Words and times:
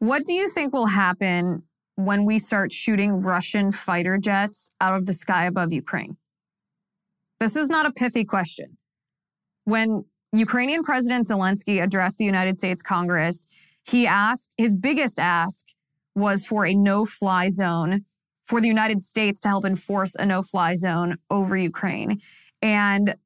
What 0.00 0.24
do 0.24 0.32
you 0.32 0.48
think 0.48 0.72
will 0.72 0.86
happen 0.86 1.64
when 1.96 2.24
we 2.24 2.38
start 2.38 2.72
shooting 2.72 3.20
Russian 3.20 3.70
fighter 3.70 4.16
jets 4.16 4.70
out 4.80 4.96
of 4.96 5.04
the 5.04 5.12
sky 5.12 5.44
above 5.44 5.74
Ukraine? 5.74 6.16
This 7.38 7.54
is 7.54 7.68
not 7.68 7.84
a 7.84 7.92
pithy 7.92 8.24
question. 8.24 8.78
When 9.64 10.06
Ukrainian 10.32 10.82
President 10.84 11.28
Zelensky 11.28 11.82
addressed 11.82 12.16
the 12.16 12.24
United 12.24 12.58
States 12.58 12.80
Congress, 12.80 13.46
he 13.84 14.06
asked, 14.06 14.54
his 14.56 14.74
biggest 14.74 15.20
ask 15.20 15.66
was 16.14 16.46
for 16.46 16.64
a 16.64 16.72
no 16.74 17.04
fly 17.04 17.50
zone 17.50 18.06
for 18.42 18.62
the 18.62 18.68
United 18.68 19.02
States 19.02 19.38
to 19.40 19.48
help 19.48 19.66
enforce 19.66 20.14
a 20.14 20.24
no 20.24 20.42
fly 20.42 20.76
zone 20.76 21.18
over 21.28 21.58
Ukraine. 21.58 22.22
And 22.62 23.16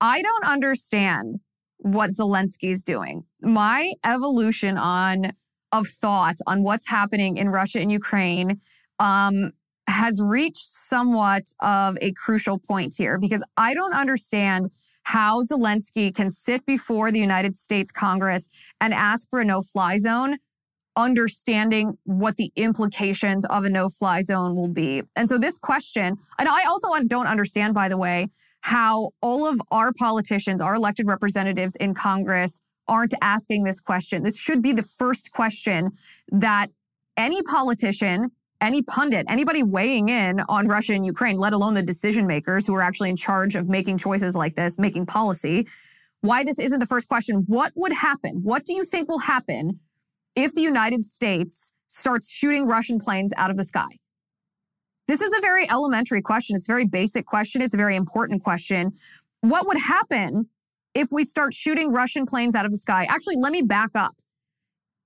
I 0.00 0.22
don't 0.22 0.44
understand 0.44 1.38
what 1.78 2.10
Zelensky 2.10 2.72
is 2.72 2.82
doing. 2.82 3.26
My 3.40 3.92
evolution 4.04 4.76
on 4.76 5.34
of 5.72 5.86
thought 5.88 6.36
on 6.46 6.62
what's 6.62 6.88
happening 6.88 7.36
in 7.36 7.48
Russia 7.48 7.80
and 7.80 7.90
Ukraine 7.92 8.60
um, 8.98 9.52
has 9.86 10.20
reached 10.22 10.70
somewhat 10.70 11.44
of 11.60 11.96
a 12.00 12.12
crucial 12.12 12.58
point 12.58 12.94
here 12.96 13.18
because 13.18 13.44
I 13.56 13.74
don't 13.74 13.94
understand 13.94 14.70
how 15.04 15.42
Zelensky 15.42 16.14
can 16.14 16.30
sit 16.30 16.64
before 16.66 17.10
the 17.10 17.18
United 17.18 17.56
States 17.56 17.90
Congress 17.90 18.48
and 18.80 18.92
ask 18.94 19.28
for 19.30 19.40
a 19.40 19.44
no 19.44 19.62
fly 19.62 19.96
zone, 19.96 20.36
understanding 20.94 21.98
what 22.04 22.36
the 22.36 22.52
implications 22.56 23.44
of 23.46 23.64
a 23.64 23.70
no 23.70 23.88
fly 23.88 24.20
zone 24.20 24.54
will 24.54 24.68
be. 24.68 25.02
And 25.16 25.28
so, 25.28 25.38
this 25.38 25.58
question, 25.58 26.16
and 26.38 26.48
I 26.48 26.64
also 26.64 26.88
don't 27.06 27.26
understand, 27.26 27.74
by 27.74 27.88
the 27.88 27.96
way, 27.96 28.28
how 28.60 29.10
all 29.22 29.46
of 29.46 29.60
our 29.70 29.92
politicians, 29.92 30.60
our 30.60 30.74
elected 30.74 31.06
representatives 31.06 31.76
in 31.76 31.94
Congress, 31.94 32.60
aren't 32.90 33.14
asking 33.22 33.64
this 33.64 33.80
question. 33.80 34.22
This 34.22 34.38
should 34.38 34.60
be 34.60 34.72
the 34.72 34.82
first 34.82 35.30
question 35.30 35.92
that 36.28 36.68
any 37.16 37.40
politician, 37.42 38.32
any 38.60 38.82
pundit, 38.82 39.24
anybody 39.28 39.62
weighing 39.62 40.08
in 40.08 40.40
on 40.40 40.66
Russia 40.66 40.92
and 40.92 41.06
Ukraine, 41.06 41.38
let 41.38 41.52
alone 41.52 41.74
the 41.74 41.82
decision 41.82 42.26
makers 42.26 42.66
who 42.66 42.74
are 42.74 42.82
actually 42.82 43.08
in 43.08 43.16
charge 43.16 43.54
of 43.54 43.68
making 43.68 43.96
choices 43.96 44.34
like 44.34 44.56
this, 44.56 44.78
making 44.78 45.06
policy, 45.06 45.66
why 46.20 46.44
this 46.44 46.58
isn't 46.58 46.80
the 46.80 46.86
first 46.86 47.08
question. 47.08 47.44
What 47.46 47.72
would 47.76 47.92
happen? 47.92 48.40
What 48.42 48.64
do 48.64 48.74
you 48.74 48.84
think 48.84 49.08
will 49.08 49.20
happen 49.20 49.80
if 50.34 50.52
the 50.54 50.60
United 50.60 51.04
States 51.04 51.72
starts 51.88 52.30
shooting 52.30 52.66
Russian 52.66 52.98
planes 52.98 53.32
out 53.36 53.50
of 53.50 53.56
the 53.56 53.64
sky? 53.64 53.98
This 55.08 55.20
is 55.20 55.32
a 55.32 55.40
very 55.40 55.68
elementary 55.70 56.22
question. 56.22 56.56
It's 56.56 56.68
a 56.68 56.72
very 56.72 56.86
basic 56.86 57.24
question. 57.24 57.62
It's 57.62 57.74
a 57.74 57.78
very 57.78 57.96
important 57.96 58.42
question. 58.42 58.92
What 59.40 59.66
would 59.66 59.78
happen 59.78 60.48
if 60.94 61.08
we 61.12 61.24
start 61.24 61.54
shooting 61.54 61.92
Russian 61.92 62.26
planes 62.26 62.54
out 62.54 62.64
of 62.64 62.70
the 62.70 62.78
sky? 62.78 63.06
Actually, 63.08 63.36
let 63.36 63.52
me 63.52 63.62
back 63.62 63.90
up. 63.94 64.16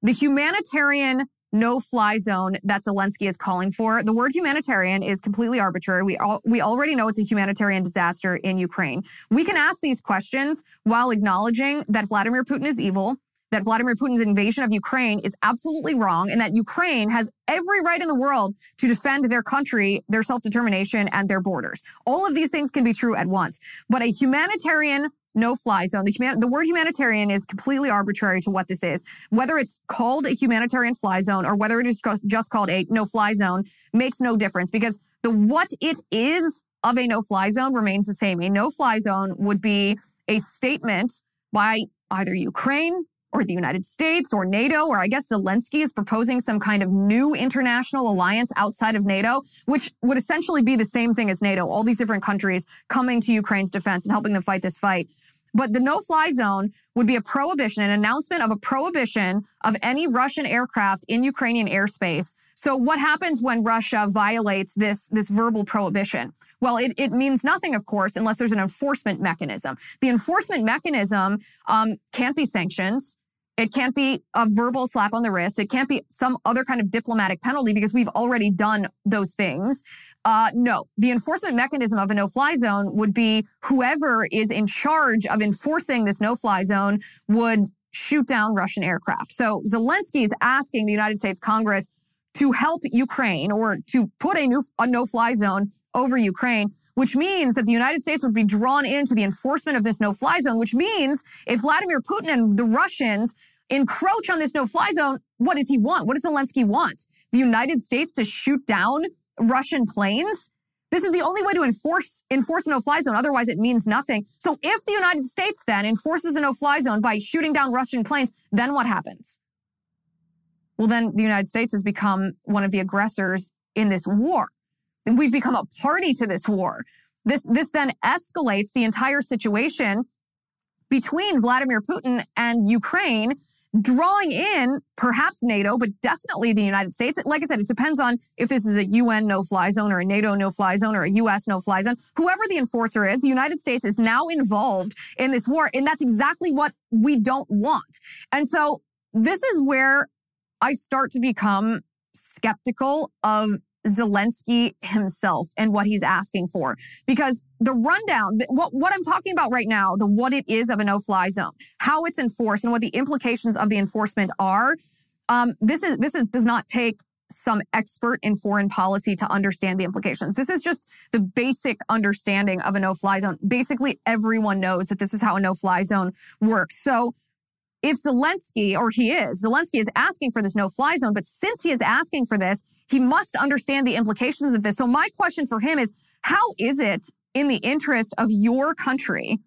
The 0.02 0.12
humanitarian 0.12 1.26
no 1.54 1.78
fly 1.78 2.18
zone 2.18 2.56
that 2.64 2.82
Zelensky 2.84 3.28
is 3.28 3.36
calling 3.36 3.70
for. 3.70 4.02
The 4.02 4.12
word 4.12 4.32
humanitarian 4.34 5.02
is 5.02 5.20
completely 5.20 5.60
arbitrary. 5.60 6.02
We 6.02 6.16
all, 6.18 6.40
we 6.44 6.60
already 6.60 6.94
know 6.94 7.08
it's 7.08 7.18
a 7.18 7.22
humanitarian 7.22 7.82
disaster 7.84 8.36
in 8.36 8.58
Ukraine. 8.58 9.04
We 9.30 9.44
can 9.44 9.56
ask 9.56 9.80
these 9.80 10.00
questions 10.00 10.64
while 10.82 11.10
acknowledging 11.10 11.84
that 11.88 12.08
Vladimir 12.08 12.42
Putin 12.42 12.66
is 12.66 12.80
evil, 12.80 13.16
that 13.52 13.62
Vladimir 13.62 13.94
Putin's 13.94 14.20
invasion 14.20 14.64
of 14.64 14.72
Ukraine 14.72 15.20
is 15.20 15.34
absolutely 15.44 15.94
wrong 15.94 16.28
and 16.28 16.40
that 16.40 16.56
Ukraine 16.56 17.08
has 17.10 17.30
every 17.46 17.80
right 17.82 18.02
in 18.02 18.08
the 18.08 18.16
world 18.16 18.56
to 18.78 18.88
defend 18.88 19.26
their 19.26 19.44
country, 19.44 20.04
their 20.08 20.24
self 20.24 20.42
determination, 20.42 21.06
and 21.12 21.28
their 21.28 21.40
borders. 21.40 21.82
All 22.04 22.26
of 22.26 22.34
these 22.34 22.50
things 22.50 22.72
can 22.72 22.82
be 22.82 22.92
true 22.92 23.14
at 23.14 23.28
once. 23.28 23.60
But 23.88 24.02
a 24.02 24.06
humanitarian 24.06 25.10
no 25.34 25.56
fly 25.56 25.86
zone. 25.86 26.04
The, 26.04 26.12
human, 26.12 26.40
the 26.40 26.46
word 26.46 26.66
humanitarian 26.66 27.30
is 27.30 27.44
completely 27.44 27.90
arbitrary 27.90 28.40
to 28.42 28.50
what 28.50 28.68
this 28.68 28.82
is. 28.82 29.02
Whether 29.30 29.58
it's 29.58 29.80
called 29.86 30.26
a 30.26 30.30
humanitarian 30.30 30.94
fly 30.94 31.20
zone 31.20 31.44
or 31.44 31.56
whether 31.56 31.80
it 31.80 31.86
is 31.86 32.00
just 32.26 32.50
called 32.50 32.70
a 32.70 32.86
no 32.90 33.04
fly 33.04 33.32
zone 33.32 33.64
makes 33.92 34.20
no 34.20 34.36
difference 34.36 34.70
because 34.70 34.98
the 35.22 35.30
what 35.30 35.70
it 35.80 35.98
is 36.10 36.62
of 36.82 36.98
a 36.98 37.06
no 37.06 37.22
fly 37.22 37.50
zone 37.50 37.74
remains 37.74 38.06
the 38.06 38.14
same. 38.14 38.40
A 38.40 38.48
no 38.48 38.70
fly 38.70 38.98
zone 38.98 39.34
would 39.38 39.60
be 39.60 39.98
a 40.28 40.38
statement 40.38 41.12
by 41.52 41.84
either 42.10 42.34
Ukraine 42.34 43.06
or 43.34 43.44
the 43.44 43.52
United 43.52 43.84
States 43.84 44.32
or 44.32 44.44
NATO, 44.44 44.86
or 44.86 44.98
I 45.00 45.08
guess 45.08 45.28
Zelensky 45.28 45.82
is 45.82 45.92
proposing 45.92 46.38
some 46.40 46.60
kind 46.60 46.82
of 46.82 46.90
new 46.90 47.34
international 47.34 48.08
alliance 48.08 48.52
outside 48.56 48.94
of 48.94 49.04
NATO, 49.04 49.42
which 49.66 49.92
would 50.02 50.16
essentially 50.16 50.62
be 50.62 50.76
the 50.76 50.84
same 50.84 51.12
thing 51.12 51.28
as 51.28 51.42
NATO, 51.42 51.66
all 51.66 51.82
these 51.82 51.98
different 51.98 52.22
countries 52.22 52.64
coming 52.88 53.20
to 53.22 53.32
Ukraine's 53.32 53.70
defense 53.70 54.06
and 54.06 54.12
helping 54.12 54.32
them 54.32 54.42
fight 54.42 54.62
this 54.62 54.78
fight. 54.78 55.10
But 55.52 55.72
the 55.72 55.80
no 55.80 56.00
fly 56.00 56.30
zone 56.30 56.72
would 56.96 57.06
be 57.06 57.16
a 57.16 57.20
prohibition, 57.20 57.82
an 57.82 57.90
announcement 57.90 58.42
of 58.42 58.50
a 58.50 58.56
prohibition 58.56 59.44
of 59.62 59.76
any 59.82 60.06
Russian 60.06 60.46
aircraft 60.46 61.04
in 61.06 61.22
Ukrainian 61.22 61.68
airspace. 61.68 62.34
So 62.56 62.76
what 62.76 62.98
happens 62.98 63.40
when 63.40 63.62
Russia 63.62 64.06
violates 64.08 64.74
this, 64.74 65.08
this 65.08 65.28
verbal 65.28 65.64
prohibition? 65.64 66.32
Well, 66.60 66.76
it, 66.76 66.94
it 66.96 67.12
means 67.12 67.44
nothing, 67.44 67.74
of 67.74 67.84
course, 67.84 68.16
unless 68.16 68.36
there's 68.38 68.52
an 68.52 68.58
enforcement 68.58 69.20
mechanism. 69.20 69.76
The 70.00 70.08
enforcement 70.08 70.64
mechanism 70.64 71.40
um, 71.68 71.96
can't 72.12 72.36
be 72.36 72.46
sanctions. 72.46 73.16
It 73.56 73.72
can't 73.72 73.94
be 73.94 74.22
a 74.34 74.46
verbal 74.48 74.88
slap 74.88 75.14
on 75.14 75.22
the 75.22 75.30
wrist. 75.30 75.60
It 75.60 75.70
can't 75.70 75.88
be 75.88 76.02
some 76.08 76.36
other 76.44 76.64
kind 76.64 76.80
of 76.80 76.90
diplomatic 76.90 77.40
penalty 77.40 77.72
because 77.72 77.94
we've 77.94 78.08
already 78.08 78.50
done 78.50 78.88
those 79.04 79.32
things. 79.32 79.82
Uh, 80.24 80.50
no, 80.54 80.86
the 80.98 81.10
enforcement 81.12 81.54
mechanism 81.54 81.98
of 81.98 82.10
a 82.10 82.14
no 82.14 82.26
fly 82.26 82.56
zone 82.56 82.94
would 82.96 83.14
be 83.14 83.46
whoever 83.62 84.26
is 84.32 84.50
in 84.50 84.66
charge 84.66 85.24
of 85.26 85.40
enforcing 85.40 86.04
this 86.04 86.20
no 86.20 86.34
fly 86.34 86.64
zone 86.64 86.98
would 87.28 87.66
shoot 87.92 88.26
down 88.26 88.54
Russian 88.54 88.82
aircraft. 88.82 89.32
So 89.32 89.62
Zelensky 89.72 90.24
is 90.24 90.34
asking 90.40 90.86
the 90.86 90.92
United 90.92 91.18
States 91.18 91.38
Congress 91.38 91.88
to 92.34 92.52
help 92.52 92.82
Ukraine 92.84 93.52
or 93.52 93.78
to 93.88 94.10
put 94.18 94.36
a, 94.36 94.46
new, 94.46 94.62
a 94.78 94.86
no-fly 94.86 95.34
zone 95.34 95.70
over 95.94 96.16
Ukraine, 96.16 96.70
which 96.94 97.14
means 97.14 97.54
that 97.54 97.66
the 97.66 97.72
United 97.72 98.02
States 98.02 98.24
would 98.24 98.34
be 98.34 98.44
drawn 98.44 98.84
into 98.84 99.14
the 99.14 99.22
enforcement 99.22 99.78
of 99.78 99.84
this 99.84 100.00
no-fly 100.00 100.40
zone, 100.40 100.58
which 100.58 100.74
means 100.74 101.22
if 101.46 101.60
Vladimir 101.60 102.00
Putin 102.00 102.28
and 102.28 102.58
the 102.58 102.64
Russians 102.64 103.34
encroach 103.70 104.28
on 104.30 104.38
this 104.38 104.54
no-fly 104.54 104.90
zone, 104.92 105.20
what 105.38 105.56
does 105.56 105.68
he 105.68 105.78
want? 105.78 106.06
What 106.06 106.14
does 106.14 106.24
Zelensky 106.24 106.64
want? 106.64 107.06
The 107.32 107.38
United 107.38 107.80
States 107.80 108.12
to 108.12 108.24
shoot 108.24 108.66
down 108.66 109.04
Russian 109.38 109.86
planes? 109.86 110.50
This 110.90 111.02
is 111.02 111.12
the 111.12 111.22
only 111.22 111.42
way 111.42 111.52
to 111.54 111.62
enforce 111.62 112.24
enforce 112.30 112.66
a 112.66 112.70
no-fly 112.70 113.00
zone. 113.00 113.16
Otherwise, 113.16 113.48
it 113.48 113.58
means 113.58 113.86
nothing. 113.86 114.24
So 114.38 114.58
if 114.62 114.84
the 114.84 114.92
United 114.92 115.24
States 115.24 115.62
then 115.66 115.86
enforces 115.86 116.36
a 116.36 116.40
no-fly 116.40 116.80
zone 116.80 117.00
by 117.00 117.18
shooting 117.18 117.52
down 117.52 117.72
Russian 117.72 118.04
planes, 118.04 118.30
then 118.52 118.74
what 118.74 118.86
happens? 118.86 119.40
Well, 120.78 120.88
then 120.88 121.12
the 121.14 121.22
United 121.22 121.48
States 121.48 121.72
has 121.72 121.82
become 121.82 122.32
one 122.42 122.64
of 122.64 122.70
the 122.70 122.80
aggressors 122.80 123.52
in 123.74 123.88
this 123.88 124.06
war. 124.06 124.48
We've 125.06 125.32
become 125.32 125.54
a 125.54 125.64
party 125.82 126.12
to 126.14 126.26
this 126.26 126.48
war. 126.48 126.84
This, 127.24 127.46
this 127.48 127.70
then 127.70 127.92
escalates 128.04 128.72
the 128.72 128.84
entire 128.84 129.20
situation 129.20 130.04
between 130.90 131.40
Vladimir 131.40 131.80
Putin 131.80 132.24
and 132.36 132.68
Ukraine, 132.68 133.34
drawing 133.80 134.30
in 134.30 134.80
perhaps 134.96 135.42
NATO, 135.42 135.76
but 135.76 135.88
definitely 136.00 136.52
the 136.52 136.64
United 136.64 136.94
States. 136.94 137.18
Like 137.24 137.42
I 137.42 137.46
said, 137.46 137.60
it 137.60 137.66
depends 137.66 137.98
on 137.98 138.18
if 138.36 138.48
this 138.48 138.64
is 138.64 138.76
a 138.76 138.84
UN 138.84 139.26
no 139.26 139.42
fly 139.42 139.70
zone 139.70 139.90
or 139.90 140.00
a 140.00 140.04
NATO 140.04 140.34
no 140.34 140.50
fly 140.50 140.76
zone 140.76 140.94
or 140.94 141.02
a 141.02 141.10
US 141.10 141.48
no 141.48 141.60
fly 141.60 141.82
zone. 141.82 141.96
Whoever 142.16 142.42
the 142.48 142.58
enforcer 142.58 143.06
is, 143.06 143.20
the 143.20 143.28
United 143.28 143.60
States 143.60 143.84
is 143.84 143.98
now 143.98 144.28
involved 144.28 144.94
in 145.18 145.30
this 145.32 145.48
war. 145.48 145.70
And 145.74 145.86
that's 145.86 146.02
exactly 146.02 146.52
what 146.52 146.72
we 146.90 147.18
don't 147.18 147.50
want. 147.50 147.98
And 148.30 148.46
so 148.46 148.82
this 149.12 149.42
is 149.42 149.62
where 149.62 150.08
I 150.64 150.72
start 150.72 151.10
to 151.10 151.20
become 151.20 151.82
skeptical 152.14 153.10
of 153.22 153.50
Zelensky 153.86 154.72
himself 154.80 155.50
and 155.58 155.74
what 155.74 155.86
he's 155.86 156.02
asking 156.02 156.46
for. 156.46 156.74
Because 157.06 157.42
the 157.60 157.74
rundown, 157.74 158.38
what, 158.48 158.72
what 158.72 158.94
I'm 158.94 159.02
talking 159.02 159.34
about 159.34 159.52
right 159.52 159.68
now, 159.68 159.94
the 159.94 160.06
what 160.06 160.32
it 160.32 160.48
is 160.48 160.70
of 160.70 160.80
a 160.80 160.84
no 160.84 161.00
fly 161.00 161.28
zone, 161.28 161.52
how 161.80 162.06
it's 162.06 162.18
enforced 162.18 162.64
and 162.64 162.72
what 162.72 162.80
the 162.80 162.88
implications 162.88 163.58
of 163.58 163.68
the 163.68 163.76
enforcement 163.76 164.30
are, 164.38 164.76
um, 165.28 165.52
this 165.60 165.82
is 165.82 165.98
this 165.98 166.14
is, 166.14 166.24
does 166.24 166.46
not 166.46 166.66
take 166.66 166.96
some 167.30 167.60
expert 167.74 168.18
in 168.22 168.34
foreign 168.34 168.70
policy 168.70 169.14
to 169.16 169.30
understand 169.30 169.78
the 169.78 169.84
implications. 169.84 170.34
This 170.34 170.48
is 170.48 170.62
just 170.62 170.90
the 171.12 171.20
basic 171.20 171.78
understanding 171.90 172.62
of 172.62 172.74
a 172.74 172.80
no 172.80 172.94
fly 172.94 173.18
zone. 173.18 173.38
Basically, 173.46 174.00
everyone 174.06 174.60
knows 174.60 174.86
that 174.86 174.98
this 174.98 175.12
is 175.12 175.20
how 175.20 175.36
a 175.36 175.40
no 175.40 175.54
fly 175.54 175.82
zone 175.82 176.12
works. 176.40 176.82
So 176.82 177.12
if 177.84 178.02
Zelensky, 178.02 178.76
or 178.76 178.90
he 178.90 179.12
is, 179.12 179.44
Zelensky 179.44 179.78
is 179.78 179.88
asking 179.94 180.30
for 180.30 180.40
this 180.40 180.56
no 180.56 180.68
fly 180.68 180.96
zone, 180.96 181.12
but 181.12 181.26
since 181.26 181.62
he 181.62 181.70
is 181.70 181.82
asking 181.82 182.24
for 182.24 182.38
this, 182.38 182.84
he 182.88 182.98
must 182.98 183.36
understand 183.36 183.86
the 183.86 183.94
implications 183.94 184.54
of 184.54 184.62
this. 184.62 184.76
So 184.76 184.86
my 184.86 185.08
question 185.16 185.46
for 185.46 185.60
him 185.60 185.78
is, 185.78 185.92
how 186.22 186.54
is 186.58 186.78
it 186.78 187.06
in 187.34 187.48
the 187.48 187.56
interest 187.56 188.14
of 188.16 188.28
your 188.30 188.74
country 188.74 189.38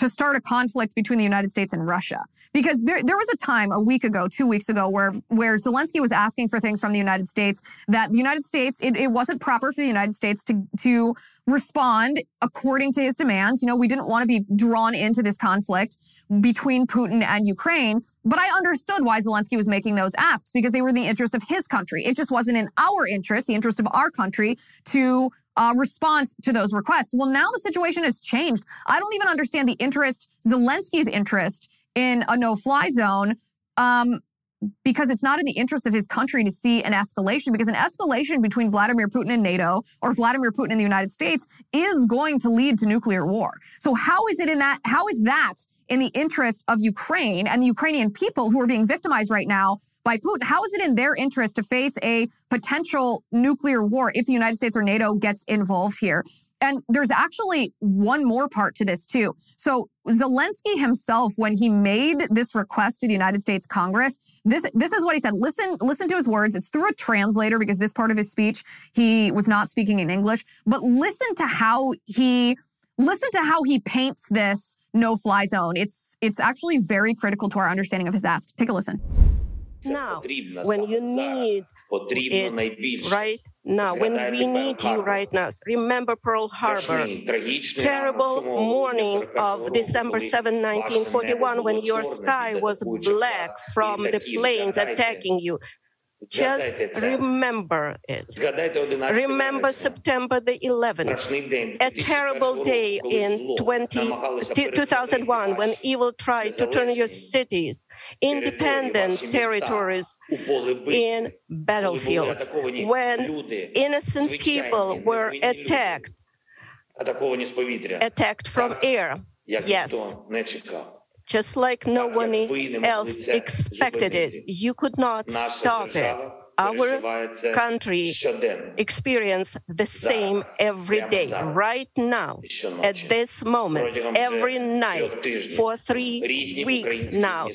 to 0.00 0.08
start 0.08 0.34
a 0.34 0.40
conflict 0.40 0.94
between 0.94 1.18
the 1.18 1.24
United 1.24 1.50
States 1.50 1.74
and 1.74 1.86
Russia. 1.86 2.24
Because 2.54 2.82
there, 2.82 3.02
there 3.02 3.18
was 3.18 3.28
a 3.28 3.36
time 3.36 3.70
a 3.70 3.78
week 3.78 4.02
ago, 4.02 4.28
two 4.28 4.46
weeks 4.46 4.70
ago, 4.70 4.88
where, 4.88 5.12
where 5.28 5.56
Zelensky 5.56 6.00
was 6.00 6.10
asking 6.10 6.48
for 6.48 6.58
things 6.58 6.80
from 6.80 6.92
the 6.92 6.98
United 6.98 7.28
States 7.28 7.60
that 7.86 8.10
the 8.10 8.16
United 8.16 8.42
States, 8.42 8.82
it, 8.82 8.96
it 8.96 9.08
wasn't 9.08 9.42
proper 9.42 9.72
for 9.72 9.82
the 9.82 9.86
United 9.86 10.16
States 10.16 10.42
to, 10.44 10.66
to 10.78 11.14
respond 11.46 12.22
according 12.40 12.92
to 12.94 13.02
his 13.02 13.14
demands. 13.14 13.60
You 13.62 13.66
know, 13.66 13.76
we 13.76 13.88
didn't 13.88 14.08
want 14.08 14.22
to 14.22 14.26
be 14.26 14.46
drawn 14.56 14.94
into 14.94 15.22
this 15.22 15.36
conflict 15.36 15.98
between 16.40 16.86
Putin 16.86 17.22
and 17.22 17.46
Ukraine, 17.46 18.00
but 18.24 18.38
I 18.38 18.48
understood 18.56 19.04
why 19.04 19.20
Zelensky 19.20 19.56
was 19.56 19.68
making 19.68 19.96
those 19.96 20.14
asks 20.16 20.50
because 20.50 20.72
they 20.72 20.80
were 20.80 20.88
in 20.88 20.94
the 20.94 21.06
interest 21.06 21.34
of 21.34 21.42
his 21.46 21.66
country. 21.66 22.06
It 22.06 22.16
just 22.16 22.30
wasn't 22.30 22.56
in 22.56 22.70
our 22.78 23.06
interest, 23.06 23.46
the 23.46 23.54
interest 23.54 23.78
of 23.80 23.86
our 23.92 24.10
country, 24.10 24.56
to 24.86 25.30
uh, 25.56 25.74
respond 25.76 26.28
to 26.42 26.52
those 26.52 26.72
requests. 26.72 27.14
Well, 27.14 27.28
now 27.28 27.46
the 27.52 27.58
situation 27.58 28.04
has 28.04 28.20
changed. 28.20 28.64
I 28.86 28.98
don't 29.00 29.14
even 29.14 29.28
understand 29.28 29.68
the 29.68 29.74
interest, 29.74 30.28
Zelensky's 30.46 31.06
interest 31.06 31.70
in 31.94 32.24
a 32.28 32.36
no 32.36 32.56
fly 32.56 32.88
zone. 32.88 33.36
Um, 33.76 34.20
because 34.84 35.10
it's 35.10 35.22
not 35.22 35.38
in 35.38 35.44
the 35.44 35.52
interest 35.52 35.86
of 35.86 35.92
his 35.92 36.06
country 36.06 36.44
to 36.44 36.50
see 36.50 36.82
an 36.82 36.92
escalation 36.92 37.52
because 37.52 37.68
an 37.68 37.74
escalation 37.74 38.42
between 38.42 38.70
Vladimir 38.70 39.08
Putin 39.08 39.32
and 39.32 39.42
NATO 39.42 39.82
or 40.02 40.14
Vladimir 40.14 40.52
Putin 40.52 40.70
and 40.70 40.80
the 40.80 40.84
United 40.84 41.10
States 41.10 41.46
is 41.72 42.06
going 42.06 42.38
to 42.40 42.50
lead 42.50 42.78
to 42.78 42.86
nuclear 42.86 43.26
war. 43.26 43.58
So 43.80 43.94
how 43.94 44.26
is 44.28 44.40
it 44.40 44.48
in 44.48 44.58
that 44.58 44.80
how 44.84 45.08
is 45.08 45.22
that 45.22 45.54
in 45.88 45.98
the 45.98 46.08
interest 46.08 46.64
of 46.68 46.78
Ukraine 46.80 47.46
and 47.46 47.62
the 47.62 47.66
Ukrainian 47.66 48.10
people 48.10 48.50
who 48.50 48.60
are 48.60 48.66
being 48.66 48.86
victimized 48.86 49.30
right 49.30 49.48
now 49.48 49.78
by 50.04 50.18
Putin? 50.18 50.42
How 50.42 50.62
is 50.64 50.72
it 50.74 50.82
in 50.82 50.94
their 50.94 51.14
interest 51.14 51.56
to 51.56 51.62
face 51.62 51.96
a 52.02 52.28
potential 52.50 53.24
nuclear 53.32 53.84
war 53.84 54.12
if 54.14 54.26
the 54.26 54.32
United 54.32 54.56
States 54.56 54.76
or 54.76 54.82
NATO 54.82 55.14
gets 55.14 55.42
involved 55.44 55.98
here? 56.00 56.24
And 56.60 56.82
there's 56.88 57.10
actually 57.10 57.72
one 57.78 58.24
more 58.24 58.48
part 58.48 58.74
to 58.76 58.84
this 58.84 59.06
too. 59.06 59.34
So 59.56 59.88
Zelensky 60.08 60.78
himself, 60.78 61.32
when 61.36 61.56
he 61.56 61.68
made 61.68 62.26
this 62.30 62.54
request 62.54 63.00
to 63.00 63.06
the 63.06 63.12
United 63.12 63.40
States 63.40 63.66
Congress, 63.66 64.40
this 64.44 64.68
this 64.74 64.92
is 64.92 65.04
what 65.04 65.14
he 65.14 65.20
said. 65.20 65.34
Listen, 65.34 65.76
listen 65.80 66.08
to 66.08 66.16
his 66.16 66.28
words. 66.28 66.54
It's 66.54 66.68
through 66.68 66.88
a 66.88 66.92
translator 66.94 67.58
because 67.58 67.78
this 67.78 67.92
part 67.92 68.10
of 68.10 68.16
his 68.16 68.30
speech 68.30 68.62
he 68.92 69.30
was 69.30 69.48
not 69.48 69.70
speaking 69.70 70.00
in 70.00 70.10
English. 70.10 70.44
But 70.66 70.82
listen 70.82 71.34
to 71.36 71.46
how 71.46 71.94
he 72.04 72.56
listen 72.98 73.30
to 73.32 73.40
how 73.40 73.62
he 73.62 73.78
paints 73.80 74.26
this 74.30 74.76
no-fly 74.92 75.46
zone. 75.46 75.76
It's 75.76 76.16
it's 76.20 76.40
actually 76.40 76.78
very 76.78 77.14
critical 77.14 77.48
to 77.50 77.58
our 77.58 77.70
understanding 77.70 78.06
of 78.06 78.14
his 78.14 78.24
ask. 78.24 78.54
Take 78.56 78.68
a 78.68 78.72
listen. 78.72 79.00
Now, 79.84 80.20
when 80.64 80.84
you 80.84 81.00
need 81.00 81.64
it 82.02 83.10
right 83.10 83.40
now, 83.64 83.94
when 83.94 84.30
we 84.30 84.46
need 84.46 84.82
you 84.82 85.02
right 85.02 85.30
now, 85.32 85.50
remember 85.66 86.16
Pearl 86.16 86.48
Harbor, 86.48 87.06
terrible 87.76 88.40
morning 88.42 89.26
of 89.36 89.72
December 89.72 90.18
7, 90.18 90.54
1941, 90.54 91.62
when 91.62 91.84
your 91.84 92.02
sky 92.02 92.54
was 92.54 92.82
black 93.02 93.50
from 93.74 94.04
the 94.04 94.20
planes 94.20 94.78
attacking 94.78 95.40
you. 95.40 95.58
Just 96.28 96.80
remember 97.00 97.96
it. 98.08 98.26
Remember 98.38 99.72
September 99.72 100.38
the 100.38 100.58
11th, 100.58 101.78
a 101.80 101.90
terrible 101.90 102.62
day 102.62 103.00
in 103.08 103.56
20, 103.56 104.12
2001 104.74 105.56
when 105.56 105.74
evil 105.82 106.12
tried 106.12 106.50
to 106.58 106.66
turn 106.66 106.94
your 106.94 107.06
cities, 107.06 107.86
independent 108.20 109.18
territories, 109.32 110.18
in 110.88 111.32
battlefields, 111.48 112.48
when 112.52 113.44
innocent 113.74 114.40
people 114.40 115.00
were 115.00 115.32
attacked, 115.42 116.12
attacked 118.00 118.46
from 118.48 118.76
air. 118.82 119.20
Yes 119.46 120.14
just 121.30 121.56
like 121.56 121.86
no 121.86 122.06
one 122.08 122.34
else 122.84 123.28
expected 123.28 124.14
it. 124.14 124.44
You 124.46 124.74
could 124.74 124.98
not 124.98 125.30
stop 125.30 125.94
it. 125.94 126.16
Our 126.58 127.00
country 127.54 128.12
experience 128.76 129.56
the 129.66 129.86
same 129.86 130.44
every 130.58 131.00
day, 131.08 131.28
right 131.64 131.88
now, 131.96 132.42
at 132.82 132.96
this 133.08 133.42
moment, 133.42 133.96
every 134.14 134.58
night, 134.58 135.12
for 135.56 135.78
three 135.78 136.16
weeks 136.66 136.98
now. 137.12 137.48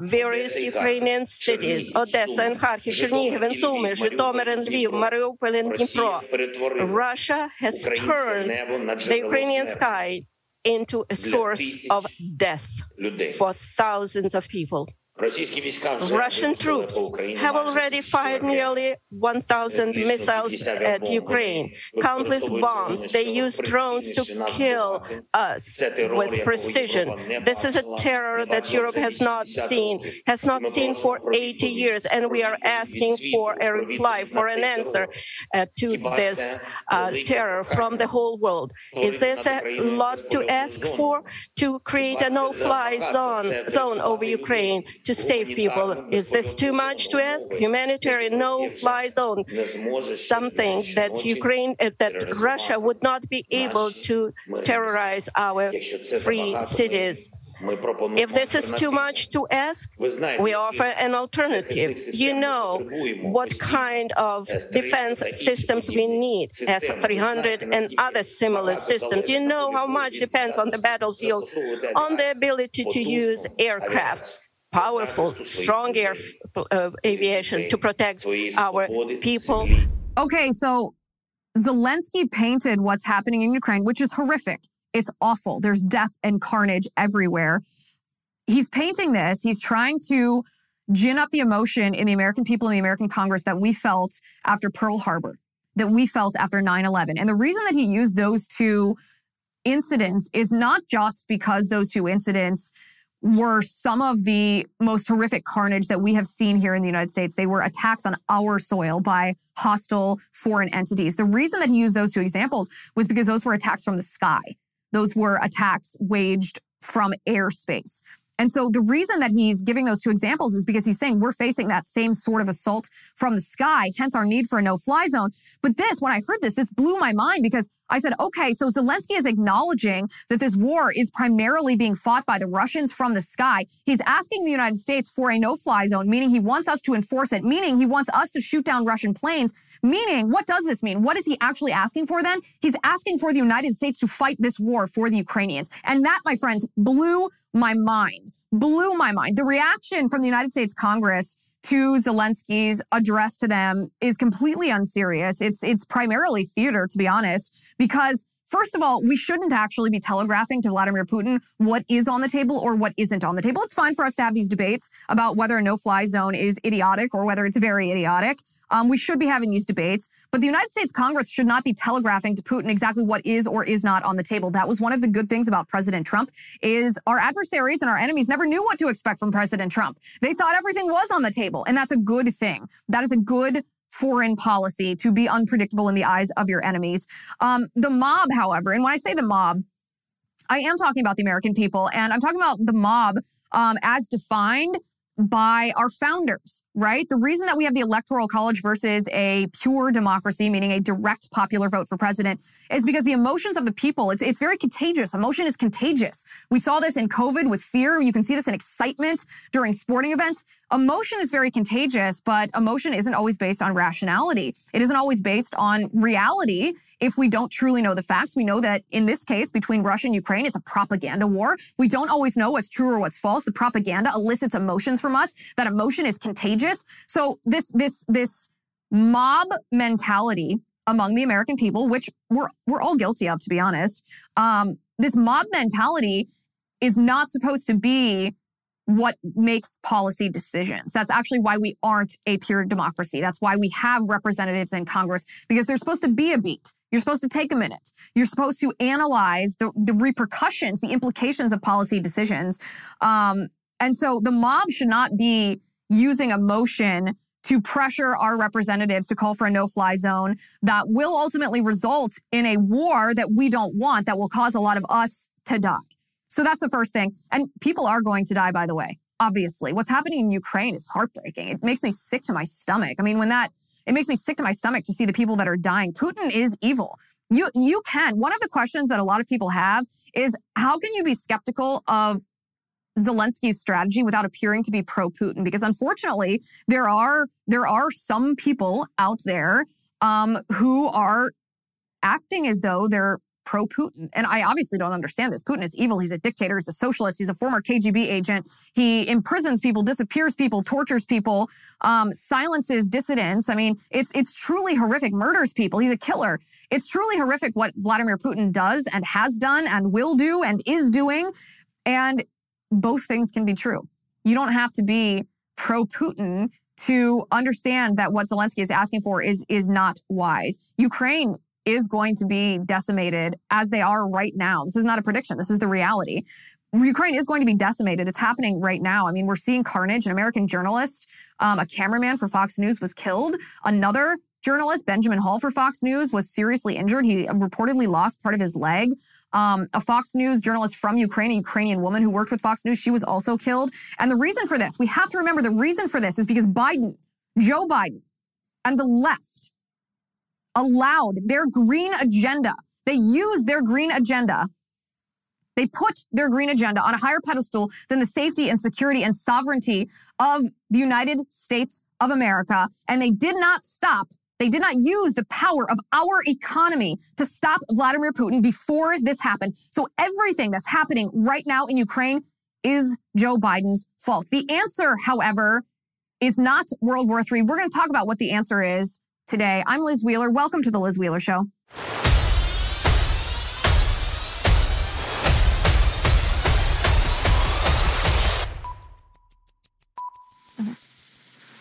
Various 0.00 0.60
Ukrainian 0.60 1.26
cities, 1.26 1.82
Odessa 1.94 2.42
and 2.48 2.58
Kharkiv, 2.58 2.94
Chernihiv 3.00 3.42
and 3.46 3.54
Sumy, 3.62 3.92
Zhytomyr 4.00 4.48
and 4.54 4.66
Lviv, 4.66 4.90
Mariupol 5.04 5.54
and 5.60 5.68
Dnipro. 5.74 6.14
Russia 7.04 7.48
has 7.58 7.88
turned 7.94 8.50
the 9.10 9.18
Ukrainian 9.26 9.68
sky 9.68 10.22
into 10.64 11.04
a 11.10 11.14
source 11.14 11.86
of 11.90 12.06
death 12.36 12.82
for 13.36 13.52
thousands 13.52 14.34
of 14.34 14.48
people. 14.48 14.88
Russian 15.20 16.54
troops 16.54 16.96
have 17.36 17.56
already 17.56 18.00
fired 18.00 18.42
nearly 18.44 18.94
1,000 19.10 19.96
missiles 19.96 20.62
at 20.62 21.10
Ukraine, 21.10 21.72
countless 22.00 22.48
bombs. 22.48 23.02
They 23.04 23.28
use 23.28 23.58
drones 23.58 24.12
to 24.12 24.22
kill 24.46 25.02
us 25.34 25.82
with 26.20 26.44
precision. 26.44 27.42
This 27.44 27.64
is 27.64 27.74
a 27.74 27.84
terror 27.96 28.46
that 28.46 28.72
Europe 28.72 28.94
has 28.94 29.20
not 29.20 29.48
seen, 29.48 30.04
has 30.26 30.46
not 30.46 30.68
seen 30.68 30.94
for 30.94 31.18
80 31.34 31.66
years, 31.66 32.06
and 32.06 32.30
we 32.30 32.44
are 32.44 32.56
asking 32.62 33.16
for 33.32 33.56
a 33.60 33.72
reply, 33.72 34.24
for 34.24 34.46
an 34.46 34.62
answer 34.62 35.08
uh, 35.54 35.66
to 35.78 35.96
this 36.14 36.54
uh, 36.92 37.10
terror 37.24 37.64
from 37.64 37.96
the 37.96 38.06
whole 38.06 38.38
world. 38.38 38.72
Is 38.94 39.18
this 39.18 39.46
a 39.46 39.60
lot 39.80 40.30
to 40.30 40.48
ask 40.48 40.80
for 40.96 41.24
to 41.56 41.80
create 41.80 42.20
a 42.20 42.30
no-fly 42.30 42.98
zone, 42.98 43.68
zone 43.68 44.00
over 44.00 44.24
Ukraine? 44.24 44.84
To 45.08 45.14
save 45.14 45.46
people. 45.62 45.88
Is 46.10 46.28
this 46.28 46.48
too 46.52 46.72
much 46.72 47.08
to 47.12 47.16
ask? 47.32 47.50
Humanitarian 47.64 48.34
no-fly 48.38 49.08
zone, 49.08 49.40
something 50.34 50.76
that 50.98 51.12
Ukraine, 51.24 51.72
uh, 51.80 51.90
that 52.02 52.14
Russia 52.48 52.76
would 52.86 53.00
not 53.10 53.20
be 53.34 53.40
able 53.64 53.90
to 54.08 54.16
terrorize 54.70 55.26
our 55.46 55.72
free 56.26 56.50
cities. 56.62 57.30
If 58.24 58.30
this 58.38 58.54
is 58.60 58.66
too 58.82 58.92
much 59.04 59.18
to 59.34 59.40
ask, 59.68 59.84
we 60.46 60.52
offer 60.54 60.90
an 61.04 61.12
alternative. 61.22 61.92
You 62.24 62.32
know 62.44 62.66
what 63.36 63.50
kind 63.58 64.12
of 64.12 64.46
defense 64.80 65.18
systems 65.32 65.84
we 65.88 66.06
need, 66.28 66.48
S-300 66.80 67.74
and 67.76 67.84
other 68.06 68.24
similar 68.42 68.76
systems. 68.76 69.28
You 69.34 69.40
know 69.52 69.72
how 69.72 69.86
much 70.00 70.14
depends 70.26 70.56
on 70.62 70.68
the 70.70 70.78
battlefield, 70.78 71.48
on 71.96 72.10
the 72.20 72.30
ability 72.30 72.84
to 72.94 73.00
use 73.00 73.40
aircraft 73.58 74.24
powerful, 74.72 75.34
strong 75.44 75.96
air 75.96 76.14
uh, 76.70 76.90
aviation 77.04 77.68
to 77.68 77.78
protect 77.78 78.26
our 78.56 78.88
people. 79.20 79.68
Okay, 80.16 80.50
so 80.52 80.94
Zelensky 81.56 82.30
painted 82.30 82.80
what's 82.80 83.06
happening 83.06 83.42
in 83.42 83.52
Ukraine, 83.52 83.84
which 83.84 84.00
is 84.00 84.12
horrific. 84.12 84.60
It's 84.92 85.10
awful. 85.20 85.60
There's 85.60 85.80
death 85.80 86.16
and 86.22 86.40
carnage 86.40 86.86
everywhere. 86.96 87.62
He's 88.46 88.68
painting 88.68 89.12
this, 89.12 89.42
he's 89.42 89.60
trying 89.60 89.98
to 90.08 90.42
gin 90.90 91.18
up 91.18 91.30
the 91.30 91.40
emotion 91.40 91.94
in 91.94 92.06
the 92.06 92.14
American 92.14 92.44
people 92.44 92.68
and 92.68 92.74
the 92.74 92.78
American 92.78 93.08
Congress 93.08 93.42
that 93.42 93.60
we 93.60 93.74
felt 93.74 94.12
after 94.46 94.70
Pearl 94.70 94.98
Harbor, 94.98 95.38
that 95.76 95.90
we 95.90 96.06
felt 96.06 96.34
after 96.38 96.62
9 96.62 96.84
11. 96.84 97.18
And 97.18 97.28
the 97.28 97.34
reason 97.34 97.62
that 97.64 97.74
he 97.74 97.84
used 97.84 98.16
those 98.16 98.46
two 98.46 98.96
incidents 99.64 100.30
is 100.32 100.50
not 100.50 100.82
just 100.88 101.26
because 101.28 101.68
those 101.68 101.90
two 101.90 102.08
incidents 102.08 102.72
were 103.22 103.62
some 103.62 104.00
of 104.00 104.24
the 104.24 104.66
most 104.80 105.08
horrific 105.08 105.44
carnage 105.44 105.88
that 105.88 106.00
we 106.00 106.14
have 106.14 106.26
seen 106.26 106.56
here 106.56 106.74
in 106.74 106.82
the 106.82 106.88
United 106.88 107.10
States. 107.10 107.34
They 107.34 107.46
were 107.46 107.62
attacks 107.62 108.06
on 108.06 108.16
our 108.28 108.58
soil 108.58 109.00
by 109.00 109.34
hostile 109.56 110.20
foreign 110.32 110.72
entities. 110.72 111.16
The 111.16 111.24
reason 111.24 111.60
that 111.60 111.68
he 111.68 111.76
used 111.76 111.94
those 111.94 112.12
two 112.12 112.20
examples 112.20 112.68
was 112.94 113.08
because 113.08 113.26
those 113.26 113.44
were 113.44 113.54
attacks 113.54 113.84
from 113.84 113.96
the 113.96 114.02
sky. 114.02 114.40
Those 114.92 115.14
were 115.16 115.38
attacks 115.42 115.96
waged 116.00 116.60
from 116.80 117.12
airspace. 117.28 118.02
And 118.38 118.50
so 118.50 118.70
the 118.70 118.80
reason 118.80 119.20
that 119.20 119.32
he's 119.32 119.62
giving 119.62 119.84
those 119.84 120.00
two 120.00 120.10
examples 120.10 120.54
is 120.54 120.64
because 120.64 120.84
he's 120.84 120.98
saying 120.98 121.20
we're 121.20 121.32
facing 121.32 121.68
that 121.68 121.86
same 121.86 122.14
sort 122.14 122.40
of 122.40 122.48
assault 122.48 122.88
from 123.16 123.34
the 123.34 123.40
sky, 123.40 123.90
hence 123.98 124.14
our 124.14 124.24
need 124.24 124.48
for 124.48 124.58
a 124.58 124.62
no 124.62 124.76
fly 124.78 125.06
zone. 125.08 125.30
But 125.62 125.76
this, 125.76 126.00
when 126.00 126.12
I 126.12 126.20
heard 126.26 126.40
this, 126.40 126.54
this 126.54 126.70
blew 126.70 126.98
my 126.98 127.12
mind 127.12 127.42
because 127.42 127.68
I 127.90 127.98
said, 127.98 128.12
okay, 128.20 128.52
so 128.52 128.68
Zelensky 128.68 129.16
is 129.16 129.26
acknowledging 129.26 130.08
that 130.28 130.40
this 130.40 130.56
war 130.56 130.92
is 130.92 131.10
primarily 131.10 131.76
being 131.76 131.94
fought 131.94 132.26
by 132.26 132.38
the 132.38 132.46
Russians 132.46 132.92
from 132.92 133.14
the 133.14 133.22
sky. 133.22 133.66
He's 133.86 134.00
asking 134.06 134.44
the 134.44 134.50
United 134.50 134.76
States 134.76 135.10
for 135.10 135.30
a 135.30 135.38
no 135.38 135.56
fly 135.56 135.86
zone, 135.86 136.08
meaning 136.08 136.30
he 136.30 136.40
wants 136.40 136.68
us 136.68 136.80
to 136.82 136.94
enforce 136.94 137.32
it, 137.32 137.42
meaning 137.44 137.78
he 137.78 137.86
wants 137.86 138.10
us 138.10 138.30
to 138.32 138.40
shoot 138.40 138.64
down 138.64 138.84
Russian 138.84 139.14
planes, 139.14 139.52
meaning 139.82 140.30
what 140.30 140.46
does 140.46 140.64
this 140.64 140.82
mean? 140.82 141.02
What 141.02 141.16
is 141.16 141.26
he 141.26 141.36
actually 141.40 141.72
asking 141.72 142.06
for 142.06 142.22
then? 142.22 142.40
He's 142.60 142.76
asking 142.84 143.18
for 143.18 143.32
the 143.32 143.38
United 143.38 143.74
States 143.74 143.98
to 144.00 144.06
fight 144.06 144.36
this 144.38 144.60
war 144.60 144.86
for 144.86 145.10
the 145.10 145.16
Ukrainians. 145.16 145.68
And 145.84 146.04
that, 146.04 146.20
my 146.24 146.36
friends, 146.36 146.66
blew 146.76 147.28
my 147.54 147.74
mind, 147.74 148.27
blew 148.52 148.94
my 148.94 149.12
mind. 149.12 149.36
The 149.36 149.44
reaction 149.44 150.08
from 150.08 150.20
the 150.20 150.26
United 150.26 150.52
States 150.52 150.74
Congress 150.74 151.36
to 151.64 151.96
Zelensky's 151.96 152.80
address 152.92 153.36
to 153.38 153.48
them 153.48 153.88
is 154.00 154.16
completely 154.16 154.70
unserious. 154.70 155.40
It's 155.40 155.62
it's 155.62 155.84
primarily 155.84 156.44
theater, 156.44 156.86
to 156.90 156.98
be 156.98 157.08
honest, 157.08 157.74
because 157.78 158.24
first 158.48 158.74
of 158.74 158.82
all, 158.82 159.02
we 159.02 159.16
shouldn't 159.16 159.52
actually 159.52 159.90
be 159.90 160.00
telegraphing 160.00 160.62
to 160.62 160.70
Vladimir 160.70 161.04
Putin 161.04 161.40
what 161.58 161.84
is 161.88 162.08
on 162.08 162.20
the 162.20 162.28
table 162.28 162.58
or 162.58 162.74
what 162.74 162.92
isn't 162.96 163.24
on 163.24 163.36
the 163.36 163.42
table. 163.42 163.62
It's 163.62 163.74
fine 163.74 163.94
for 163.94 164.04
us 164.04 164.14
to 164.16 164.22
have 164.22 164.34
these 164.34 164.48
debates 164.48 164.90
about 165.08 165.36
whether 165.36 165.56
a 165.58 165.62
no-fly 165.62 166.06
zone 166.06 166.34
is 166.34 166.58
idiotic 166.64 167.14
or 167.14 167.24
whether 167.24 167.46
it's 167.46 167.56
very 167.56 167.90
idiotic. 167.90 168.40
Um, 168.70 168.88
we 168.88 168.98
should 168.98 169.18
be 169.18 169.26
having 169.26 169.50
these 169.50 169.64
debates, 169.64 170.08
but 170.30 170.40
the 170.40 170.46
United 170.46 170.70
States 170.72 170.92
Congress 170.92 171.30
should 171.30 171.46
not 171.46 171.64
be 171.64 171.72
telegraphing 171.72 172.36
to 172.36 172.42
Putin 172.42 172.68
exactly 172.68 173.04
what 173.04 173.24
is 173.24 173.46
or 173.46 173.64
is 173.64 173.82
not 173.82 174.02
on 174.02 174.16
the 174.16 174.22
table. 174.22 174.50
That 174.50 174.68
was 174.68 174.80
one 174.80 174.92
of 174.92 175.00
the 175.00 175.08
good 175.08 175.28
things 175.28 175.48
about 175.48 175.68
President 175.68 176.06
Trump 176.06 176.30
is 176.60 176.98
our 177.06 177.18
adversaries 177.18 177.82
and 177.82 177.90
our 177.90 177.96
enemies 177.96 178.28
never 178.28 178.46
knew 178.46 178.62
what 178.62 178.78
to 178.78 178.88
expect 178.88 179.18
from 179.18 179.32
President 179.32 179.72
Trump. 179.72 179.98
They 180.20 180.34
thought 180.34 180.54
everything 180.54 180.86
was 180.86 181.10
on 181.10 181.22
the 181.22 181.30
table, 181.30 181.64
and 181.66 181.76
that's 181.76 181.92
a 181.92 181.96
good 181.96 182.34
thing. 182.34 182.68
That 182.88 183.04
is 183.04 183.12
a 183.12 183.16
good 183.16 183.64
foreign 183.90 184.36
policy 184.36 184.94
to 184.96 185.12
be 185.12 185.28
unpredictable 185.28 185.88
in 185.88 185.94
the 185.94 186.04
eyes 186.04 186.30
of 186.32 186.48
your 186.48 186.64
enemies. 186.64 187.06
Um, 187.40 187.68
the 187.74 187.90
mob, 187.90 188.28
however, 188.32 188.72
and 188.72 188.82
when 188.82 188.92
I 188.92 188.96
say 188.96 189.14
the 189.14 189.22
mob, 189.22 189.62
I 190.50 190.60
am 190.60 190.76
talking 190.76 191.02
about 191.02 191.16
the 191.16 191.22
American 191.22 191.54
people, 191.54 191.90
and 191.92 192.12
I'm 192.12 192.20
talking 192.20 192.40
about 192.40 192.58
the 192.60 192.72
mob 192.72 193.16
um, 193.52 193.76
as 193.82 194.08
defined 194.08 194.78
by 195.18 195.72
our 195.76 195.90
founders, 195.90 196.62
right? 196.74 197.08
The 197.08 197.16
reason 197.16 197.46
that 197.46 197.56
we 197.56 197.64
have 197.64 197.74
the 197.74 197.80
electoral 197.80 198.28
college 198.28 198.62
versus 198.62 199.08
a 199.12 199.48
pure 199.60 199.90
democracy, 199.90 200.48
meaning 200.48 200.72
a 200.72 200.80
direct 200.80 201.30
popular 201.32 201.68
vote 201.68 201.88
for 201.88 201.96
president, 201.96 202.40
is 202.70 202.84
because 202.84 203.04
the 203.04 203.12
emotions 203.12 203.56
of 203.56 203.64
the 203.64 203.72
people, 203.72 204.10
it's, 204.12 204.22
it's 204.22 204.38
very 204.38 204.56
contagious. 204.56 205.14
Emotion 205.14 205.46
is 205.46 205.56
contagious. 205.56 206.24
We 206.50 206.60
saw 206.60 206.78
this 206.78 206.96
in 206.96 207.08
COVID 207.08 207.50
with 207.50 207.62
fear. 207.62 208.00
You 208.00 208.12
can 208.12 208.22
see 208.22 208.36
this 208.36 208.46
in 208.46 208.54
excitement 208.54 209.24
during 209.52 209.72
sporting 209.72 210.12
events. 210.12 210.44
Emotion 210.72 211.18
is 211.20 211.30
very 211.30 211.50
contagious, 211.50 212.20
but 212.20 212.50
emotion 212.54 212.94
isn't 212.94 213.14
always 213.14 213.36
based 213.36 213.60
on 213.60 213.74
rationality. 213.74 214.54
It 214.72 214.82
isn't 214.82 214.96
always 214.96 215.20
based 215.20 215.54
on 215.56 215.90
reality 215.92 216.74
if 217.00 217.16
we 217.16 217.28
don't 217.28 217.50
truly 217.50 217.82
know 217.82 217.94
the 217.94 218.02
facts. 218.02 218.34
We 218.34 218.44
know 218.44 218.60
that 218.60 218.82
in 218.90 219.06
this 219.06 219.24
case, 219.24 219.50
between 219.50 219.82
Russia 219.82 220.08
and 220.08 220.14
Ukraine, 220.14 220.46
it's 220.46 220.56
a 220.56 220.60
propaganda 220.60 221.26
war. 221.26 221.56
We 221.78 221.88
don't 221.88 222.10
always 222.10 222.36
know 222.36 222.50
what's 222.50 222.68
true 222.68 222.90
or 222.90 222.98
what's 222.98 223.18
false. 223.18 223.44
The 223.44 223.52
propaganda 223.52 224.10
elicits 224.14 224.54
emotions 224.54 225.00
from 225.00 225.14
us. 225.14 225.32
That 225.56 225.66
emotion 225.66 226.06
is 226.06 226.18
contagious. 226.18 226.84
So 227.06 227.38
this, 227.44 227.70
this, 227.74 228.04
this 228.08 228.50
mob 228.90 229.48
mentality 229.70 230.58
among 230.86 231.14
the 231.14 231.22
American 231.22 231.56
people, 231.56 231.88
which 231.88 232.08
we're, 232.30 232.48
we're 232.66 232.80
all 232.80 232.96
guilty 232.96 233.28
of, 233.28 233.40
to 233.40 233.50
be 233.50 233.60
honest, 233.60 234.04
um, 234.36 234.78
this 234.98 235.14
mob 235.14 235.46
mentality 235.52 236.28
is 236.80 236.96
not 236.96 237.28
supposed 237.28 237.66
to 237.66 237.74
be 237.74 238.34
what 238.86 239.16
makes 239.34 239.78
policy 239.82 240.30
decisions. 240.30 240.92
That's 240.92 241.10
actually 241.10 241.40
why 241.40 241.58
we 241.58 241.76
aren't 241.82 242.16
a 242.24 242.38
pure 242.38 242.64
democracy. 242.64 243.20
That's 243.20 243.38
why 243.38 243.56
we 243.56 243.68
have 243.76 244.02
representatives 244.08 244.72
in 244.72 244.86
Congress 244.86 245.26
because 245.46 245.66
there's 245.66 245.80
supposed 245.80 246.00
to 246.02 246.08
be 246.08 246.32
a 246.32 246.38
beat. 246.38 246.72
You're 246.90 247.00
supposed 247.00 247.22
to 247.22 247.28
take 247.28 247.52
a 247.52 247.56
minute. 247.56 247.92
You're 248.14 248.26
supposed 248.26 248.60
to 248.60 248.72
analyze 248.80 249.56
the, 249.58 249.70
the 249.76 249.92
repercussions, 249.92 250.80
the 250.80 250.88
implications 250.88 251.52
of 251.52 251.60
policy 251.60 252.00
decisions. 252.00 252.58
Um, 253.00 253.48
and 253.80 253.96
so 253.96 254.20
the 254.22 254.32
mob 254.32 254.70
should 254.70 254.88
not 254.88 255.16
be 255.16 255.60
using 255.88 256.30
emotion 256.30 257.16
to 257.44 257.60
pressure 257.60 258.16
our 258.16 258.36
representatives 258.36 259.06
to 259.06 259.14
call 259.14 259.34
for 259.34 259.46
a 259.46 259.50
no 259.50 259.66
fly 259.68 259.94
zone 259.94 260.36
that 260.62 260.84
will 260.88 261.14
ultimately 261.14 261.60
result 261.60 262.12
in 262.32 262.44
a 262.44 262.56
war 262.56 263.14
that 263.14 263.32
we 263.32 263.48
don't 263.48 263.76
want, 263.76 264.06
that 264.06 264.18
will 264.18 264.28
cause 264.28 264.54
a 264.54 264.60
lot 264.60 264.76
of 264.76 264.84
us 264.88 265.30
to 265.46 265.58
die. 265.58 265.76
So 266.28 266.44
that's 266.44 266.60
the 266.60 266.68
first 266.68 266.92
thing. 266.92 267.12
And 267.32 267.48
people 267.60 267.86
are 267.86 268.02
going 268.02 268.26
to 268.26 268.34
die, 268.34 268.50
by 268.50 268.66
the 268.66 268.74
way. 268.74 268.98
Obviously, 269.20 269.72
what's 269.72 269.90
happening 269.90 270.20
in 270.20 270.30
Ukraine 270.30 270.74
is 270.74 270.86
heartbreaking. 270.86 271.48
It 271.48 271.64
makes 271.64 271.82
me 271.82 271.90
sick 271.90 272.22
to 272.24 272.32
my 272.32 272.44
stomach. 272.44 272.96
I 272.98 273.02
mean, 273.02 273.18
when 273.18 273.30
that, 273.30 273.50
it 273.88 273.94
makes 273.94 274.06
me 274.06 274.14
sick 274.14 274.36
to 274.36 274.42
my 274.42 274.52
stomach 274.52 274.84
to 274.84 274.92
see 274.92 275.06
the 275.06 275.12
people 275.12 275.36
that 275.36 275.48
are 275.48 275.56
dying. 275.56 275.92
Putin 275.92 276.30
is 276.30 276.54
evil. 276.60 276.98
You, 277.30 277.50
you 277.54 277.82
can. 277.86 278.18
One 278.18 278.32
of 278.32 278.40
the 278.40 278.48
questions 278.48 278.90
that 278.90 279.00
a 279.00 279.04
lot 279.04 279.20
of 279.20 279.26
people 279.26 279.48
have 279.48 279.86
is 280.14 280.36
how 280.56 280.78
can 280.78 280.92
you 280.94 281.02
be 281.02 281.14
skeptical 281.14 281.82
of 281.88 282.20
Zelensky's 282.98 283.60
strategy 283.60 284.02
without 284.02 284.24
appearing 284.24 284.62
to 284.64 284.70
be 284.70 284.82
pro-Putin? 284.82 285.42
Because 285.42 285.62
unfortunately, 285.62 286.42
there 286.68 286.88
are 286.88 287.28
there 287.46 287.66
are 287.66 287.90
some 287.90 288.36
people 288.36 288.86
out 288.98 289.20
there 289.24 289.64
um, 290.00 290.40
who 290.52 290.88
are 290.88 291.32
acting 292.02 292.46
as 292.46 292.60
though 292.60 292.88
they're 292.88 293.18
pro 293.48 293.66
Putin. 293.66 294.10
And 294.12 294.26
I 294.26 294.42
obviously 294.42 294.76
don't 294.76 294.92
understand 294.92 295.32
this. 295.32 295.42
Putin 295.42 295.62
is 295.62 295.74
evil. 295.74 295.98
He's 295.98 296.12
a 296.12 296.18
dictator. 296.18 296.58
He's 296.58 296.68
a 296.68 296.72
socialist. 296.72 297.16
He's 297.16 297.30
a 297.30 297.34
former 297.34 297.62
KGB 297.62 297.96
agent. 297.96 298.46
He 298.74 299.08
imprisons 299.08 299.60
people, 299.60 299.82
disappears 299.82 300.34
people, 300.34 300.62
tortures 300.62 301.06
people, 301.06 301.48
um, 301.80 302.12
silences 302.12 302.90
dissidents. 302.90 303.48
I 303.48 303.54
mean, 303.54 303.76
it's 303.90 304.12
it's 304.14 304.34
truly 304.34 304.74
horrific. 304.74 305.14
Murders 305.14 305.54
people. 305.54 305.78
He's 305.78 305.90
a 305.90 305.96
killer. 305.96 306.40
It's 306.70 306.88
truly 306.88 307.16
horrific 307.16 307.56
what 307.56 307.72
Vladimir 307.74 308.18
Putin 308.18 308.52
does 308.52 308.86
and 308.92 309.02
has 309.06 309.38
done 309.38 309.66
and 309.66 309.92
will 309.92 310.14
do 310.14 310.42
and 310.42 310.62
is 310.66 310.90
doing. 310.90 311.30
And 311.86 312.24
both 312.70 313.04
things 313.04 313.30
can 313.30 313.46
be 313.46 313.54
true. 313.54 313.88
You 314.24 314.34
don't 314.34 314.52
have 314.52 314.74
to 314.74 314.82
be 314.82 315.24
pro 315.56 315.86
Putin 315.86 316.50
to 316.80 317.26
understand 317.32 317.96
that 317.96 318.12
what 318.12 318.26
Zelensky 318.28 318.58
is 318.58 318.70
asking 318.70 319.00
for 319.00 319.22
is 319.22 319.42
is 319.48 319.68
not 319.70 320.00
wise. 320.10 320.58
Ukraine 320.76 321.36
is 321.68 321.86
going 321.86 322.16
to 322.16 322.26
be 322.26 322.58
decimated 322.58 323.36
as 323.50 323.70
they 323.70 323.80
are 323.80 324.08
right 324.08 324.32
now. 324.34 324.64
This 324.64 324.76
is 324.76 324.84
not 324.84 324.98
a 324.98 325.02
prediction. 325.02 325.36
This 325.36 325.50
is 325.50 325.58
the 325.58 325.68
reality. 325.68 326.22
Ukraine 326.72 327.14
is 327.14 327.24
going 327.24 327.40
to 327.40 327.46
be 327.46 327.54
decimated. 327.54 328.08
It's 328.08 328.18
happening 328.18 328.60
right 328.60 328.82
now. 328.82 329.06
I 329.06 329.12
mean, 329.12 329.26
we're 329.26 329.36
seeing 329.36 329.64
carnage. 329.64 330.04
An 330.06 330.12
American 330.12 330.46
journalist, 330.46 331.08
um, 331.40 331.58
a 331.58 331.66
cameraman 331.66 332.18
for 332.18 332.28
Fox 332.28 332.58
News, 332.58 332.80
was 332.80 332.92
killed. 332.92 333.36
Another 333.64 334.18
journalist, 334.42 334.84
Benjamin 334.84 335.18
Hall 335.18 335.40
for 335.40 335.50
Fox 335.50 335.82
News, 335.82 336.12
was 336.12 336.30
seriously 336.30 336.76
injured. 336.76 337.06
He 337.06 337.26
reportedly 337.26 337.88
lost 337.88 338.22
part 338.22 338.34
of 338.34 338.40
his 338.40 338.54
leg. 338.54 338.92
Um, 339.32 339.68
a 339.72 339.80
Fox 339.80 340.14
News 340.14 340.40
journalist 340.40 340.76
from 340.76 340.96
Ukraine, 340.98 341.30
a 341.30 341.34
Ukrainian 341.34 341.80
woman 341.80 342.02
who 342.02 342.10
worked 342.10 342.30
with 342.30 342.40
Fox 342.40 342.64
News, 342.64 342.78
she 342.78 342.90
was 342.90 343.02
also 343.02 343.36
killed. 343.36 343.70
And 343.98 344.10
the 344.10 344.16
reason 344.16 344.46
for 344.46 344.58
this, 344.58 344.78
we 344.78 344.86
have 344.86 345.08
to 345.10 345.18
remember 345.18 345.42
the 345.42 345.50
reason 345.50 345.88
for 345.88 346.00
this 346.00 346.18
is 346.18 346.26
because 346.26 346.46
Biden, 346.46 346.96
Joe 347.38 347.66
Biden, 347.66 348.02
and 348.64 348.78
the 348.78 348.84
left 348.84 349.52
allowed 350.54 351.14
their 351.24 351.46
green 351.46 351.92
agenda. 351.94 352.54
They 352.86 352.94
used 352.94 353.46
their 353.46 353.62
green 353.62 353.90
agenda. 353.90 354.46
They 355.56 355.66
put 355.66 356.06
their 356.12 356.28
green 356.28 356.50
agenda 356.50 356.80
on 356.80 356.94
a 356.94 356.98
higher 356.98 357.18
pedestal 357.24 357.70
than 357.88 357.98
the 357.98 358.06
safety 358.06 358.48
and 358.48 358.60
security 358.60 359.02
and 359.02 359.14
sovereignty 359.14 359.90
of 360.20 360.42
the 360.70 360.78
United 360.78 361.32
States 361.32 361.82
of 362.00 362.10
America. 362.10 362.68
And 362.86 363.02
they 363.02 363.10
did 363.10 363.34
not 363.36 363.64
stop. 363.64 364.08
They 364.38 364.48
did 364.48 364.60
not 364.60 364.76
use 364.76 365.14
the 365.14 365.24
power 365.24 365.68
of 365.68 365.80
our 365.92 366.22
economy 366.26 366.96
to 367.16 367.26
stop 367.26 367.60
Vladimir 367.72 368.12
Putin 368.12 368.40
before 368.40 369.00
this 369.00 369.20
happened. 369.20 369.56
So 369.72 369.88
everything 369.98 370.52
that's 370.52 370.68
happening 370.68 371.10
right 371.12 371.42
now 371.44 371.66
in 371.66 371.76
Ukraine 371.76 372.22
is 372.62 372.96
Joe 373.16 373.36
Biden's 373.36 373.88
fault. 373.98 374.28
The 374.30 374.48
answer, 374.48 374.96
however, 375.06 375.64
is 376.20 376.38
not 376.38 376.66
World 376.80 377.08
War 377.08 377.20
III. 377.20 377.42
We're 377.42 377.58
going 377.58 377.68
to 377.68 377.76
talk 377.76 377.88
about 377.88 378.06
what 378.06 378.18
the 378.18 378.30
answer 378.30 378.62
is 378.62 379.00
today. 379.28 379.62
I'm 379.66 379.82
Liz 379.82 380.02
Wheeler. 380.02 380.30
Welcome 380.30 380.62
to 380.62 380.70
The 380.70 380.80
Liz 380.80 380.98
Wheeler 380.98 381.20
Show. 381.20 381.44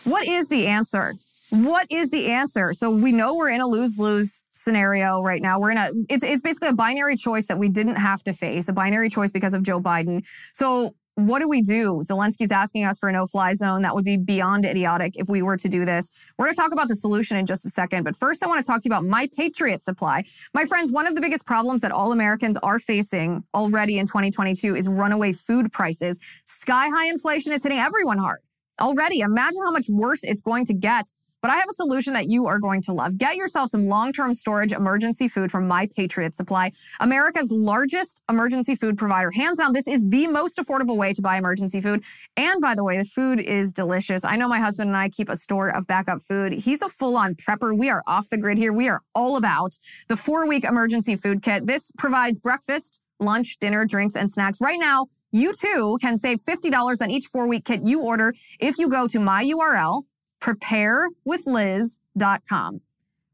What 0.05 0.25
is 0.25 0.47
the 0.47 0.67
answer? 0.67 1.13
What 1.49 1.87
is 1.91 2.09
the 2.09 2.27
answer? 2.27 2.71
So 2.71 2.89
we 2.89 3.11
know 3.11 3.35
we're 3.35 3.49
in 3.49 3.59
a 3.59 3.67
lose-lose 3.67 4.41
scenario 4.53 5.21
right 5.21 5.41
now. 5.41 5.59
We're 5.59 5.71
in 5.71 5.77
a 5.77 5.91
it's 6.09 6.23
it's 6.23 6.41
basically 6.41 6.69
a 6.69 6.73
binary 6.73 7.17
choice 7.17 7.47
that 7.47 7.59
we 7.59 7.67
didn't 7.67 7.95
have 7.95 8.23
to 8.23 8.33
face, 8.33 8.69
a 8.69 8.73
binary 8.73 9.09
choice 9.09 9.31
because 9.31 9.53
of 9.53 9.63
Joe 9.63 9.81
Biden. 9.81 10.23
So 10.53 10.95
what 11.17 11.39
do 11.39 11.49
we 11.49 11.63
do? 11.63 12.03
Zelensky's 12.03 12.51
asking 12.51 12.85
us 12.85 12.99
for 12.99 13.09
a 13.09 13.11
no 13.11 13.25
fly 13.25 13.55
zone. 13.55 13.81
That 13.81 13.95
would 13.95 14.05
be 14.05 14.17
beyond 14.17 14.67
idiotic 14.67 15.17
if 15.17 15.27
we 15.27 15.41
were 15.41 15.57
to 15.57 15.67
do 15.67 15.83
this. 15.83 16.11
We're 16.37 16.45
going 16.45 16.53
to 16.53 16.61
talk 16.61 16.71
about 16.71 16.89
the 16.89 16.95
solution 16.95 17.37
in 17.37 17.47
just 17.47 17.65
a 17.65 17.69
second. 17.69 18.03
But 18.03 18.15
first, 18.15 18.43
I 18.43 18.47
want 18.47 18.63
to 18.63 18.71
talk 18.71 18.83
to 18.83 18.87
you 18.87 18.93
about 18.93 19.03
My 19.03 19.27
Patriot 19.35 19.81
Supply. 19.81 20.23
My 20.53 20.65
friends, 20.65 20.91
one 20.91 21.07
of 21.07 21.15
the 21.15 21.21
biggest 21.21 21.43
problems 21.43 21.81
that 21.81 21.91
all 21.91 22.11
Americans 22.11 22.55
are 22.57 22.77
facing 22.77 23.43
already 23.55 23.97
in 23.97 24.05
2022 24.05 24.75
is 24.75 24.87
runaway 24.87 25.33
food 25.33 25.71
prices. 25.71 26.19
Sky 26.45 26.87
high 26.87 27.07
inflation 27.07 27.51
is 27.51 27.63
hitting 27.63 27.79
everyone 27.79 28.19
hard 28.19 28.41
already. 28.79 29.21
Imagine 29.21 29.61
how 29.63 29.71
much 29.71 29.87
worse 29.89 30.23
it's 30.23 30.41
going 30.41 30.65
to 30.65 30.73
get 30.75 31.07
but 31.47 31.53
I 31.53 31.59
have 31.59 31.69
a 31.69 31.75
solution 31.75 32.11
that 32.11 32.29
you 32.29 32.47
are 32.47 32.59
going 32.59 32.81
to 32.81 32.91
love. 32.91 33.17
Get 33.17 33.37
yourself 33.37 33.69
some 33.69 33.87
long-term 33.87 34.33
storage 34.33 34.73
emergency 34.73 35.29
food 35.29 35.49
from 35.49 35.65
My 35.65 35.87
Patriot 35.95 36.35
Supply, 36.35 36.71
America's 36.99 37.49
largest 37.51 38.21
emergency 38.29 38.75
food 38.75 38.97
provider. 38.97 39.31
Hands 39.31 39.57
down, 39.57 39.71
this 39.71 39.87
is 39.87 40.03
the 40.05 40.27
most 40.27 40.57
affordable 40.57 40.97
way 40.97 41.13
to 41.13 41.21
buy 41.21 41.37
emergency 41.37 41.79
food. 41.79 42.03
And 42.35 42.59
by 42.59 42.75
the 42.75 42.83
way, 42.83 42.97
the 42.97 43.05
food 43.05 43.39
is 43.39 43.71
delicious. 43.71 44.25
I 44.25 44.35
know 44.35 44.49
my 44.49 44.59
husband 44.59 44.89
and 44.89 44.97
I 44.97 45.07
keep 45.07 45.29
a 45.29 45.37
store 45.37 45.69
of 45.69 45.87
backup 45.87 46.19
food. 46.19 46.51
He's 46.51 46.81
a 46.81 46.89
full-on 46.89 47.35
prepper. 47.35 47.73
We 47.77 47.89
are 47.89 48.03
off 48.05 48.27
the 48.29 48.37
grid 48.37 48.57
here. 48.57 48.73
We 48.73 48.89
are 48.89 48.99
all 49.15 49.37
about 49.37 49.71
the 50.09 50.17
four-week 50.17 50.65
emergency 50.65 51.15
food 51.15 51.41
kit. 51.41 51.65
This 51.65 51.91
provides 51.97 52.41
breakfast, 52.41 52.99
lunch, 53.21 53.55
dinner, 53.61 53.85
drinks, 53.85 54.17
and 54.17 54.29
snacks. 54.29 54.59
Right 54.59 54.79
now, 54.79 55.05
you 55.31 55.53
too 55.53 55.97
can 56.01 56.17
save 56.17 56.39
$50 56.41 57.01
on 57.01 57.09
each 57.09 57.27
four 57.31 57.47
week 57.47 57.63
kit 57.63 57.83
you 57.85 58.01
order 58.01 58.33
if 58.59 58.77
you 58.77 58.89
go 58.89 59.07
to 59.07 59.19
my 59.19 59.45
URL, 59.45 60.03
preparewithliz.com. 60.41 62.81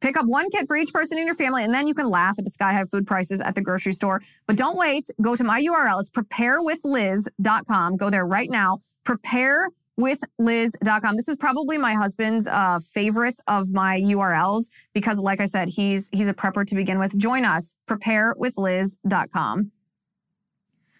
Pick 0.03 0.17
up 0.17 0.25
one 0.25 0.49
kit 0.49 0.67
for 0.67 0.75
each 0.75 0.91
person 0.91 1.17
in 1.17 1.25
your 1.25 1.33
family, 1.33 1.63
and 1.63 1.73
then 1.73 1.87
you 1.87 1.93
can 1.93 2.09
laugh 2.09 2.37
at 2.37 2.43
the 2.43 2.51
sky 2.51 2.73
high 2.73 2.83
food 2.83 3.07
prices 3.07 3.39
at 3.39 3.55
the 3.55 3.61
grocery 3.61 3.93
store. 3.93 4.21
But 4.47 4.57
don't 4.57 4.77
wait. 4.77 5.05
Go 5.21 5.37
to 5.37 5.45
my 5.45 5.61
URL. 5.61 6.01
It's 6.01 6.09
preparewithliz.com. 6.09 7.95
Go 7.95 8.09
there 8.09 8.25
right 8.25 8.49
now. 8.49 8.79
Preparewithliz.com. 9.05 11.15
This 11.15 11.29
is 11.29 11.37
probably 11.37 11.77
my 11.77 11.93
husband's 11.93 12.47
uh, 12.47 12.79
favorite 12.79 13.37
of 13.47 13.71
my 13.71 14.01
URLs 14.01 14.65
because, 14.93 15.19
like 15.19 15.39
I 15.39 15.45
said, 15.45 15.69
he's 15.69 16.09
he's 16.11 16.27
a 16.27 16.33
prepper 16.33 16.67
to 16.67 16.75
begin 16.75 16.99
with. 16.99 17.17
Join 17.17 17.45
us. 17.45 17.75
Preparewithliz.com. 17.87 19.71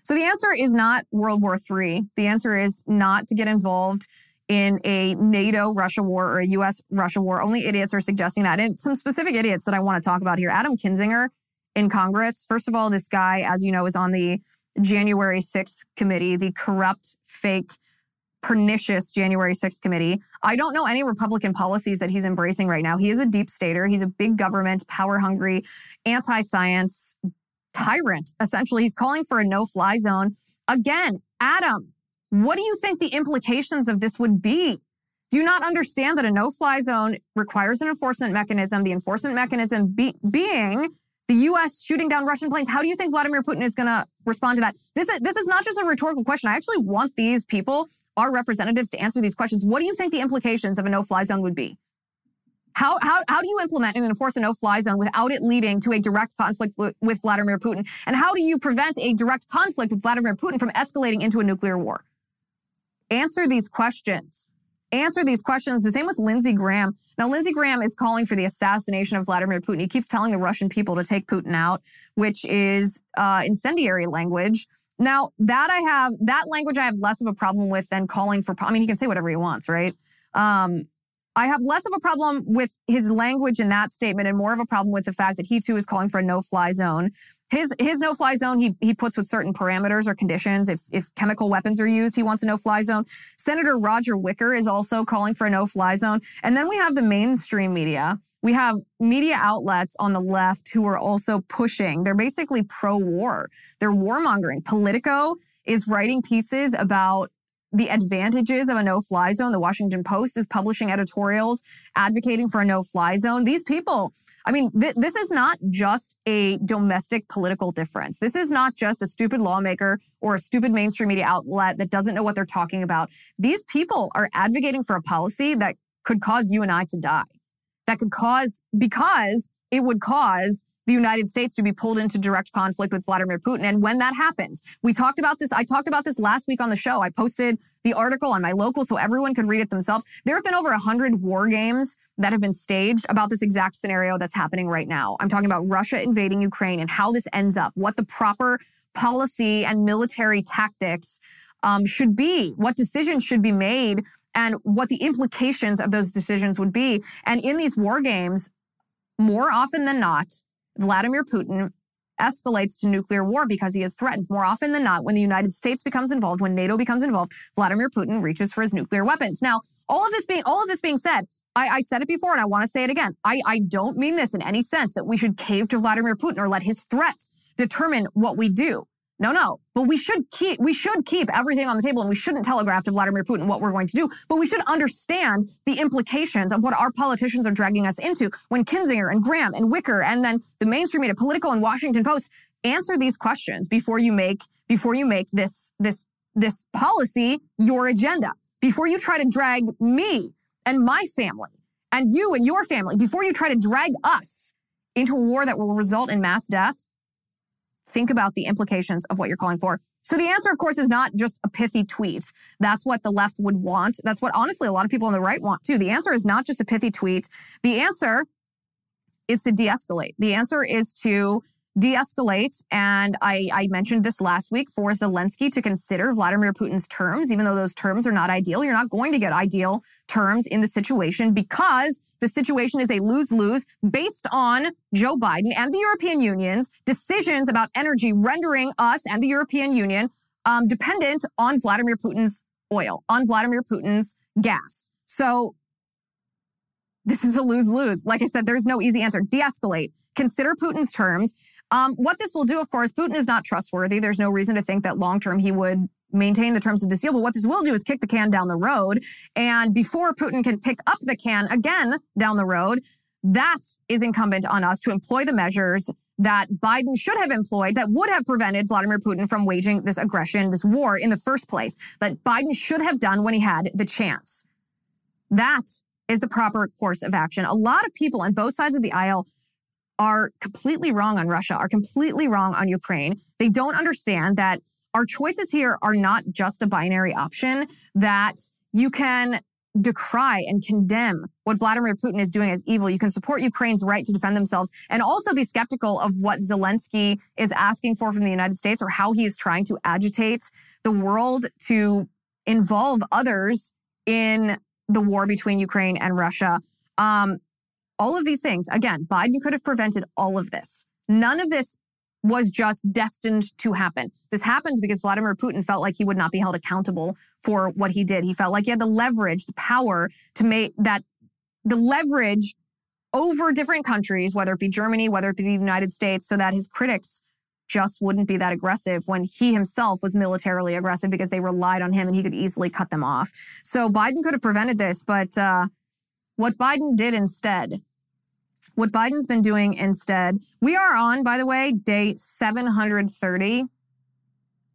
So 0.04 0.14
the 0.14 0.24
answer 0.24 0.54
is 0.54 0.74
not 0.74 1.04
World 1.12 1.42
War 1.42 1.58
III. 1.58 2.06
The 2.16 2.28
answer 2.28 2.58
is 2.58 2.86
not 2.88 3.28
to 3.28 3.36
get 3.36 3.50
involved 3.50 4.08
in 4.50 4.80
a 4.84 5.16
NATO 5.16 5.74
Russia 5.74 6.04
war 6.04 6.32
or 6.32 6.40
a 6.40 6.48
US 6.48 6.82
Russia 6.90 7.22
war. 7.22 7.42
Only 7.42 7.66
idiots 7.66 7.94
are 7.94 8.00
suggesting 8.00 8.44
that. 8.44 8.60
And 8.60 8.80
some 8.80 8.96
specific 8.96 9.36
idiots 9.36 9.66
that 9.66 9.74
I 9.74 9.80
want 9.80 10.02
to 10.02 10.08
talk 10.08 10.22
about 10.22 10.38
here. 10.38 10.50
Adam 10.50 10.76
Kinzinger 10.76 11.30
in 11.76 11.90
Congress. 11.90 12.46
First 12.48 12.68
of 12.68 12.76
all, 12.76 12.90
this 12.90 13.08
guy, 13.08 13.42
as 13.42 13.64
you 13.64 13.72
know, 13.72 13.86
is 13.86 13.96
on 13.96 14.12
the 14.12 14.40
January 14.82 15.40
6th 15.40 15.78
committee, 15.96 16.36
the 16.36 16.52
corrupt, 16.52 17.18
fake, 17.24 17.72
pernicious 18.42 19.12
January 19.12 19.54
6th 19.54 19.82
committee. 19.82 20.22
I 20.44 20.56
don't 20.56 20.74
know 20.74 20.86
any 20.86 21.04
Republican 21.04 21.54
policies 21.54 22.00
that 22.00 22.10
he's 22.10 22.26
embracing 22.26 22.68
right 22.68 22.84
now. 22.84 22.98
He 22.98 23.10
is 23.10 23.20
a 23.20 23.26
deep 23.26 23.50
stater. 23.50 23.88
He's 23.88 24.02
a 24.02 24.08
big 24.08 24.38
government, 24.38 24.88
power 24.88 25.20
hungry, 25.20 25.64
anti 26.06 26.42
science 26.42 27.16
tyrant. 27.74 28.34
Essentially, 28.42 28.84
he's 28.84 28.94
calling 28.94 29.24
for 29.24 29.40
a 29.40 29.46
no 29.46 29.66
fly 29.66 29.98
zone. 29.98 30.36
Again, 30.68 31.20
Adam, 31.40 31.93
what 32.34 32.56
do 32.58 32.64
you 32.64 32.76
think 32.78 33.00
the 33.00 33.10
implications 33.10 33.88
of 33.88 34.00
this 34.00 34.18
would 34.18 34.42
be? 34.42 34.80
Do 35.30 35.38
you 35.38 35.44
not 35.44 35.64
understand 35.64 36.18
that 36.18 36.26
a 36.26 36.32
no 36.32 36.50
fly 36.50 36.80
zone 36.80 37.18
requires 37.36 37.80
an 37.80 37.88
enforcement 37.88 38.34
mechanism? 38.34 38.84
The 38.84 38.92
enforcement 38.92 39.36
mechanism 39.36 39.94
be- 39.94 40.16
being 40.28 40.90
the 41.28 41.36
U.S. 41.36 41.84
shooting 41.84 42.10
down 42.10 42.26
Russian 42.26 42.50
planes. 42.50 42.70
How 42.70 42.82
do 42.82 42.88
you 42.88 42.96
think 42.96 43.12
Vladimir 43.12 43.44
Putin 43.44 43.62
is 43.62 43.76
going 43.76 43.86
to 43.86 44.08
respond 44.26 44.58
to 44.58 44.62
that? 44.62 44.76
This 44.96 45.10
is, 45.10 45.20
this 45.20 45.36
is 45.36 45.48
not 45.48 45.64
just 45.64 45.80
a 45.80 45.86
rhetorical 45.86 46.24
question. 46.24 46.50
I 46.50 46.56
actually 46.56 46.80
want 46.80 47.16
these 47.16 47.46
people, 47.46 47.86
our 48.18 48.34
representatives, 48.34 48.90
to 48.90 48.98
answer 48.98 49.22
these 49.22 49.36
questions. 49.36 49.64
What 49.64 49.80
do 49.80 49.86
you 49.86 49.94
think 49.94 50.12
the 50.12 50.22
implications 50.22 50.80
of 50.80 50.88
a 50.88 50.90
no 50.90 51.04
fly 51.04 51.22
zone 51.22 51.44
would 51.44 51.56
be? 51.56 51.78
How, 52.74 52.98
how, 53.04 53.22
how 53.28 53.42
do 53.42 53.48
you 53.48 53.60
implement 53.62 53.96
and 53.96 54.06
enforce 54.06 54.36
a 54.38 54.40
no 54.40 54.56
fly 54.56 54.82
zone 54.82 54.98
without 54.98 55.32
it 55.32 55.44
leading 55.44 55.80
to 55.82 55.92
a 55.92 56.00
direct 56.00 56.36
conflict 56.36 56.76
w- 56.78 56.96
with 57.00 57.22
Vladimir 57.22 57.60
Putin? 57.60 57.88
And 58.08 58.16
how 58.16 58.34
do 58.34 58.42
you 58.42 58.58
prevent 58.58 58.98
a 58.98 59.14
direct 59.14 59.48
conflict 59.50 59.92
with 59.92 60.02
Vladimir 60.02 60.36
Putin 60.36 60.60
from 60.60 60.72
escalating 60.72 61.22
into 61.22 61.40
a 61.40 61.44
nuclear 61.44 61.78
war? 61.78 62.06
Answer 63.14 63.48
these 63.48 63.68
questions. 63.68 64.48
Answer 64.92 65.24
these 65.24 65.42
questions. 65.42 65.84
The 65.84 65.92
same 65.92 66.08
with 66.08 66.18
Lindsey 66.18 66.54
Graham. 66.54 66.94
Now, 67.18 67.28
Lindsey 67.28 67.52
Graham 67.52 67.82
is 67.82 67.94
calling 67.94 68.26
for 68.26 68.36
the 68.36 68.46
assassination 68.46 69.18
of 69.18 69.26
Vladimir 69.26 69.62
Putin. 69.62 69.82
He 69.82 69.88
keeps 69.88 70.08
telling 70.08 70.32
the 70.32 70.38
Russian 70.38 70.68
people 70.68 70.96
to 70.96 71.04
take 71.04 71.28
Putin 71.28 71.54
out, 71.54 71.82
which 72.16 72.44
is 72.46 73.02
uh, 73.18 73.44
incendiary 73.46 74.08
language. 74.08 74.68
Now, 74.98 75.30
that 75.40 75.70
I 75.70 75.80
have, 75.82 76.14
that 76.22 76.46
language 76.48 76.78
I 76.78 76.86
have 76.86 76.96
less 77.00 77.22
of 77.22 77.28
a 77.28 77.34
problem 77.34 77.70
with 77.70 77.88
than 77.90 78.08
calling 78.08 78.42
for, 78.42 78.56
I 78.60 78.72
mean, 78.72 78.82
he 78.82 78.88
can 78.88 78.96
say 78.96 79.08
whatever 79.08 79.30
he 79.30 79.36
wants, 79.36 79.70
right? 79.70 79.96
Um, 80.34 80.88
I 81.36 81.48
have 81.48 81.62
less 81.62 81.86
of 81.86 81.94
a 81.96 82.00
problem 82.00 82.44
with 82.46 82.78
his 82.88 83.10
language 83.10 83.60
in 83.60 83.70
that 83.70 83.92
statement 83.92 84.28
and 84.28 84.38
more 84.38 84.54
of 84.54 84.60
a 84.60 84.66
problem 84.66 84.92
with 84.92 85.06
the 85.06 85.14
fact 85.14 85.38
that 85.38 85.48
he 85.48 85.60
too 85.60 85.76
is 85.76 85.86
calling 85.86 86.10
for 86.10 86.20
a 86.20 86.24
no-fly 86.24 86.72
zone. 86.72 87.12
His 87.50 87.74
his 87.80 88.00
no-fly 88.00 88.36
zone 88.36 88.60
he 88.60 88.76
he 88.82 88.94
puts 88.94 89.18
with 89.18 89.28
certain 89.28 89.54
parameters 89.54 90.08
or 90.08 90.16
conditions. 90.16 90.70
If 90.70 90.82
if 90.92 91.14
chemical 91.16 91.50
weapons 91.50 91.80
are 91.80 91.88
used, 91.88 92.16
he 92.16 92.24
wants 92.24 92.44
a 92.44 92.48
no-fly 92.48 92.82
zone. 92.84 93.06
Senator 93.38 93.78
Roger 93.78 94.18
Wicker 94.18 94.54
is 94.54 94.68
also 94.68 95.06
calling 95.06 95.34
for 95.34 95.48
a 95.48 95.50
no-fly 95.50 95.96
zone. 95.96 96.20
And 96.44 96.56
then 96.56 96.68
we 96.70 96.76
have 96.78 96.96
the 96.96 97.02
mainstream 97.02 97.74
media. 97.74 98.20
We 98.42 98.54
have 98.54 98.76
media 99.00 99.40
outlets 99.40 99.96
on 100.00 100.14
the 100.14 100.20
left 100.20 100.70
who 100.74 100.86
are 100.86 100.98
also 100.98 101.42
pushing. 101.48 102.04
They're 102.04 102.14
basically 102.14 102.64
pro-war. 102.64 103.50
They're 103.80 103.94
warmongering. 103.94 104.66
Politico 104.66 105.36
is 105.66 105.88
writing 105.88 106.22
pieces 106.22 106.76
about 106.78 107.32
the 107.74 107.90
advantages 107.90 108.70
of 108.70 108.78
a 108.78 108.84
no 108.84 109.02
fly 109.02 109.34
zone. 109.34 109.52
The 109.52 109.60
Washington 109.60 110.04
Post 110.04 110.38
is 110.38 110.46
publishing 110.46 110.92
editorials 110.92 111.62
advocating 111.96 112.48
for 112.48 112.62
a 112.62 112.66
no 112.66 112.84
fly 112.84 113.18
zone. 113.18 113.44
These 113.44 113.64
people, 113.64 114.14
I 114.46 114.52
mean, 114.52 114.72
th- 114.80 114.94
this 114.96 115.16
is 115.16 115.32
not 115.32 115.58
just 115.70 116.16
a 116.28 116.58
domestic 116.58 117.28
political 117.28 117.72
difference. 117.72 118.20
This 118.20 118.36
is 118.36 118.52
not 118.52 118.76
just 118.76 119.02
a 119.02 119.08
stupid 119.08 119.42
lawmaker 119.42 120.00
or 120.22 120.36
a 120.36 120.40
stupid 120.40 120.72
mainstream 120.72 121.10
media 121.10 121.26
outlet 121.26 121.78
that 121.80 121.90
doesn't 121.90 122.14
know 122.14 122.24
what 122.24 122.36
they're 122.36 122.46
talking 122.46 122.84
about. 122.84 123.10
These 123.40 123.64
people 123.64 124.12
are 124.14 124.30
advocating 124.34 124.84
for 124.84 124.96
a 124.96 125.02
policy 125.02 125.56
that 125.56 125.76
could 126.04 126.22
cause 126.22 126.52
you 126.52 126.62
and 126.62 126.72
I 126.72 126.86
to 126.86 126.98
die. 126.98 127.24
That 127.88 128.00
could 128.00 128.12
cause, 128.12 128.64
because 128.78 129.50
it 129.72 129.84
would 129.84 130.00
cause 130.00 130.66
the 130.86 130.94
United 130.94 131.30
States 131.30 131.56
to 131.56 131.64
be 131.64 131.72
pulled 131.72 131.98
into 131.98 132.18
direct 132.18 132.52
conflict 132.52 132.94
with 132.94 133.06
Vladimir 133.06 133.40
Putin. 133.40 133.64
And 133.64 133.82
when 133.82 133.98
that 134.00 134.16
happens, 134.16 134.62
we 134.82 134.94
talked 134.94 135.20
about 135.20 135.40
this. 135.40 135.52
I 135.52 135.64
talked 135.64 135.88
about 135.88 136.04
this 136.04 136.20
last 136.20 136.48
week 136.48 136.62
on 136.62 136.70
the 136.70 136.76
show. 136.76 137.02
I 137.02 137.10
posted 137.10 137.60
the 137.84 137.94
article 137.94 138.32
on 138.32 138.42
my 138.42 138.52
local 138.52 138.86
so 138.86 138.98
everyone 138.98 139.34
could 139.34 139.48
read 139.48 139.62
it 139.62 139.70
themselves. 139.70 140.06
There 140.26 140.36
have 140.36 140.44
been 140.44 140.56
over 140.56 140.70
100 140.70 141.22
war 141.22 141.48
games 141.48 141.98
that 142.18 142.32
have 142.32 142.42
been 142.42 142.54
staged 142.54 143.06
about 143.10 143.30
this 143.30 143.42
exact 143.42 143.76
scenario 143.76 144.18
that's 144.18 144.36
happening 144.36 144.68
right 144.68 144.88
now. 144.88 145.18
I'm 145.20 145.30
talking 145.30 145.46
about 145.46 145.68
Russia 145.68 146.02
invading 146.02 146.42
Ukraine 146.42 146.80
and 146.80 146.90
how 146.90 147.12
this 147.12 147.28
ends 147.34 147.58
up, 147.58 147.72
what 147.76 147.96
the 147.96 148.06
proper 148.06 148.60
policy 148.94 149.66
and 149.66 149.86
military 149.86 150.44
tactics 150.44 151.20
um, 151.64 151.86
should 151.86 152.16
be, 152.16 152.52
what 152.52 152.76
decisions 152.76 153.24
should 153.24 153.42
be 153.42 153.52
made, 153.52 154.04
and 154.36 154.56
what 154.64 154.90
the 154.90 154.98
implications 154.98 155.80
of 155.80 155.92
those 155.92 156.12
decisions 156.12 156.60
would 156.60 156.74
be. 156.74 157.04
And 157.26 157.42
in 157.42 157.58
these 157.58 157.78
war 157.78 158.02
games, 158.02 158.50
more 159.18 159.52
often 159.52 159.86
than 159.86 160.00
not, 160.00 160.28
Vladimir 160.78 161.24
Putin 161.24 161.72
escalates 162.20 162.80
to 162.80 162.88
nuclear 162.88 163.24
war 163.24 163.46
because 163.46 163.74
he 163.74 163.84
is 163.84 163.94
threatened. 163.94 164.28
More 164.30 164.46
often 164.46 164.72
than 164.72 164.84
not, 164.84 165.04
when 165.04 165.16
the 165.16 165.22
United 165.22 165.54
States 165.54 165.84
becomes 165.84 166.12
involved, 166.12 166.42
when 166.42 166.56
NATO 166.56 166.78
becomes 166.78 167.04
involved, 167.04 167.34
Vladimir 167.56 167.90
Putin 167.90 168.22
reaches 168.22 168.54
for 168.54 168.62
his 168.62 168.74
nuclear 168.74 169.04
weapons. 169.04 169.42
Now, 169.42 169.62
all 169.90 170.06
of 170.06 170.12
this 170.12 170.26
being 170.26 170.44
all 170.46 170.62
of 170.62 170.68
this 170.68 170.82
being 170.82 170.98
said, 170.98 171.26
I, 171.56 171.68
I 171.68 171.80
said 171.82 172.02
it 172.02 172.08
before 172.08 172.32
and 172.32 172.42
I 172.42 172.46
want 172.46 172.64
to 172.64 172.68
say 172.68 172.84
it 172.84 172.90
again. 172.90 173.16
I, 173.24 173.42
I 173.46 173.60
don't 173.68 173.98
mean 173.98 174.16
this 174.16 174.34
in 174.34 174.42
any 174.42 174.62
sense 174.62 174.94
that 174.94 175.06
we 175.06 175.18
should 175.18 175.38
cave 175.38 175.70
to 175.70 175.80
Vladimir 175.80 176.16
Putin 176.16 176.38
or 176.38 176.48
let 176.48 176.64
his 176.64 176.84
threats 176.84 177.54
determine 177.58 178.08
what 178.14 178.38
we 178.38 178.50
do. 178.50 178.86
No, 179.20 179.32
no. 179.32 179.60
But 179.76 179.84
we 179.84 179.96
should 179.96 180.30
keep 180.32 180.60
we 180.60 180.74
should 180.74 181.06
keep 181.06 181.30
everything 181.34 181.68
on 181.68 181.78
the 181.78 181.84
table 181.84 182.02
and 182.02 182.10
we 182.10 182.16
shouldn't 182.16 182.46
telegraph 182.46 182.84
to 182.86 182.92
Vladimir 182.92 183.24
Putin 183.24 183.48
what 183.48 183.62
we're 183.62 183.72
going 183.72 183.88
to 183.88 183.96
do. 183.96 184.10
But 184.28 184.38
we 184.38 184.46
should 184.48 184.62
understand 184.68 185.50
the 185.66 185.80
implications 185.80 186.52
of 186.52 186.64
what 186.64 186.74
our 186.74 186.92
politicians 186.92 187.46
are 187.48 187.52
dragging 187.52 187.86
us 187.86 188.00
into 188.00 188.30
when 188.50 188.66
Kinzinger 188.66 189.12
and 189.12 189.22
Graham 189.22 189.54
and 189.54 189.72
Wicker 189.72 190.02
and 190.02 190.24
then 190.24 190.40
the 190.60 190.66
mainstream 190.66 191.02
media, 191.02 191.16
Politico 191.16 191.52
and 191.52 191.62
Washington 191.62 192.04
Post 192.04 192.32
answer 192.64 192.98
these 192.98 193.18
questions 193.18 193.68
before 193.68 194.00
you 194.00 194.12
make 194.12 194.42
before 194.68 194.96
you 194.96 195.06
make 195.06 195.30
this 195.32 195.72
this 195.80 196.06
this 196.36 196.66
policy 196.74 197.40
your 197.58 197.88
agenda. 197.88 198.34
Before 198.62 198.88
you 198.88 198.98
try 198.98 199.18
to 199.22 199.30
drag 199.30 199.64
me 199.80 200.34
and 200.66 200.84
my 200.84 201.04
family 201.16 201.50
and 201.92 202.10
you 202.10 202.34
and 202.34 202.46
your 202.46 202.64
family, 202.64 202.96
before 202.96 203.24
you 203.24 203.34
try 203.34 203.50
to 203.50 203.56
drag 203.56 203.92
us 204.04 204.54
into 204.96 205.14
a 205.16 205.20
war 205.20 205.46
that 205.46 205.58
will 205.58 205.74
result 205.74 206.10
in 206.10 206.22
mass 206.22 206.48
death, 206.48 206.86
think 207.94 208.10
about 208.10 208.34
the 208.36 208.46
implications 208.46 209.06
of 209.06 209.20
what 209.20 209.28
you're 209.28 209.38
calling 209.38 209.60
for. 209.60 209.80
So 210.02 210.18
the 210.18 210.28
answer, 210.28 210.50
of 210.52 210.58
course, 210.58 210.78
is 210.78 210.90
not 210.90 211.12
just 211.16 211.40
a 211.44 211.50
pithy 211.50 211.86
tweet. 211.86 212.26
That's 212.60 212.86
what 212.86 213.04
the 213.04 213.12
left 213.12 213.38
would 213.40 213.58
want. 213.58 214.00
That's 214.04 214.22
what 214.22 214.32
honestly 214.36 214.68
a 214.68 214.72
lot 214.72 214.84
of 214.86 214.92
people 214.92 215.08
on 215.08 215.14
the 215.14 215.22
right 215.22 215.42
want 215.42 215.64
too. 215.64 215.78
The 215.78 215.92
answer 215.92 216.12
is 216.14 216.26
not 216.26 216.46
just 216.46 216.60
a 216.60 216.66
pithy 216.66 216.92
tweet. 216.92 217.30
The 217.62 217.80
answer 217.80 218.26
is 219.28 219.44
to 219.44 219.52
de-escalate. 219.54 220.16
The 220.20 220.34
answer 220.34 220.64
is 220.64 220.94
to 221.04 221.42
de-escalate. 221.78 222.64
And 222.72 223.18
I, 223.22 223.50
I, 223.52 223.68
mentioned 223.68 224.04
this 224.04 224.22
last 224.22 224.52
week 224.52 224.70
for 224.70 224.92
Zelensky 224.92 225.52
to 225.52 225.62
consider 225.62 226.14
Vladimir 226.14 226.54
Putin's 226.54 226.88
terms, 226.88 227.32
even 227.32 227.46
though 227.46 227.56
those 227.56 227.74
terms 227.74 228.06
are 228.06 228.12
not 228.12 228.30
ideal. 228.30 228.64
You're 228.64 228.74
not 228.74 228.90
going 228.90 229.12
to 229.12 229.20
get 229.20 229.34
ideal 229.34 229.84
terms 230.08 230.46
in 230.46 230.62
the 230.62 230.68
situation 230.68 231.34
because 231.34 232.00
the 232.20 232.28
situation 232.28 232.80
is 232.80 232.92
a 232.92 233.00
lose-lose 233.00 233.66
based 233.90 234.28
on 234.32 234.68
Joe 234.94 235.18
Biden 235.18 235.52
and 235.56 235.74
the 235.74 235.80
European 235.80 236.22
Union's 236.22 236.70
decisions 236.86 237.50
about 237.50 237.70
energy 237.74 238.14
rendering 238.14 238.72
us 238.78 239.04
and 239.08 239.24
the 239.24 239.28
European 239.28 239.76
Union 239.76 240.10
um, 240.46 240.68
dependent 240.68 241.26
on 241.38 241.60
Vladimir 241.60 241.96
Putin's 241.96 242.44
oil, 242.72 243.04
on 243.10 243.26
Vladimir 243.26 243.64
Putin's 243.64 244.16
gas. 244.40 244.90
So 245.06 245.56
this 247.06 247.24
is 247.24 247.36
a 247.36 247.42
lose 247.42 247.68
lose. 247.68 248.06
Like 248.06 248.22
I 248.22 248.28
said, 248.28 248.46
there's 248.46 248.66
no 248.66 248.82
easy 248.82 249.02
answer. 249.02 249.22
De 249.22 249.42
escalate, 249.42 249.92
consider 250.16 250.56
Putin's 250.56 250.92
terms, 250.92 251.34
um, 251.74 251.96
what 251.96 252.20
this 252.20 252.36
will 252.36 252.46
do, 252.46 252.60
of 252.62 252.70
course, 252.70 252.92
Putin 252.92 253.16
is 253.16 253.26
not 253.26 253.44
trustworthy. 253.44 253.98
There's 253.98 254.20
no 254.20 254.30
reason 254.30 254.54
to 254.56 254.62
think 254.62 254.84
that 254.84 255.00
long 255.00 255.20
term 255.20 255.40
he 255.40 255.52
would 255.52 255.90
maintain 256.12 256.54
the 256.54 256.60
terms 256.60 256.84
of 256.84 256.90
this 256.90 257.00
deal. 257.00 257.14
But 257.14 257.24
what 257.24 257.34
this 257.34 257.48
will 257.48 257.64
do 257.64 257.74
is 257.74 257.82
kick 257.82 258.00
the 258.00 258.06
can 258.06 258.30
down 258.30 258.48
the 258.48 258.56
road. 258.56 259.04
And 259.36 259.74
before 259.74 260.14
Putin 260.14 260.44
can 260.44 260.60
pick 260.60 260.78
up 260.86 261.00
the 261.02 261.18
can 261.18 261.48
again 261.52 261.96
down 262.16 262.38
the 262.38 262.46
road, 262.46 262.84
that 263.24 263.58
is 263.90 264.04
incumbent 264.04 264.46
on 264.46 264.64
us 264.64 264.82
to 264.82 264.92
employ 264.92 265.26
the 265.26 265.34
measures 265.34 265.90
that 266.20 266.48
Biden 266.52 266.96
should 266.96 267.18
have 267.18 267.32
employed 267.32 267.74
that 267.74 267.90
would 267.90 268.10
have 268.12 268.24
prevented 268.24 268.68
Vladimir 268.68 269.00
Putin 269.00 269.28
from 269.28 269.44
waging 269.44 269.82
this 269.82 269.98
aggression, 269.98 270.52
this 270.52 270.64
war 270.64 270.96
in 270.96 271.10
the 271.10 271.18
first 271.18 271.48
place, 271.48 271.76
that 272.00 272.24
Biden 272.24 272.56
should 272.56 272.84
have 272.84 273.00
done 273.00 273.24
when 273.24 273.34
he 273.34 273.40
had 273.40 273.72
the 273.74 273.86
chance. 273.86 274.46
That 275.32 275.64
is 276.08 276.20
the 276.20 276.28
proper 276.28 276.70
course 276.80 277.02
of 277.02 277.16
action. 277.16 277.46
A 277.46 277.56
lot 277.56 277.84
of 277.84 277.94
people 277.96 278.22
on 278.22 278.34
both 278.34 278.54
sides 278.54 278.76
of 278.76 278.84
the 278.84 278.92
aisle 278.92 279.26
are 280.00 280.32
completely 280.42 280.92
wrong 280.92 281.18
on 281.18 281.28
Russia, 281.28 281.56
are 281.56 281.70
completely 281.70 282.28
wrong 282.28 282.54
on 282.54 282.68
Ukraine. 282.68 283.16
They 283.40 283.50
don't 283.50 283.76
understand 283.76 284.38
that 284.38 284.62
our 284.94 285.06
choices 285.06 285.52
here 285.52 285.78
are 285.82 285.96
not 285.96 286.24
just 286.32 286.62
a 286.62 286.68
binary 286.68 287.14
option, 287.14 287.68
that 287.96 288.36
you 288.72 288.90
can 288.90 289.42
decry 289.82 290.44
and 290.48 290.64
condemn 290.64 291.26
what 291.46 291.58
Vladimir 291.58 291.96
Putin 291.96 292.20
is 292.20 292.30
doing 292.30 292.52
as 292.52 292.64
evil. 292.68 292.90
You 292.90 293.00
can 293.00 293.10
support 293.10 293.42
Ukraine's 293.42 293.84
right 293.84 294.06
to 294.06 294.12
defend 294.12 294.38
themselves 294.38 294.70
and 294.90 295.02
also 295.02 295.34
be 295.34 295.44
skeptical 295.44 296.00
of 296.00 296.16
what 296.18 296.42
Zelensky 296.42 297.20
is 297.38 297.52
asking 297.52 297.96
for 297.96 298.12
from 298.12 298.24
the 298.24 298.30
United 298.30 298.56
States 298.56 298.82
or 298.82 298.90
how 298.90 299.14
he 299.14 299.26
is 299.26 299.36
trying 299.36 299.66
to 299.66 299.78
agitate 299.84 300.44
the 300.84 300.92
world 300.92 301.48
to 301.68 302.08
involve 302.46 303.02
others 303.12 303.72
in 304.06 304.58
the 304.90 305.02
war 305.02 305.26
between 305.26 305.60
Ukraine 305.60 305.98
and 305.98 306.16
Russia. 306.16 306.60
Um, 306.98 307.38
all 308.00 308.18
of 308.18 308.26
these 308.26 308.42
things, 308.42 308.68
again, 308.70 309.06
Biden 309.06 309.42
could 309.42 309.54
have 309.54 309.64
prevented 309.64 310.06
all 310.18 310.38
of 310.38 310.52
this. 310.52 310.86
None 311.08 311.40
of 311.40 311.50
this 311.50 311.78
was 312.24 312.50
just 312.50 312.90
destined 312.92 313.56
to 313.58 313.74
happen. 313.74 314.12
This 314.32 314.44
happened 314.44 314.78
because 314.82 315.02
Vladimir 315.02 315.36
Putin 315.36 315.64
felt 315.64 315.82
like 315.82 315.96
he 315.98 316.06
would 316.06 316.18
not 316.18 316.32
be 316.32 316.40
held 316.40 316.56
accountable 316.56 317.18
for 317.42 317.70
what 317.72 317.92
he 317.92 318.04
did. 318.04 318.24
He 318.24 318.34
felt 318.34 318.54
like 318.54 318.64
he 318.64 318.70
had 318.70 318.80
the 318.80 318.86
leverage, 318.86 319.46
the 319.46 319.54
power 319.54 320.10
to 320.36 320.44
make 320.44 320.74
that 320.78 321.04
the 321.66 321.76
leverage 321.76 322.56
over 323.14 323.52
different 323.52 323.86
countries, 323.86 324.34
whether 324.34 324.54
it 324.54 324.60
be 324.60 324.70
Germany, 324.70 325.10
whether 325.10 325.30
it 325.30 325.38
be 325.38 325.44
the 325.44 325.52
United 325.52 325.92
States, 325.92 326.28
so 326.28 326.38
that 326.38 326.54
his 326.54 326.68
critics 326.68 327.22
just 327.68 328.02
wouldn't 328.02 328.28
be 328.28 328.38
that 328.38 328.54
aggressive 328.54 329.04
when 329.08 329.24
he 329.24 329.54
himself 329.54 330.02
was 330.02 330.16
militarily 330.16 330.76
aggressive 330.76 331.10
because 331.10 331.30
they 331.30 331.40
relied 331.40 331.82
on 331.82 331.94
him 331.94 332.08
and 332.08 332.16
he 332.16 332.24
could 332.24 332.34
easily 332.34 332.70
cut 332.70 332.90
them 332.90 333.04
off. 333.04 333.32
So 333.64 333.90
Biden 333.90 334.24
could 334.24 334.34
have 334.34 334.42
prevented 334.42 334.78
this, 334.78 335.04
but 335.04 335.38
uh, 335.38 335.68
what 336.36 336.58
Biden 336.58 336.96
did 336.96 337.14
instead 337.14 337.82
what 338.76 338.92
Biden's 338.92 339.28
been 339.28 339.42
doing 339.42 339.74
instead, 339.74 340.40
we 340.62 340.76
are 340.76 340.96
on, 340.96 341.24
by 341.24 341.38
the 341.38 341.46
way, 341.46 341.72
day 341.72 342.16
730 342.16 343.66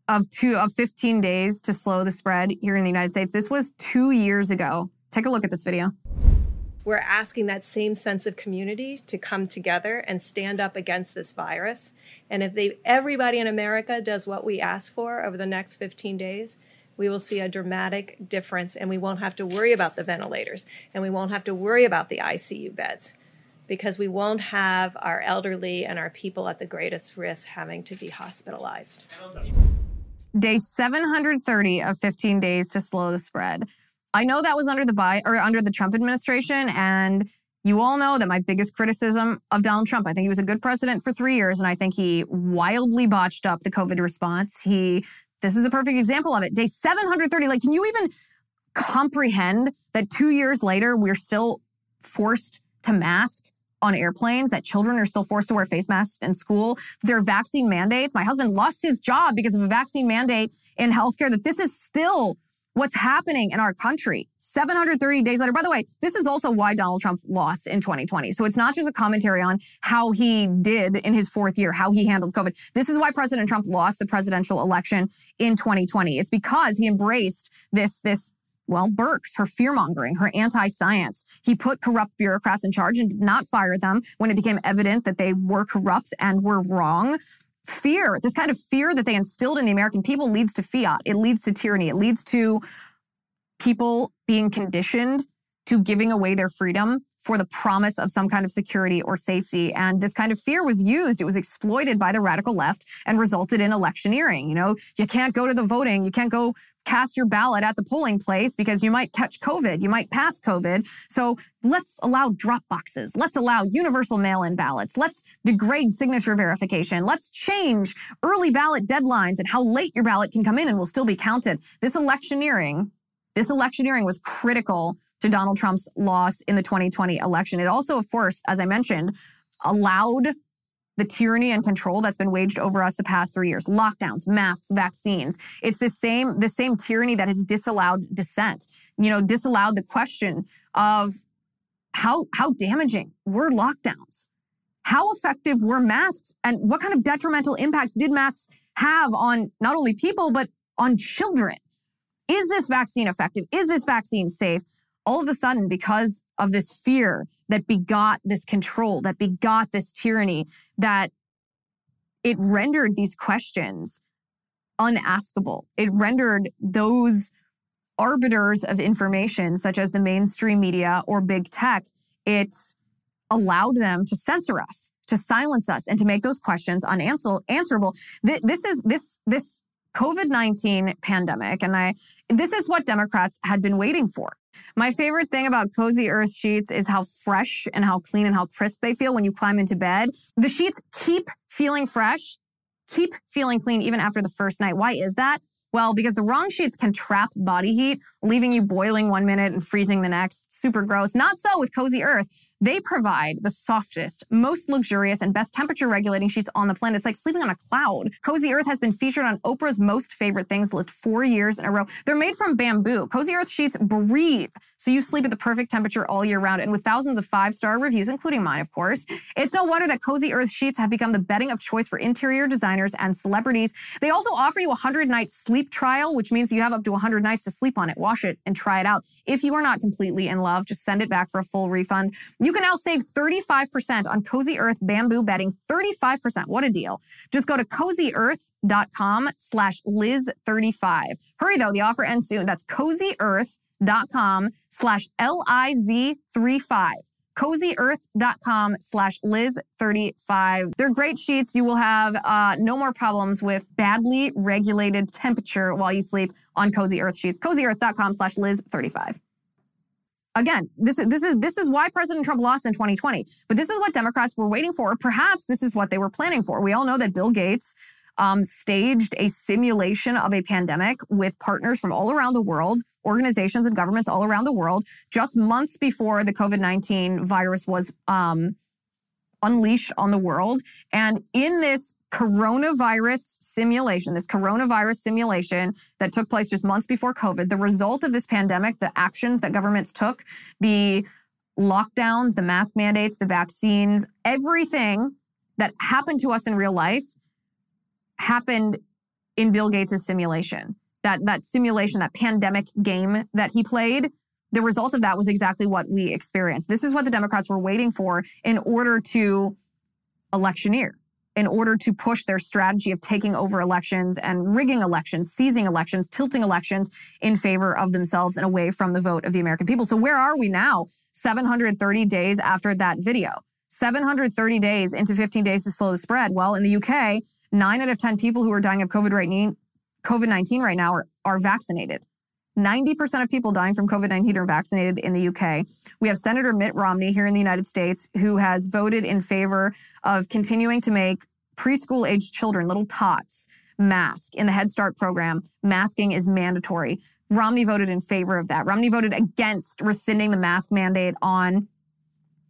of 0.08 0.30
two 0.30 0.56
of 0.56 0.72
15 0.72 1.20
days 1.20 1.60
to 1.62 1.72
slow 1.72 2.04
the 2.04 2.10
spread 2.10 2.52
here 2.60 2.76
in 2.76 2.84
the 2.84 2.90
United 2.90 3.10
States. 3.10 3.32
This 3.32 3.50
was 3.50 3.72
two 3.78 4.10
years 4.10 4.50
ago. 4.50 4.90
Take 5.10 5.26
a 5.26 5.30
look 5.30 5.44
at 5.44 5.50
this 5.50 5.64
video. 5.64 5.92
We're 6.84 6.98
asking 6.98 7.46
that 7.46 7.64
same 7.64 7.94
sense 7.94 8.24
of 8.24 8.36
community 8.36 8.96
to 8.98 9.18
come 9.18 9.46
together 9.46 9.98
and 10.06 10.22
stand 10.22 10.58
up 10.58 10.74
against 10.74 11.14
this 11.14 11.32
virus. 11.32 11.92
And 12.30 12.42
if 12.42 12.54
they, 12.54 12.78
everybody 12.84 13.38
in 13.38 13.46
America 13.46 14.00
does 14.00 14.26
what 14.26 14.44
we 14.44 14.58
ask 14.60 14.94
for 14.94 15.22
over 15.24 15.36
the 15.36 15.44
next 15.44 15.76
15 15.76 16.16
days, 16.16 16.56
we 16.98 17.08
will 17.08 17.20
see 17.20 17.40
a 17.40 17.48
dramatic 17.48 18.16
difference 18.28 18.76
and 18.76 18.90
we 18.90 18.98
won't 18.98 19.20
have 19.20 19.34
to 19.36 19.46
worry 19.46 19.72
about 19.72 19.96
the 19.96 20.04
ventilators 20.04 20.66
and 20.92 21.02
we 21.02 21.08
won't 21.08 21.30
have 21.30 21.44
to 21.44 21.54
worry 21.54 21.84
about 21.84 22.10
the 22.10 22.18
ICU 22.18 22.74
beds 22.74 23.14
because 23.68 23.98
we 23.98 24.08
won't 24.08 24.40
have 24.40 24.96
our 25.00 25.20
elderly 25.22 25.84
and 25.84 25.98
our 25.98 26.10
people 26.10 26.48
at 26.48 26.58
the 26.58 26.66
greatest 26.66 27.16
risk 27.16 27.46
having 27.46 27.82
to 27.84 27.94
be 27.94 28.08
hospitalized. 28.08 29.04
Day 30.36 30.58
730 30.58 31.82
of 31.82 31.98
15 31.98 32.40
days 32.40 32.68
to 32.70 32.80
slow 32.80 33.12
the 33.12 33.18
spread. 33.18 33.68
I 34.12 34.24
know 34.24 34.42
that 34.42 34.56
was 34.56 34.66
under 34.66 34.84
the 34.84 34.92
Bi- 34.92 35.22
or 35.24 35.36
under 35.36 35.62
the 35.62 35.70
Trump 35.70 35.94
administration 35.94 36.68
and 36.70 37.30
you 37.62 37.80
all 37.80 37.98
know 37.98 38.18
that 38.18 38.26
my 38.26 38.40
biggest 38.40 38.74
criticism 38.74 39.40
of 39.50 39.62
Donald 39.62 39.86
Trump, 39.86 40.06
I 40.06 40.14
think 40.14 40.24
he 40.24 40.28
was 40.28 40.38
a 40.38 40.44
good 40.44 40.62
president 40.62 41.02
for 41.02 41.12
3 41.12 41.36
years 41.36 41.60
and 41.60 41.68
I 41.68 41.76
think 41.76 41.94
he 41.94 42.24
wildly 42.26 43.06
botched 43.06 43.46
up 43.46 43.60
the 43.60 43.70
COVID 43.70 44.00
response. 44.00 44.62
He 44.62 45.04
this 45.42 45.56
is 45.56 45.64
a 45.64 45.70
perfect 45.70 45.98
example 45.98 46.34
of 46.34 46.42
it. 46.42 46.54
Day 46.54 46.66
730 46.66 47.48
like 47.48 47.62
can 47.62 47.72
you 47.72 47.84
even 47.86 48.08
comprehend 48.74 49.72
that 49.92 50.10
2 50.10 50.30
years 50.30 50.62
later 50.62 50.96
we're 50.96 51.14
still 51.14 51.60
forced 52.00 52.62
to 52.82 52.92
mask 52.92 53.46
on 53.80 53.94
airplanes, 53.94 54.50
that 54.50 54.64
children 54.64 54.98
are 54.98 55.06
still 55.06 55.22
forced 55.24 55.48
to 55.48 55.54
wear 55.54 55.64
face 55.64 55.88
masks 55.88 56.18
in 56.18 56.34
school. 56.34 56.76
There 57.02 57.16
are 57.16 57.22
vaccine 57.22 57.68
mandates. 57.68 58.12
My 58.12 58.24
husband 58.24 58.54
lost 58.54 58.82
his 58.82 58.98
job 58.98 59.36
because 59.36 59.54
of 59.54 59.62
a 59.62 59.68
vaccine 59.68 60.08
mandate 60.08 60.52
in 60.76 60.90
healthcare, 60.90 61.30
that 61.30 61.44
this 61.44 61.60
is 61.60 61.78
still 61.78 62.36
what's 62.78 62.94
happening 62.94 63.50
in 63.50 63.60
our 63.60 63.74
country 63.74 64.28
730 64.38 65.22
days 65.22 65.40
later. 65.40 65.52
By 65.52 65.62
the 65.62 65.70
way, 65.70 65.84
this 66.00 66.14
is 66.14 66.26
also 66.26 66.50
why 66.50 66.74
Donald 66.74 67.00
Trump 67.00 67.20
lost 67.26 67.66
in 67.66 67.80
2020. 67.80 68.32
So 68.32 68.44
it's 68.44 68.56
not 68.56 68.74
just 68.74 68.88
a 68.88 68.92
commentary 68.92 69.42
on 69.42 69.58
how 69.80 70.12
he 70.12 70.46
did 70.46 70.96
in 70.96 71.12
his 71.12 71.28
fourth 71.28 71.58
year, 71.58 71.72
how 71.72 71.90
he 71.92 72.06
handled 72.06 72.34
COVID. 72.34 72.56
This 72.74 72.88
is 72.88 72.98
why 72.98 73.10
President 73.10 73.48
Trump 73.48 73.66
lost 73.68 73.98
the 73.98 74.06
presidential 74.06 74.62
election 74.62 75.08
in 75.38 75.56
2020. 75.56 76.18
It's 76.18 76.30
because 76.30 76.78
he 76.78 76.86
embraced 76.86 77.52
this, 77.72 78.00
this 78.00 78.32
well, 78.68 78.88
Birx, 78.88 79.36
her 79.36 79.46
fear 79.46 79.72
mongering, 79.72 80.16
her 80.16 80.30
anti 80.34 80.68
science. 80.68 81.24
He 81.42 81.56
put 81.56 81.80
corrupt 81.80 82.16
bureaucrats 82.18 82.64
in 82.64 82.70
charge 82.70 82.98
and 82.98 83.08
did 83.08 83.20
not 83.20 83.46
fire 83.46 83.78
them 83.78 84.02
when 84.18 84.30
it 84.30 84.36
became 84.36 84.60
evident 84.62 85.04
that 85.04 85.18
they 85.18 85.32
were 85.32 85.64
corrupt 85.64 86.12
and 86.20 86.42
were 86.42 86.60
wrong. 86.60 87.18
Fear, 87.68 88.18
this 88.22 88.32
kind 88.32 88.50
of 88.50 88.58
fear 88.58 88.94
that 88.94 89.04
they 89.04 89.14
instilled 89.14 89.58
in 89.58 89.66
the 89.66 89.72
American 89.72 90.02
people 90.02 90.30
leads 90.30 90.54
to 90.54 90.62
fiat. 90.62 91.02
It 91.04 91.16
leads 91.16 91.42
to 91.42 91.52
tyranny. 91.52 91.88
It 91.88 91.96
leads 91.96 92.24
to 92.24 92.60
people 93.58 94.10
being 94.26 94.50
conditioned 94.50 95.26
to 95.66 95.78
giving 95.82 96.10
away 96.10 96.34
their 96.34 96.48
freedom 96.48 97.00
for 97.18 97.36
the 97.36 97.44
promise 97.44 97.98
of 97.98 98.10
some 98.10 98.26
kind 98.28 98.44
of 98.44 98.50
security 98.50 99.02
or 99.02 99.18
safety. 99.18 99.72
And 99.74 100.00
this 100.00 100.14
kind 100.14 100.32
of 100.32 100.40
fear 100.40 100.64
was 100.64 100.82
used, 100.82 101.20
it 101.20 101.24
was 101.24 101.36
exploited 101.36 101.98
by 101.98 102.10
the 102.10 102.22
radical 102.22 102.54
left 102.54 102.86
and 103.04 103.18
resulted 103.18 103.60
in 103.60 103.70
electioneering. 103.70 104.48
You 104.48 104.54
know, 104.54 104.76
you 104.98 105.06
can't 105.06 105.34
go 105.34 105.46
to 105.46 105.52
the 105.52 105.64
voting, 105.64 106.04
you 106.04 106.10
can't 106.10 106.30
go 106.30 106.54
cast 106.88 107.18
your 107.18 107.26
ballot 107.26 107.62
at 107.62 107.76
the 107.76 107.82
polling 107.82 108.18
place 108.18 108.56
because 108.56 108.82
you 108.82 108.90
might 108.90 109.12
catch 109.12 109.40
COVID, 109.40 109.82
you 109.82 109.90
might 109.90 110.10
pass 110.10 110.40
COVID. 110.40 110.88
So 111.10 111.36
let's 111.62 111.98
allow 112.02 112.30
drop 112.34 112.62
boxes, 112.70 113.12
let's 113.14 113.36
allow 113.36 113.64
universal 113.64 114.16
mail 114.16 114.42
in 114.42 114.56
ballots, 114.56 114.96
let's 114.96 115.22
degrade 115.44 115.92
signature 115.92 116.34
verification, 116.34 117.04
let's 117.04 117.30
change 117.30 117.94
early 118.22 118.50
ballot 118.50 118.86
deadlines 118.86 119.38
and 119.38 119.46
how 119.46 119.62
late 119.62 119.92
your 119.94 120.04
ballot 120.04 120.32
can 120.32 120.42
come 120.42 120.58
in 120.58 120.66
and 120.66 120.78
will 120.78 120.86
still 120.86 121.04
be 121.04 121.14
counted. 121.14 121.60
This 121.82 121.94
electioneering, 121.94 122.90
this 123.34 123.50
electioneering 123.50 124.06
was 124.06 124.18
critical 124.20 124.96
to 125.20 125.28
Donald 125.28 125.58
Trump's 125.58 125.88
loss 125.94 126.40
in 126.42 126.56
the 126.56 126.62
2020 126.62 127.18
election. 127.18 127.60
It 127.60 127.66
also, 127.66 127.98
of 127.98 128.10
course, 128.10 128.40
as 128.48 128.60
I 128.60 128.64
mentioned, 128.64 129.14
allowed 129.62 130.28
the 130.98 131.04
tyranny 131.04 131.52
and 131.52 131.64
control 131.64 132.02
that's 132.02 132.16
been 132.16 132.30
waged 132.30 132.58
over 132.58 132.82
us 132.82 132.96
the 132.96 133.04
past 133.04 133.32
three 133.32 133.48
years. 133.48 133.64
Lockdowns 133.66 134.26
masks 134.26 134.70
vaccines. 134.72 135.38
It's 135.62 135.78
the 135.78 135.88
same 135.88 136.38
the 136.40 136.48
same 136.48 136.76
tyranny 136.76 137.14
that 137.14 137.28
has 137.28 137.40
disallowed 137.42 138.14
dissent 138.14 138.66
you 138.98 139.08
know 139.08 139.22
disallowed 139.22 139.76
the 139.76 139.82
question 139.82 140.44
of 140.74 141.14
how 141.94 142.26
how 142.34 142.50
damaging 142.50 143.12
were 143.24 143.50
lockdowns? 143.50 144.28
How 144.82 145.12
effective 145.12 145.62
were 145.62 145.80
masks? 145.80 146.34
And 146.44 146.58
what 146.60 146.80
kind 146.80 146.94
of 146.94 147.02
detrimental 147.02 147.54
impacts 147.54 147.92
did 147.92 148.10
masks 148.10 148.48
have 148.76 149.12
on 149.14 149.52
not 149.60 149.76
only 149.76 149.94
people 149.94 150.30
but 150.32 150.48
on 150.76 150.96
children? 150.96 151.56
Is 152.28 152.48
this 152.48 152.68
vaccine 152.68 153.08
effective? 153.08 153.44
Is 153.52 153.68
this 153.68 153.84
vaccine 153.84 154.28
safe 154.28 154.62
all 155.08 155.22
of 155.22 155.28
a 155.28 155.34
sudden, 155.34 155.68
because 155.68 156.22
of 156.36 156.52
this 156.52 156.70
fear 156.70 157.26
that 157.48 157.66
begot 157.66 158.20
this 158.24 158.44
control, 158.44 159.00
that 159.00 159.16
begot 159.16 159.72
this 159.72 159.90
tyranny, 159.90 160.46
that 160.76 161.10
it 162.22 162.36
rendered 162.38 162.94
these 162.94 163.14
questions 163.14 164.02
unaskable. 164.78 165.62
It 165.78 165.88
rendered 165.94 166.50
those 166.60 167.30
arbiters 167.98 168.64
of 168.64 168.78
information, 168.78 169.56
such 169.56 169.78
as 169.78 169.92
the 169.92 169.98
mainstream 169.98 170.60
media 170.60 171.02
or 171.06 171.22
big 171.22 171.48
tech, 171.48 171.86
it's 172.26 172.74
allowed 173.30 173.76
them 173.76 174.04
to 174.04 174.14
censor 174.14 174.60
us, 174.60 174.92
to 175.06 175.16
silence 175.16 175.70
us, 175.70 175.88
and 175.88 175.98
to 175.98 176.04
make 176.04 176.22
those 176.22 176.38
questions 176.38 176.84
unanswerable. 176.84 177.94
This 178.22 178.62
is 178.66 178.82
this 178.84 179.18
this 179.26 179.62
COVID-19 179.96 181.00
pandemic, 181.00 181.62
and 181.62 181.74
I 181.74 181.94
this 182.28 182.52
is 182.52 182.68
what 182.68 182.84
Democrats 182.84 183.38
had 183.42 183.62
been 183.62 183.78
waiting 183.78 184.06
for. 184.06 184.36
My 184.76 184.92
favorite 184.92 185.30
thing 185.30 185.46
about 185.46 185.68
Cozy 185.74 186.08
Earth 186.08 186.32
sheets 186.32 186.70
is 186.70 186.88
how 186.88 187.04
fresh 187.04 187.66
and 187.72 187.84
how 187.84 188.00
clean 188.00 188.26
and 188.26 188.34
how 188.34 188.46
crisp 188.46 188.80
they 188.80 188.94
feel 188.94 189.14
when 189.14 189.24
you 189.24 189.32
climb 189.32 189.58
into 189.58 189.76
bed. 189.76 190.10
The 190.36 190.48
sheets 190.48 190.80
keep 190.92 191.28
feeling 191.48 191.86
fresh, 191.86 192.38
keep 192.88 193.10
feeling 193.26 193.60
clean 193.60 193.82
even 193.82 194.00
after 194.00 194.22
the 194.22 194.28
first 194.28 194.60
night. 194.60 194.76
Why 194.76 194.92
is 194.92 195.14
that? 195.14 195.38
Well, 195.72 195.94
because 195.94 196.14
the 196.14 196.22
wrong 196.22 196.48
sheets 196.48 196.76
can 196.76 196.92
trap 196.92 197.30
body 197.36 197.74
heat, 197.74 198.00
leaving 198.22 198.52
you 198.52 198.62
boiling 198.62 199.10
one 199.10 199.26
minute 199.26 199.52
and 199.52 199.66
freezing 199.66 200.00
the 200.00 200.08
next. 200.08 200.46
Super 200.50 200.82
gross. 200.82 201.14
Not 201.14 201.38
so 201.38 201.58
with 201.58 201.74
Cozy 201.74 202.02
Earth. 202.02 202.26
They 202.60 202.80
provide 202.80 203.36
the 203.42 203.50
softest, 203.50 204.24
most 204.30 204.68
luxurious, 204.68 205.22
and 205.22 205.32
best 205.32 205.54
temperature 205.54 205.86
regulating 205.86 206.28
sheets 206.28 206.50
on 206.56 206.66
the 206.66 206.74
planet. 206.74 206.96
It's 206.96 207.04
like 207.06 207.14
sleeping 207.14 207.42
on 207.42 207.50
a 207.50 207.54
cloud. 207.54 208.10
Cozy 208.24 208.52
Earth 208.52 208.66
has 208.66 208.80
been 208.80 208.90
featured 208.90 209.24
on 209.24 209.38
Oprah's 209.38 209.78
most 209.78 210.12
favorite 210.12 210.48
things 210.48 210.72
list 210.72 210.90
four 210.90 211.22
years 211.22 211.60
in 211.60 211.64
a 211.64 211.70
row. 211.70 211.84
They're 212.04 212.16
made 212.16 212.34
from 212.34 212.56
bamboo. 212.56 213.06
Cozy 213.06 213.34
Earth 213.34 213.48
sheets 213.48 213.76
breathe, 213.80 214.50
so 214.76 214.90
you 214.90 215.02
sleep 215.02 215.24
at 215.24 215.30
the 215.30 215.36
perfect 215.36 215.70
temperature 215.70 216.08
all 216.08 216.24
year 216.24 216.40
round. 216.40 216.60
And 216.60 216.72
with 216.72 216.82
thousands 216.82 217.16
of 217.16 217.26
five 217.26 217.54
star 217.54 217.78
reviews, 217.78 218.08
including 218.08 218.42
mine, 218.42 218.60
of 218.60 218.72
course, 218.72 219.06
it's 219.36 219.52
no 219.52 219.62
wonder 219.62 219.86
that 219.86 220.02
Cozy 220.02 220.32
Earth 220.32 220.50
sheets 220.50 220.78
have 220.78 220.90
become 220.90 221.12
the 221.12 221.18
bedding 221.20 221.52
of 221.52 221.60
choice 221.60 221.86
for 221.86 221.98
interior 221.98 222.48
designers 222.48 222.92
and 222.98 223.16
celebrities. 223.16 223.72
They 224.00 224.10
also 224.10 224.30
offer 224.30 224.58
you 224.58 224.68
a 224.68 224.70
100 224.70 225.08
night 225.08 225.30
sleep 225.30 225.70
trial, 225.70 226.12
which 226.14 226.32
means 226.32 226.50
you 226.50 226.62
have 226.62 226.72
up 226.72 226.82
to 226.84 226.92
100 226.92 227.22
nights 227.22 227.44
to 227.44 227.52
sleep 227.52 227.78
on 227.78 227.88
it. 227.88 227.96
Wash 227.96 228.24
it 228.24 228.38
and 228.44 228.56
try 228.56 228.80
it 228.80 228.86
out. 228.86 229.04
If 229.26 229.44
you 229.44 229.54
are 229.54 229.62
not 229.62 229.78
completely 229.78 230.26
in 230.26 230.40
love, 230.40 230.66
just 230.66 230.82
send 230.82 231.02
it 231.02 231.08
back 231.08 231.30
for 231.30 231.38
a 231.38 231.44
full 231.44 231.70
refund. 231.70 232.14
Can 232.52 232.62
now 232.62 232.74
save 232.74 233.02
35% 233.04 234.06
on 234.06 234.22
Cozy 234.22 234.58
Earth 234.58 234.78
bamboo 234.80 235.22
bedding. 235.22 235.54
35%. 235.70 236.46
What 236.46 236.64
a 236.64 236.70
deal. 236.70 237.00
Just 237.32 237.46
go 237.46 237.56
to 237.56 237.64
cozyearth.com 237.64 239.30
slash 239.36 239.82
Liz35. 239.82 241.02
Hurry 241.38 241.56
though, 241.58 241.72
the 241.72 241.80
offer 241.80 242.04
ends 242.04 242.28
soon. 242.28 242.46
That's 242.46 242.64
cozyearth.com 242.64 244.50
slash 244.68 245.08
L-I-Z35 245.18 246.92
cozyearth.com 247.38 248.76
slash 248.80 249.20
Liz35. 249.20 250.72
They're 250.76 250.90
great 250.90 251.18
sheets. 251.18 251.54
You 251.54 251.64
will 251.64 251.76
have 251.76 252.16
uh, 252.16 252.56
no 252.58 252.76
more 252.76 252.92
problems 252.92 253.42
with 253.42 253.64
badly 253.76 254.32
regulated 254.34 255.12
temperature 255.12 255.72
while 255.74 255.92
you 255.92 256.02
sleep 256.02 256.32
on 256.56 256.72
Cozy 256.72 257.00
Earth 257.00 257.16
sheets. 257.16 257.38
cozyearth.com 257.38 258.14
slash 258.14 258.34
Liz35. 258.34 259.20
Again, 260.38 260.70
this 260.76 260.98
is 260.98 261.06
this 261.06 261.22
is 261.24 261.36
this 261.38 261.58
is 261.58 261.68
why 261.68 261.88
President 261.90 262.24
Trump 262.24 262.40
lost 262.40 262.64
in 262.64 262.72
2020. 262.72 263.26
But 263.48 263.56
this 263.56 263.68
is 263.68 263.78
what 263.80 263.92
Democrats 263.92 264.34
were 264.36 264.48
waiting 264.48 264.72
for. 264.72 264.96
Perhaps 264.96 265.46
this 265.46 265.64
is 265.64 265.74
what 265.74 265.90
they 265.90 265.98
were 265.98 266.10
planning 266.10 266.44
for. 266.44 266.60
We 266.60 266.72
all 266.72 266.84
know 266.84 266.96
that 266.96 267.12
Bill 267.12 267.30
Gates 267.30 267.74
um, 268.18 268.44
staged 268.44 269.14
a 269.18 269.28
simulation 269.28 270.16
of 270.16 270.32
a 270.32 270.42
pandemic 270.42 271.00
with 271.08 271.36
partners 271.40 271.80
from 271.80 271.92
all 271.92 272.12
around 272.12 272.34
the 272.34 272.42
world, 272.42 272.82
organizations 273.04 273.66
and 273.66 273.74
governments 273.74 274.08
all 274.08 274.24
around 274.24 274.44
the 274.44 274.52
world, 274.52 274.86
just 275.10 275.36
months 275.36 275.76
before 275.76 276.22
the 276.22 276.32
COVID 276.32 276.60
19 276.60 277.24
virus 277.24 277.66
was 277.66 277.92
um, 278.06 278.54
unleashed 279.42 279.92
on 279.98 280.12
the 280.12 280.18
world. 280.18 280.62
And 280.92 281.24
in 281.32 281.60
this 281.60 281.94
coronavirus 282.10 283.42
simulation, 283.42 284.14
this 284.14 284.26
coronavirus 284.26 284.96
simulation 284.96 285.74
that 285.98 286.12
took 286.12 286.28
place 286.28 286.48
just 286.50 286.64
months 286.64 286.86
before 286.86 287.12
COVID, 287.12 287.48
the 287.48 287.56
result 287.56 288.04
of 288.04 288.12
this 288.12 288.26
pandemic, 288.26 288.78
the 288.80 288.92
actions 288.96 289.40
that 289.40 289.52
governments 289.52 289.92
took, 289.92 290.24
the 290.60 291.04
lockdowns, 291.58 292.34
the 292.34 292.42
mask 292.42 292.76
mandates, 292.76 293.16
the 293.18 293.26
vaccines, 293.26 294.06
everything 294.24 295.16
that 295.58 295.74
happened 295.80 296.20
to 296.20 296.30
us 296.30 296.46
in 296.46 296.54
real 296.54 296.72
life 296.72 297.04
happened 298.18 298.78
in 299.36 299.52
Bill 299.52 299.68
Gates' 299.68 300.04
simulation. 300.04 300.76
That 301.02 301.20
that 301.24 301.44
simulation, 301.44 302.00
that 302.00 302.14
pandemic 302.14 302.68
game 302.82 303.24
that 303.34 303.50
he 303.52 303.62
played, 303.62 304.10
the 304.52 304.62
result 304.62 304.94
of 304.94 305.02
that 305.02 305.16
was 305.16 305.28
exactly 305.28 305.66
what 305.66 305.88
we 305.88 306.12
experienced. 306.12 306.68
This 306.68 306.82
is 306.82 306.94
what 306.94 307.04
the 307.04 307.10
Democrats 307.10 307.48
were 307.48 307.58
waiting 307.58 307.90
for 307.90 308.24
in 308.44 308.58
order 308.58 309.00
to 309.12 309.56
electioneer, 310.32 310.98
in 311.38 311.46
order 311.46 311.76
to 311.76 311.94
push 311.94 312.24
their 312.24 312.40
strategy 312.40 312.90
of 312.90 313.00
taking 313.00 313.36
over 313.36 313.60
elections 313.60 314.18
and 314.18 314.56
rigging 314.56 314.82
elections, 314.82 315.30
seizing 315.30 315.66
elections, 315.66 316.08
tilting 316.08 316.42
elections 316.42 316.90
in 317.20 317.36
favor 317.36 317.78
of 317.78 317.92
themselves 317.92 318.36
and 318.36 318.44
away 318.44 318.72
from 318.72 318.92
the 318.92 319.00
vote 319.00 319.24
of 319.24 319.32
the 319.32 319.38
American 319.38 319.64
people. 319.64 319.86
So 319.86 319.96
where 319.96 320.16
are 320.16 320.36
we 320.36 320.48
now? 320.48 320.86
730 321.12 322.06
days 322.06 322.40
after 322.40 322.74
that 322.74 322.98
video. 322.98 323.30
730 323.68 324.58
days 324.58 324.92
into 324.92 325.14
15 325.14 325.44
days 325.44 325.62
to 325.62 325.70
slow 325.70 325.92
the 325.92 325.98
spread. 325.98 326.32
Well, 326.32 326.56
in 326.56 326.64
the 326.64 326.74
UK, 326.74 327.22
nine 327.52 327.80
out 327.82 327.88
of 327.88 327.98
10 327.98 328.16
people 328.16 328.42
who 328.42 328.50
are 328.50 328.60
dying 328.60 328.82
of 328.82 328.88
COVID 328.88 329.12
right, 329.12 329.28
COVID 330.04 330.26
19 330.26 330.60
right 330.60 330.76
now 330.76 330.92
are, 330.92 331.06
are 331.24 331.38
vaccinated. 331.38 332.02
90% 332.58 333.22
of 333.22 333.30
people 333.30 333.52
dying 333.52 333.74
from 333.74 333.86
COVID 333.86 334.08
19 334.08 334.36
are 334.36 334.44
vaccinated 334.44 334.98
in 334.98 335.12
the 335.12 335.28
UK. 335.28 335.66
We 336.00 336.08
have 336.08 336.18
Senator 336.18 336.52
Mitt 336.52 336.74
Romney 336.74 337.12
here 337.12 337.26
in 337.26 337.32
the 337.32 337.40
United 337.40 337.66
States 337.66 338.08
who 338.18 338.36
has 338.36 338.66
voted 338.66 339.04
in 339.04 339.20
favor 339.20 339.72
of 340.02 340.28
continuing 340.28 340.80
to 340.80 340.90
make 340.90 341.24
preschool 341.56 342.08
age 342.08 342.32
children, 342.32 342.66
little 342.66 342.86
tots, 342.86 343.46
mask 343.78 344.34
in 344.34 344.46
the 344.46 344.52
Head 344.52 344.70
Start 344.70 344.96
program. 344.96 345.42
Masking 345.62 346.12
is 346.12 346.26
mandatory. 346.26 347.00
Romney 347.30 347.64
voted 347.64 347.88
in 347.88 348.00
favor 348.00 348.38
of 348.38 348.48
that. 348.48 348.66
Romney 348.66 348.88
voted 348.88 349.14
against 349.14 349.80
rescinding 349.80 350.32
the 350.32 350.36
mask 350.36 350.72
mandate 350.72 351.14
on 351.22 351.68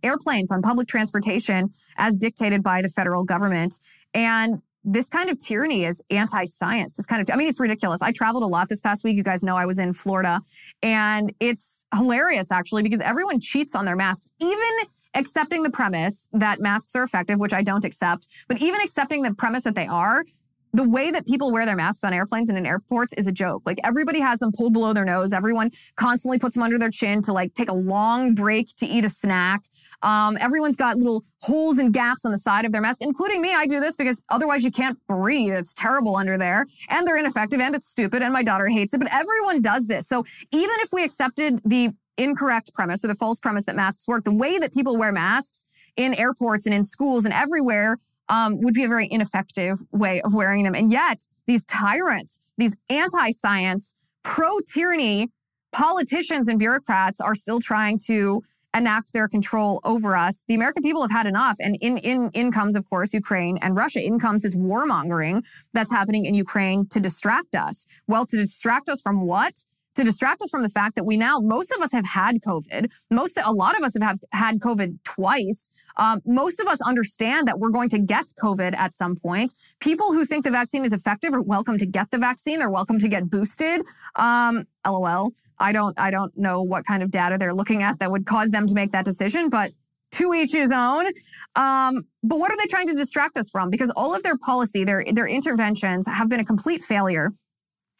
airplanes, 0.02 0.50
on 0.50 0.62
public 0.62 0.88
transportation, 0.88 1.68
as 1.96 2.16
dictated 2.16 2.62
by 2.62 2.80
the 2.80 2.88
federal 2.88 3.24
government. 3.24 3.74
And 4.14 4.62
this 4.90 5.10
kind 5.10 5.28
of 5.28 5.38
tyranny 5.38 5.84
is 5.84 6.02
anti-science. 6.10 6.96
This 6.96 7.04
kind 7.04 7.20
of, 7.20 7.28
I 7.30 7.36
mean, 7.36 7.46
it's 7.46 7.60
ridiculous. 7.60 8.00
I 8.00 8.10
traveled 8.10 8.42
a 8.42 8.46
lot 8.46 8.70
this 8.70 8.80
past 8.80 9.04
week. 9.04 9.18
You 9.18 9.22
guys 9.22 9.42
know 9.42 9.54
I 9.54 9.66
was 9.66 9.78
in 9.78 9.92
Florida 9.92 10.40
and 10.82 11.34
it's 11.40 11.84
hilarious 11.94 12.50
actually 12.50 12.82
because 12.82 13.02
everyone 13.02 13.38
cheats 13.38 13.74
on 13.74 13.84
their 13.84 13.96
masks, 13.96 14.30
even 14.40 14.70
accepting 15.14 15.62
the 15.62 15.70
premise 15.70 16.26
that 16.32 16.60
masks 16.60 16.96
are 16.96 17.02
effective, 17.02 17.38
which 17.38 17.52
I 17.52 17.62
don't 17.62 17.84
accept, 17.84 18.28
but 18.48 18.62
even 18.62 18.80
accepting 18.80 19.22
the 19.22 19.34
premise 19.34 19.64
that 19.64 19.74
they 19.74 19.86
are, 19.86 20.24
the 20.72 20.88
way 20.88 21.10
that 21.10 21.26
people 21.26 21.50
wear 21.50 21.66
their 21.66 21.76
masks 21.76 22.04
on 22.04 22.12
airplanes 22.12 22.48
and 22.48 22.58
in 22.58 22.66
airports 22.66 23.12
is 23.14 23.26
a 23.26 23.32
joke. 23.32 23.62
Like 23.64 23.78
everybody 23.84 24.20
has 24.20 24.40
them 24.40 24.52
pulled 24.52 24.72
below 24.72 24.92
their 24.92 25.04
nose. 25.04 25.32
Everyone 25.32 25.70
constantly 25.96 26.38
puts 26.38 26.54
them 26.54 26.62
under 26.62 26.78
their 26.78 26.90
chin 26.90 27.22
to 27.22 27.32
like 27.32 27.54
take 27.54 27.70
a 27.70 27.74
long 27.74 28.34
break 28.34 28.68
to 28.76 28.86
eat 28.86 29.04
a 29.04 29.08
snack. 29.08 29.62
Um, 30.02 30.38
everyone's 30.40 30.76
got 30.76 30.96
little 30.96 31.24
holes 31.42 31.78
and 31.78 31.92
gaps 31.92 32.24
on 32.24 32.30
the 32.30 32.38
side 32.38 32.64
of 32.64 32.72
their 32.72 32.80
mask, 32.80 32.98
including 33.00 33.42
me. 33.42 33.52
I 33.52 33.66
do 33.66 33.80
this 33.80 33.96
because 33.96 34.22
otherwise 34.28 34.62
you 34.62 34.70
can't 34.70 34.98
breathe. 35.08 35.54
It's 35.54 35.74
terrible 35.74 36.16
under 36.16 36.36
there 36.36 36.66
and 36.88 37.06
they're 37.06 37.16
ineffective 37.16 37.60
and 37.60 37.74
it's 37.74 37.86
stupid 37.86 38.22
and 38.22 38.32
my 38.32 38.42
daughter 38.42 38.68
hates 38.68 38.94
it, 38.94 38.98
but 38.98 39.12
everyone 39.12 39.60
does 39.60 39.86
this. 39.86 40.06
So 40.06 40.24
even 40.52 40.76
if 40.80 40.92
we 40.92 41.02
accepted 41.02 41.60
the 41.64 41.90
incorrect 42.16 42.74
premise 42.74 43.04
or 43.04 43.08
the 43.08 43.14
false 43.14 43.38
premise 43.38 43.64
that 43.64 43.76
masks 43.76 44.06
work, 44.06 44.24
the 44.24 44.34
way 44.34 44.58
that 44.58 44.74
people 44.74 44.96
wear 44.96 45.12
masks 45.12 45.64
in 45.96 46.14
airports 46.14 46.66
and 46.66 46.74
in 46.74 46.84
schools 46.84 47.24
and 47.24 47.32
everywhere 47.32 47.98
um, 48.28 48.60
would 48.60 48.74
be 48.74 48.84
a 48.84 48.88
very 48.88 49.08
ineffective 49.10 49.78
way 49.92 50.20
of 50.22 50.34
wearing 50.34 50.64
them. 50.64 50.74
And 50.74 50.90
yet, 50.90 51.18
these 51.46 51.64
tyrants, 51.64 52.52
these 52.56 52.76
anti 52.88 53.30
science, 53.30 53.94
pro 54.22 54.58
tyranny 54.60 55.30
politicians 55.72 56.48
and 56.48 56.58
bureaucrats 56.58 57.20
are 57.20 57.34
still 57.34 57.60
trying 57.60 57.98
to 58.06 58.42
enact 58.74 59.12
their 59.12 59.28
control 59.28 59.80
over 59.84 60.14
us. 60.16 60.44
The 60.46 60.54
American 60.54 60.82
people 60.82 61.02
have 61.02 61.10
had 61.10 61.26
enough. 61.26 61.56
And 61.60 61.76
in, 61.80 61.98
in, 61.98 62.30
in 62.34 62.52
comes, 62.52 62.76
of 62.76 62.88
course, 62.88 63.14
Ukraine 63.14 63.58
and 63.62 63.74
Russia. 63.74 64.04
In 64.04 64.18
comes 64.18 64.42
this 64.42 64.54
warmongering 64.54 65.44
that's 65.72 65.90
happening 65.90 66.26
in 66.26 66.34
Ukraine 66.34 66.86
to 66.88 67.00
distract 67.00 67.54
us. 67.54 67.86
Well, 68.06 68.26
to 68.26 68.36
distract 68.36 68.88
us 68.88 69.00
from 69.00 69.22
what? 69.22 69.54
To 69.94 70.04
distract 70.04 70.42
us 70.42 70.50
from 70.50 70.62
the 70.62 70.68
fact 70.68 70.94
that 70.96 71.04
we 71.04 71.16
now, 71.16 71.38
most 71.40 71.72
of 71.76 71.82
us 71.82 71.92
have 71.92 72.06
had 72.06 72.36
COVID. 72.46 72.90
Most, 73.10 73.38
a 73.44 73.52
lot 73.52 73.76
of 73.76 73.82
us 73.84 73.94
have, 73.94 74.02
have 74.02 74.18
had 74.32 74.60
COVID 74.60 74.98
twice. 75.04 75.68
Um, 75.96 76.20
most 76.24 76.60
of 76.60 76.66
us 76.66 76.80
understand 76.80 77.48
that 77.48 77.58
we're 77.58 77.70
going 77.70 77.88
to 77.90 77.98
get 77.98 78.24
COVID 78.42 78.76
at 78.76 78.94
some 78.94 79.16
point. 79.16 79.52
People 79.80 80.12
who 80.12 80.24
think 80.24 80.44
the 80.44 80.50
vaccine 80.50 80.84
is 80.84 80.92
effective 80.92 81.34
are 81.34 81.42
welcome 81.42 81.78
to 81.78 81.86
get 81.86 82.10
the 82.10 82.18
vaccine. 82.18 82.58
They're 82.58 82.70
welcome 82.70 82.98
to 82.98 83.08
get 83.08 83.28
boosted. 83.28 83.82
Um, 84.14 84.64
LOL. 84.86 85.32
I 85.58 85.72
don't, 85.72 85.98
I 85.98 86.10
don't 86.10 86.36
know 86.36 86.62
what 86.62 86.86
kind 86.86 87.02
of 87.02 87.10
data 87.10 87.36
they're 87.38 87.54
looking 87.54 87.82
at 87.82 87.98
that 87.98 88.12
would 88.12 88.26
cause 88.26 88.50
them 88.50 88.68
to 88.68 88.74
make 88.74 88.92
that 88.92 89.04
decision, 89.04 89.48
but 89.48 89.72
to 90.12 90.32
each 90.34 90.52
his 90.52 90.72
own. 90.72 91.06
Um, 91.56 92.02
but 92.22 92.38
what 92.38 92.50
are 92.50 92.56
they 92.56 92.66
trying 92.66 92.88
to 92.88 92.94
distract 92.94 93.36
us 93.36 93.50
from? 93.50 93.70
Because 93.70 93.90
all 93.96 94.14
of 94.14 94.22
their 94.22 94.38
policy, 94.38 94.84
their 94.84 95.04
their 95.12 95.26
interventions 95.26 96.06
have 96.06 96.28
been 96.28 96.40
a 96.40 96.44
complete 96.44 96.82
failure. 96.82 97.32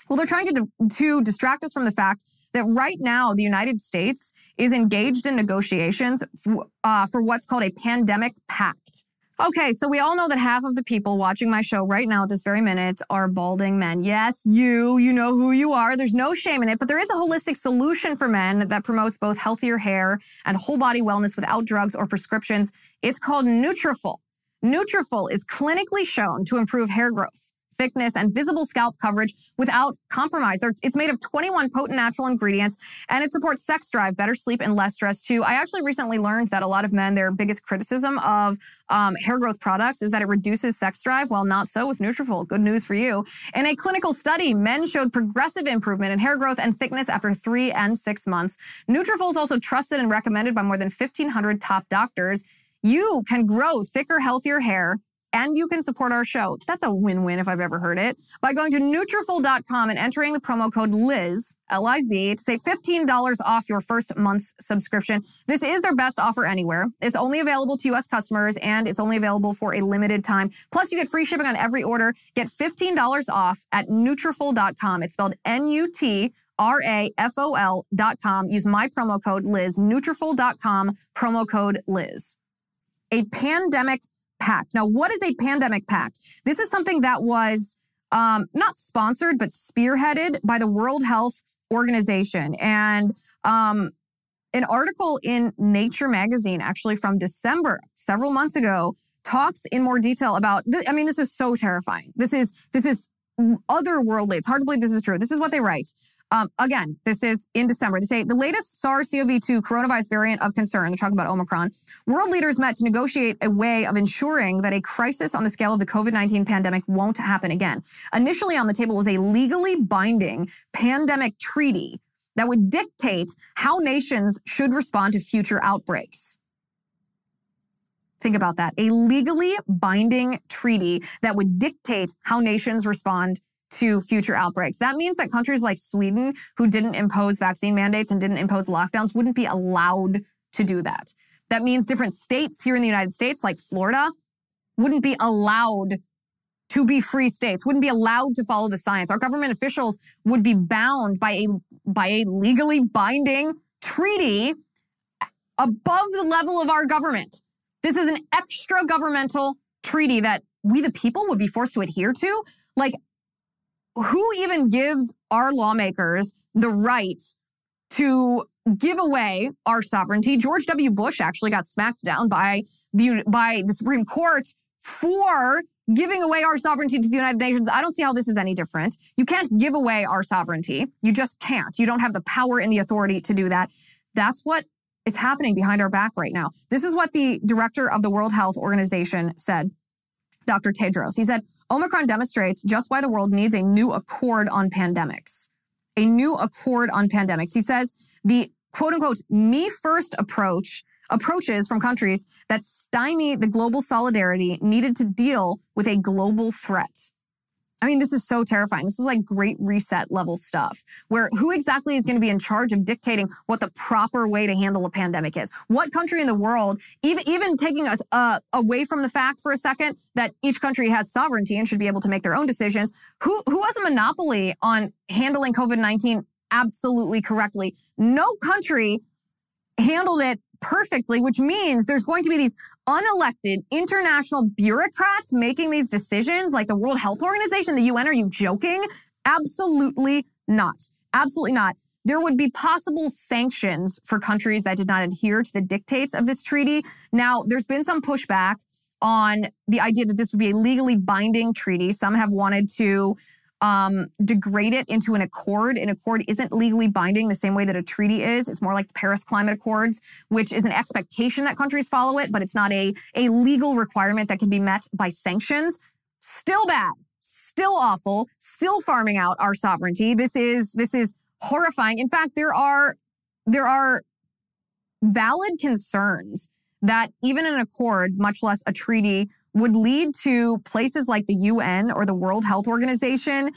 Well, 0.08 0.16
they're 0.16 0.26
trying 0.26 0.54
to, 0.54 0.68
to 0.96 1.22
distract 1.22 1.64
us 1.64 1.72
from 1.72 1.84
the 1.84 1.92
fact 1.92 2.24
that 2.52 2.64
right 2.64 2.96
now 3.00 3.34
the 3.34 3.42
United 3.42 3.80
States 3.80 4.32
is 4.56 4.72
engaged 4.72 5.26
in 5.26 5.36
negotiations 5.36 6.24
uh, 6.84 7.06
for 7.06 7.22
what's 7.22 7.46
called 7.46 7.62
a 7.62 7.70
pandemic 7.70 8.34
pact. 8.48 9.04
Okay, 9.40 9.72
so 9.72 9.86
we 9.86 10.00
all 10.00 10.16
know 10.16 10.26
that 10.26 10.38
half 10.38 10.64
of 10.64 10.74
the 10.74 10.82
people 10.82 11.16
watching 11.16 11.48
my 11.48 11.62
show 11.62 11.84
right 11.84 12.08
now 12.08 12.24
at 12.24 12.28
this 12.28 12.42
very 12.42 12.60
minute 12.60 13.00
are 13.08 13.28
balding 13.28 13.78
men. 13.78 14.02
Yes, 14.02 14.44
you, 14.44 14.98
you 14.98 15.12
know 15.12 15.30
who 15.30 15.52
you 15.52 15.72
are. 15.72 15.96
There's 15.96 16.14
no 16.14 16.34
shame 16.34 16.60
in 16.64 16.68
it, 16.68 16.80
but 16.80 16.88
there 16.88 16.98
is 16.98 17.08
a 17.10 17.14
holistic 17.14 17.56
solution 17.56 18.16
for 18.16 18.26
men 18.26 18.66
that 18.66 18.82
promotes 18.82 19.16
both 19.16 19.38
healthier 19.38 19.78
hair 19.78 20.18
and 20.44 20.56
whole 20.56 20.76
body 20.76 21.02
wellness 21.02 21.36
without 21.36 21.64
drugs 21.66 21.94
or 21.94 22.08
prescriptions. 22.08 22.72
It's 23.00 23.20
called 23.20 23.46
Nutrafol. 23.46 24.16
Nutrafol 24.64 25.30
is 25.30 25.44
clinically 25.44 26.04
shown 26.04 26.44
to 26.46 26.56
improve 26.56 26.90
hair 26.90 27.12
growth 27.12 27.52
thickness, 27.78 28.16
and 28.16 28.34
visible 28.34 28.66
scalp 28.66 28.96
coverage 28.98 29.32
without 29.56 29.96
compromise. 30.10 30.58
It's 30.82 30.96
made 30.96 31.10
of 31.10 31.20
21 31.20 31.70
potent 31.70 31.96
natural 31.96 32.26
ingredients 32.26 32.76
and 33.08 33.24
it 33.24 33.30
supports 33.30 33.64
sex 33.64 33.90
drive, 33.90 34.16
better 34.16 34.34
sleep, 34.34 34.60
and 34.60 34.74
less 34.74 34.94
stress 34.94 35.22
too. 35.22 35.42
I 35.42 35.52
actually 35.54 35.82
recently 35.82 36.18
learned 36.18 36.50
that 36.50 36.62
a 36.62 36.68
lot 36.68 36.84
of 36.84 36.92
men, 36.92 37.14
their 37.14 37.30
biggest 37.30 37.62
criticism 37.62 38.18
of 38.18 38.58
um, 38.88 39.14
hair 39.14 39.38
growth 39.38 39.60
products 39.60 40.02
is 40.02 40.10
that 40.10 40.22
it 40.22 40.28
reduces 40.28 40.76
sex 40.76 41.02
drive. 41.02 41.30
Well, 41.30 41.44
not 41.44 41.68
so 41.68 41.86
with 41.86 41.98
Nutrafol. 41.98 42.46
Good 42.46 42.60
news 42.60 42.84
for 42.84 42.94
you. 42.94 43.24
In 43.54 43.66
a 43.66 43.76
clinical 43.76 44.12
study, 44.12 44.52
men 44.54 44.86
showed 44.86 45.12
progressive 45.12 45.66
improvement 45.66 46.12
in 46.12 46.18
hair 46.18 46.36
growth 46.36 46.58
and 46.58 46.76
thickness 46.78 47.08
after 47.08 47.32
three 47.32 47.70
and 47.70 47.96
six 47.96 48.26
months. 48.26 48.56
Nutrafol 48.90 49.30
is 49.30 49.36
also 49.36 49.58
trusted 49.58 50.00
and 50.00 50.10
recommended 50.10 50.54
by 50.54 50.62
more 50.62 50.76
than 50.76 50.90
1,500 50.90 51.60
top 51.60 51.88
doctors. 51.88 52.42
You 52.82 53.24
can 53.28 53.46
grow 53.46 53.82
thicker, 53.82 54.20
healthier 54.20 54.60
hair 54.60 54.98
and 55.32 55.56
you 55.56 55.68
can 55.68 55.82
support 55.82 56.12
our 56.12 56.24
show. 56.24 56.58
That's 56.66 56.84
a 56.84 56.92
win-win 56.92 57.38
if 57.38 57.48
I've 57.48 57.60
ever 57.60 57.78
heard 57.78 57.98
it. 57.98 58.20
By 58.40 58.52
going 58.52 58.72
to 58.72 58.78
Nutrafol.com 58.78 59.90
and 59.90 59.98
entering 59.98 60.32
the 60.32 60.40
promo 60.40 60.72
code 60.72 60.90
Liz, 60.90 61.56
L-I-Z, 61.70 62.36
to 62.36 62.42
save 62.42 62.60
$15 62.62 63.36
off 63.44 63.68
your 63.68 63.80
first 63.80 64.16
month's 64.16 64.54
subscription. 64.60 65.22
This 65.46 65.62
is 65.62 65.82
their 65.82 65.94
best 65.94 66.18
offer 66.18 66.46
anywhere. 66.46 66.86
It's 67.00 67.16
only 67.16 67.40
available 67.40 67.76
to 67.78 67.88
U.S. 67.88 68.06
customers, 68.06 68.56
and 68.58 68.88
it's 68.88 68.98
only 68.98 69.16
available 69.16 69.54
for 69.54 69.74
a 69.74 69.80
limited 69.82 70.24
time. 70.24 70.50
Plus, 70.72 70.92
you 70.92 70.98
get 70.98 71.08
free 71.08 71.24
shipping 71.24 71.46
on 71.46 71.56
every 71.56 71.82
order. 71.82 72.14
Get 72.34 72.48
$15 72.48 73.28
off 73.30 73.64
at 73.72 73.88
Nutrafol.com. 73.88 75.02
It's 75.02 75.14
spelled 75.14 75.34
N-U-T 75.44 76.32
dot 76.58 78.18
com. 78.20 78.48
Use 78.48 78.66
my 78.66 78.88
promo 78.88 79.22
code 79.22 79.44
Liz, 79.44 79.78
Nutrafol.com, 79.78 80.96
promo 81.14 81.48
code 81.48 81.80
Liz. 81.86 82.36
A 83.12 83.24
pandemic 83.26 84.02
pact. 84.40 84.74
Now, 84.74 84.86
what 84.86 85.10
is 85.12 85.22
a 85.22 85.34
pandemic 85.34 85.86
pact? 85.86 86.18
This 86.44 86.58
is 86.58 86.70
something 86.70 87.00
that 87.02 87.22
was 87.22 87.76
um, 88.12 88.46
not 88.54 88.78
sponsored, 88.78 89.38
but 89.38 89.50
spearheaded 89.50 90.38
by 90.44 90.58
the 90.58 90.66
World 90.66 91.04
Health 91.04 91.42
Organization. 91.72 92.54
And 92.56 93.14
um, 93.44 93.90
an 94.54 94.64
article 94.64 95.20
in 95.22 95.52
Nature 95.58 96.08
magazine, 96.08 96.60
actually 96.60 96.96
from 96.96 97.18
December, 97.18 97.80
several 97.94 98.32
months 98.32 98.56
ago, 98.56 98.94
talks 99.24 99.64
in 99.70 99.82
more 99.82 99.98
detail 99.98 100.36
about. 100.36 100.64
Th- 100.70 100.84
I 100.88 100.92
mean, 100.92 101.06
this 101.06 101.18
is 101.18 101.32
so 101.32 101.54
terrifying. 101.54 102.12
This 102.16 102.32
is 102.32 102.68
this 102.72 102.86
is 102.86 103.08
otherworldly. 103.38 104.36
It's 104.36 104.46
hard 104.46 104.62
to 104.62 104.64
believe 104.64 104.80
this 104.80 104.92
is 104.92 105.02
true. 105.02 105.18
This 105.18 105.30
is 105.30 105.38
what 105.38 105.50
they 105.50 105.60
write. 105.60 105.88
Um, 106.30 106.48
again, 106.58 106.98
this 107.04 107.22
is 107.22 107.48
in 107.54 107.68
December. 107.68 108.00
They 108.00 108.06
say 108.06 108.22
the 108.22 108.34
latest 108.34 108.80
SARS-CoV-2 108.80 109.62
coronavirus 109.62 110.10
variant 110.10 110.42
of 110.42 110.54
concern. 110.54 110.90
They're 110.90 110.96
talking 110.96 111.18
about 111.18 111.28
Omicron. 111.28 111.70
World 112.06 112.30
leaders 112.30 112.58
met 112.58 112.76
to 112.76 112.84
negotiate 112.84 113.38
a 113.40 113.50
way 113.50 113.86
of 113.86 113.96
ensuring 113.96 114.58
that 114.62 114.74
a 114.74 114.80
crisis 114.80 115.34
on 115.34 115.42
the 115.42 115.50
scale 115.50 115.72
of 115.72 115.80
the 115.80 115.86
COVID-19 115.86 116.46
pandemic 116.46 116.84
won't 116.86 117.16
happen 117.16 117.50
again. 117.50 117.82
Initially 118.14 118.56
on 118.56 118.66
the 118.66 118.74
table 118.74 118.96
was 118.96 119.08
a 119.08 119.16
legally 119.16 119.76
binding 119.76 120.50
pandemic 120.72 121.38
treaty 121.38 122.00
that 122.36 122.46
would 122.46 122.70
dictate 122.70 123.30
how 123.54 123.78
nations 123.78 124.38
should 124.46 124.74
respond 124.74 125.14
to 125.14 125.20
future 125.20 125.62
outbreaks. 125.62 126.38
Think 128.20 128.36
about 128.36 128.56
that. 128.56 128.74
A 128.78 128.90
legally 128.90 129.56
binding 129.66 130.40
treaty 130.48 131.04
that 131.22 131.36
would 131.36 131.58
dictate 131.58 132.12
how 132.22 132.40
nations 132.40 132.86
respond 132.86 133.40
to 133.70 134.00
future 134.00 134.34
outbreaks. 134.34 134.78
That 134.78 134.96
means 134.96 135.16
that 135.16 135.30
countries 135.30 135.62
like 135.62 135.78
Sweden, 135.78 136.34
who 136.56 136.68
didn't 136.68 136.94
impose 136.94 137.38
vaccine 137.38 137.74
mandates 137.74 138.10
and 138.10 138.20
didn't 138.20 138.38
impose 138.38 138.66
lockdowns, 138.66 139.14
wouldn't 139.14 139.36
be 139.36 139.46
allowed 139.46 140.20
to 140.54 140.64
do 140.64 140.82
that. 140.82 141.12
That 141.50 141.62
means 141.62 141.84
different 141.84 142.14
states 142.14 142.62
here 142.62 142.76
in 142.76 142.82
the 142.82 142.88
United 142.88 143.14
States, 143.14 143.42
like 143.42 143.58
Florida, 143.58 144.10
wouldn't 144.76 145.02
be 145.02 145.16
allowed 145.20 145.98
to 146.70 146.84
be 146.84 147.00
free 147.00 147.30
states, 147.30 147.64
wouldn't 147.64 147.82
be 147.82 147.88
allowed 147.88 148.34
to 148.36 148.44
follow 148.44 148.68
the 148.68 148.76
science. 148.76 149.10
Our 149.10 149.18
government 149.18 149.52
officials 149.52 149.98
would 150.24 150.42
be 150.42 150.54
bound 150.54 151.18
by 151.18 151.32
a 151.32 151.46
by 151.86 152.08
a 152.08 152.24
legally 152.24 152.80
binding 152.84 153.54
treaty 153.80 154.54
above 155.58 156.06
the 156.12 156.24
level 156.24 156.60
of 156.60 156.68
our 156.68 156.86
government. 156.86 157.42
This 157.82 157.96
is 157.96 158.08
an 158.08 158.18
extra 158.32 158.84
governmental 158.84 159.56
treaty 159.82 160.20
that 160.20 160.42
we 160.62 160.80
the 160.80 160.92
people 160.92 161.26
would 161.28 161.38
be 161.38 161.48
forced 161.48 161.74
to 161.74 161.80
adhere 161.80 162.12
to. 162.12 162.42
Like 162.76 162.94
who 163.94 164.32
even 164.36 164.68
gives 164.68 165.14
our 165.30 165.52
lawmakers 165.52 166.32
the 166.54 166.68
right 166.68 167.22
to 167.90 168.44
give 168.76 168.98
away 168.98 169.50
our 169.66 169.82
sovereignty? 169.82 170.36
George 170.36 170.66
W. 170.66 170.90
Bush 170.90 171.20
actually 171.20 171.50
got 171.50 171.66
smacked 171.66 172.04
down 172.04 172.28
by 172.28 172.64
the 172.92 173.22
by 173.26 173.62
the 173.66 173.74
Supreme 173.74 174.04
Court 174.04 174.46
for 174.80 175.62
giving 175.94 176.22
away 176.22 176.42
our 176.42 176.58
sovereignty 176.58 176.98
to 176.98 177.08
the 177.08 177.16
United 177.16 177.38
Nations. 177.38 177.68
I 177.68 177.80
don't 177.80 177.94
see 177.94 178.02
how 178.02 178.12
this 178.12 178.28
is 178.28 178.36
any 178.36 178.54
different. 178.54 178.96
You 179.16 179.24
can't 179.24 179.58
give 179.58 179.74
away 179.74 180.04
our 180.04 180.22
sovereignty. 180.22 180.86
You 181.02 181.12
just 181.12 181.38
can't. 181.38 181.78
You 181.78 181.86
don't 181.86 182.00
have 182.00 182.12
the 182.12 182.20
power 182.22 182.58
and 182.58 182.70
the 182.70 182.78
authority 182.78 183.20
to 183.22 183.34
do 183.34 183.48
that. 183.48 183.70
That's 184.14 184.42
what 184.42 184.64
is 185.06 185.16
happening 185.16 185.54
behind 185.54 185.80
our 185.80 185.88
back 185.88 186.12
right 186.16 186.32
now. 186.32 186.50
This 186.70 186.84
is 186.84 186.94
what 186.94 187.12
the 187.12 187.40
director 187.44 187.90
of 187.90 188.02
the 188.02 188.10
World 188.10 188.32
Health 188.32 188.56
Organization 188.56 189.36
said 189.38 189.70
Dr. 190.48 190.72
Tedros. 190.72 191.14
He 191.14 191.24
said 191.24 191.42
Omicron 191.70 192.06
demonstrates 192.06 192.62
just 192.62 192.90
why 192.90 193.00
the 193.00 193.08
world 193.08 193.30
needs 193.32 193.54
a 193.54 193.62
new 193.62 193.92
accord 193.92 194.48
on 194.48 194.70
pandemics. 194.70 195.50
A 195.96 196.04
new 196.04 196.34
accord 196.34 196.90
on 196.92 197.08
pandemics. 197.08 197.52
He 197.52 197.60
says 197.60 198.18
the 198.24 198.50
quote 198.72 198.94
unquote 198.94 199.18
me 199.28 199.68
first 199.68 200.14
approach 200.18 200.84
approaches 201.10 201.68
from 201.68 201.80
countries 201.80 202.26
that 202.48 202.64
stymie 202.64 203.36
the 203.36 203.46
global 203.46 203.82
solidarity 203.82 204.58
needed 204.60 204.96
to 204.96 205.04
deal 205.04 205.60
with 205.74 205.86
a 205.86 205.96
global 205.96 206.50
threat. 206.50 206.96
I 207.80 207.86
mean, 207.86 207.98
this 207.98 208.12
is 208.12 208.24
so 208.24 208.42
terrifying. 208.42 208.84
This 208.84 208.98
is 208.98 209.04
like 209.04 209.24
great 209.24 209.56
reset 209.60 210.10
level 210.10 210.36
stuff 210.36 210.84
where 211.08 211.28
who 211.32 211.52
exactly 211.52 211.96
is 211.96 212.02
going 212.02 212.16
to 212.16 212.20
be 212.20 212.28
in 212.28 212.38
charge 212.38 212.72
of 212.72 212.84
dictating 212.84 213.28
what 213.46 213.60
the 213.60 213.70
proper 213.70 214.26
way 214.28 214.46
to 214.46 214.54
handle 214.54 214.84
a 214.84 214.90
pandemic 214.90 215.36
is? 215.36 215.50
What 215.68 215.92
country 215.92 216.20
in 216.20 216.26
the 216.26 216.34
world, 216.34 216.80
even, 217.02 217.28
even 217.28 217.56
taking 217.56 217.86
us 217.86 218.00
uh, 218.10 218.40
away 218.52 218.84
from 218.84 219.02
the 219.02 219.08
fact 219.08 219.40
for 219.40 219.52
a 219.52 219.56
second 219.56 219.96
that 220.14 220.32
each 220.42 220.60
country 220.60 220.88
has 220.90 221.12
sovereignty 221.12 221.56
and 221.56 221.68
should 221.68 221.78
be 221.78 221.86
able 221.86 222.00
to 222.00 222.08
make 222.08 222.22
their 222.22 222.34
own 222.34 222.46
decisions, 222.46 222.90
who, 223.22 223.42
who 223.46 223.62
has 223.62 223.76
a 223.76 223.82
monopoly 223.82 224.54
on 224.62 224.92
handling 225.08 225.52
COVID 225.52 225.78
19 225.78 226.26
absolutely 226.50 227.20
correctly? 227.20 227.76
No 227.96 228.34
country 228.42 229.00
handled 229.78 230.20
it 230.20 230.40
perfectly, 230.60 231.20
which 231.20 231.38
means 231.38 231.86
there's 231.86 232.04
going 232.04 232.22
to 232.24 232.30
be 232.30 232.36
these 232.36 232.54
unelected 232.88 233.58
international 233.70 234.48
bureaucrats 234.56 235.32
making 235.32 235.70
these 235.70 235.88
decisions 235.88 236.52
like 236.52 236.66
the 236.66 236.76
World 236.76 236.98
Health 236.98 237.22
Organization, 237.22 237.74
the 237.74 237.82
UN. 237.82 238.08
Are 238.08 238.12
you 238.12 238.28
joking? 238.28 238.84
Absolutely 239.24 240.26
not. 240.46 240.76
Absolutely 241.12 241.52
not. 241.52 241.76
There 242.04 242.20
would 242.20 242.36
be 242.36 242.50
possible 242.50 243.10
sanctions 243.10 244.00
for 244.04 244.18
countries 244.18 244.62
that 244.62 244.76
did 244.76 244.86
not 244.86 245.02
adhere 245.02 245.42
to 245.42 245.52
the 245.52 245.60
dictates 245.60 246.14
of 246.14 246.26
this 246.26 246.42
treaty. 246.42 246.82
Now, 247.12 247.44
there's 247.46 247.66
been 247.66 247.84
some 247.84 248.00
pushback 248.00 248.56
on 249.00 249.48
the 249.66 249.80
idea 249.80 250.06
that 250.06 250.16
this 250.16 250.32
would 250.32 250.38
be 250.38 250.50
a 250.50 250.56
legally 250.56 250.96
binding 250.96 251.52
treaty. 251.52 251.92
Some 251.92 252.14
have 252.14 252.30
wanted 252.30 252.68
to 252.76 253.16
um, 253.60 254.08
degrade 254.24 254.72
it 254.72 254.88
into 254.88 255.14
an 255.14 255.20
accord. 255.20 255.76
An 255.76 255.88
accord 255.88 256.24
isn't 256.28 256.52
legally 256.52 256.88
binding 256.88 257.28
the 257.28 257.34
same 257.34 257.54
way 257.54 257.64
that 257.64 257.76
a 257.76 257.82
treaty 257.82 258.22
is. 258.22 258.48
It's 258.48 258.62
more 258.62 258.74
like 258.74 258.88
the 258.88 258.94
Paris 258.94 259.24
Climate 259.24 259.54
Accords, 259.54 260.00
which 260.28 260.52
is 260.52 260.64
an 260.64 260.72
expectation 260.72 261.44
that 261.44 261.56
countries 261.56 261.88
follow 261.88 262.18
it, 262.18 262.30
but 262.30 262.42
it's 262.42 262.54
not 262.54 262.72
a, 262.72 262.94
a 263.14 263.28
legal 263.28 263.74
requirement 263.74 264.28
that 264.28 264.38
can 264.38 264.48
be 264.48 264.60
met 264.60 264.86
by 264.92 265.08
sanctions. 265.08 265.78
Still 266.20 266.66
bad, 266.66 266.92
still 267.20 267.76
awful, 267.76 268.28
still 268.38 268.80
farming 268.80 269.16
out 269.16 269.36
our 269.38 269.54
sovereignty. 269.54 270.14
This 270.14 270.36
is 270.36 270.72
this 270.72 270.94
is 270.94 271.14
horrifying. 271.40 271.98
In 271.98 272.08
fact, 272.08 272.34
there 272.34 272.54
are 272.54 272.96
there 273.46 273.66
are 273.66 274.02
valid 275.02 275.58
concerns 275.60 276.50
that 276.82 277.10
even 277.22 277.46
an 277.46 277.60
accord, 277.60 278.18
much 278.18 278.42
less 278.42 278.62
a 278.66 278.72
treaty, 278.72 279.30
would 279.54 279.74
lead 279.74 280.14
to 280.22 280.58
places 280.58 281.08
like 281.08 281.26
the 281.26 281.34
UN 281.34 281.90
or 281.90 282.04
the 282.04 282.14
World 282.14 282.44
Health 282.44 282.68
Organization 282.68 283.50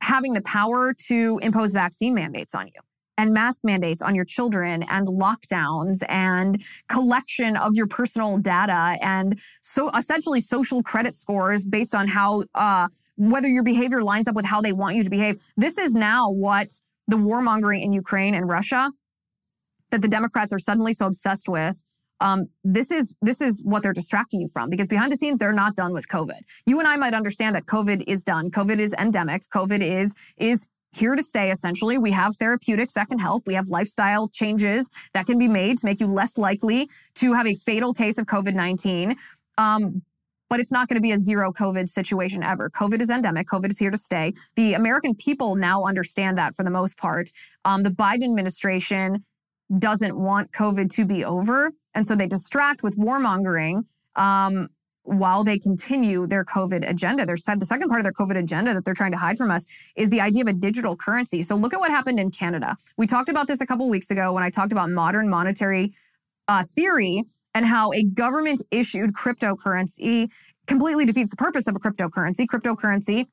having 0.00 0.34
the 0.34 0.42
power 0.42 0.94
to 1.08 1.38
impose 1.42 1.72
vaccine 1.72 2.14
mandates 2.14 2.54
on 2.54 2.66
you 2.66 2.80
and 3.18 3.32
mask 3.32 3.62
mandates 3.64 4.02
on 4.02 4.14
your 4.14 4.24
children 4.24 4.82
and 4.84 5.08
lockdowns 5.08 6.02
and 6.08 6.62
collection 6.88 7.56
of 7.56 7.74
your 7.74 7.86
personal 7.86 8.38
data 8.38 8.98
and 9.00 9.40
so 9.60 9.90
essentially 9.90 10.40
social 10.40 10.82
credit 10.82 11.14
scores 11.14 11.64
based 11.64 11.94
on 11.94 12.08
how 12.08 12.44
uh, 12.54 12.88
whether 13.16 13.48
your 13.48 13.62
behavior 13.62 14.02
lines 14.02 14.28
up 14.28 14.34
with 14.34 14.44
how 14.44 14.60
they 14.60 14.72
want 14.72 14.94
you 14.94 15.02
to 15.02 15.10
behave. 15.10 15.42
This 15.56 15.78
is 15.78 15.94
now 15.94 16.30
what 16.30 16.68
the 17.08 17.16
warmongering 17.16 17.82
in 17.82 17.92
Ukraine 17.92 18.34
and 18.34 18.48
Russia 18.48 18.92
that 19.90 20.02
the 20.02 20.08
Democrats 20.08 20.52
are 20.52 20.58
suddenly 20.58 20.92
so 20.92 21.06
obsessed 21.06 21.48
with 21.48 21.82
um, 22.20 22.46
this 22.64 22.90
is 22.90 23.14
this 23.22 23.40
is 23.40 23.62
what 23.64 23.82
they're 23.82 23.92
distracting 23.92 24.40
you 24.40 24.48
from 24.48 24.70
because 24.70 24.86
behind 24.86 25.12
the 25.12 25.16
scenes 25.16 25.38
they're 25.38 25.52
not 25.52 25.76
done 25.76 25.92
with 25.92 26.08
COVID. 26.08 26.40
You 26.66 26.78
and 26.78 26.88
I 26.88 26.96
might 26.96 27.14
understand 27.14 27.54
that 27.56 27.66
COVID 27.66 28.04
is 28.06 28.22
done. 28.22 28.50
COVID 28.50 28.78
is 28.78 28.94
endemic. 28.98 29.42
COVID 29.50 29.82
is 29.82 30.14
is 30.36 30.68
here 30.92 31.14
to 31.14 31.22
stay 31.22 31.50
essentially. 31.50 31.98
We 31.98 32.12
have 32.12 32.36
therapeutics 32.36 32.94
that 32.94 33.08
can 33.08 33.18
help. 33.18 33.46
We 33.46 33.54
have 33.54 33.68
lifestyle 33.68 34.28
changes 34.28 34.88
that 35.12 35.26
can 35.26 35.38
be 35.38 35.48
made 35.48 35.78
to 35.78 35.86
make 35.86 36.00
you 36.00 36.06
less 36.06 36.38
likely 36.38 36.88
to 37.16 37.34
have 37.34 37.46
a 37.46 37.54
fatal 37.54 37.92
case 37.92 38.18
of 38.18 38.26
COVID 38.26 38.54
19. 38.54 39.16
Um, 39.58 40.02
but 40.48 40.60
it's 40.60 40.72
not 40.72 40.88
going 40.88 40.94
to 40.96 41.02
be 41.02 41.10
a 41.12 41.18
zero 41.18 41.52
COVID 41.52 41.88
situation 41.88 42.42
ever. 42.42 42.70
COVID 42.70 43.00
is 43.00 43.10
endemic. 43.10 43.48
COVID 43.48 43.70
is 43.70 43.78
here 43.78 43.90
to 43.90 43.96
stay. 43.96 44.32
The 44.54 44.74
American 44.74 45.14
people 45.14 45.56
now 45.56 45.84
understand 45.84 46.38
that 46.38 46.54
for 46.54 46.62
the 46.62 46.70
most 46.70 46.96
part. 46.96 47.30
Um, 47.64 47.82
the 47.82 47.90
Biden 47.90 48.24
administration 48.24 49.24
doesn't 49.78 50.16
want 50.16 50.52
COVID 50.52 50.90
to 50.90 51.04
be 51.04 51.24
over. 51.24 51.72
And 51.96 52.06
so 52.06 52.14
they 52.14 52.28
distract 52.28 52.82
with 52.84 52.96
warmongering 52.96 53.84
um, 54.14 54.68
while 55.02 55.42
they 55.42 55.58
continue 55.58 56.26
their 56.26 56.44
COVID 56.44 56.88
agenda. 56.88 57.24
Their 57.24 57.36
the 57.36 57.64
second 57.64 57.88
part 57.88 58.00
of 58.00 58.04
their 58.04 58.12
COVID 58.12 58.36
agenda 58.36 58.74
that 58.74 58.84
they're 58.84 58.94
trying 58.94 59.12
to 59.12 59.18
hide 59.18 59.38
from 59.38 59.50
us 59.50 59.64
is 59.96 60.10
the 60.10 60.20
idea 60.20 60.42
of 60.42 60.48
a 60.48 60.52
digital 60.52 60.94
currency. 60.94 61.42
So 61.42 61.56
look 61.56 61.72
at 61.72 61.80
what 61.80 61.90
happened 61.90 62.20
in 62.20 62.30
Canada. 62.30 62.76
We 62.98 63.06
talked 63.06 63.30
about 63.30 63.46
this 63.46 63.60
a 63.60 63.66
couple 63.66 63.88
weeks 63.88 64.10
ago 64.10 64.32
when 64.32 64.44
I 64.44 64.50
talked 64.50 64.72
about 64.72 64.90
modern 64.90 65.28
monetary 65.28 65.94
uh, 66.48 66.64
theory 66.64 67.24
and 67.54 67.64
how 67.64 67.92
a 67.92 68.04
government 68.04 68.62
issued 68.70 69.14
cryptocurrency 69.14 70.28
completely 70.66 71.06
defeats 71.06 71.30
the 71.30 71.36
purpose 71.36 71.66
of 71.66 71.76
a 71.76 71.78
cryptocurrency. 71.78 72.46
Cryptocurrency 72.46 73.26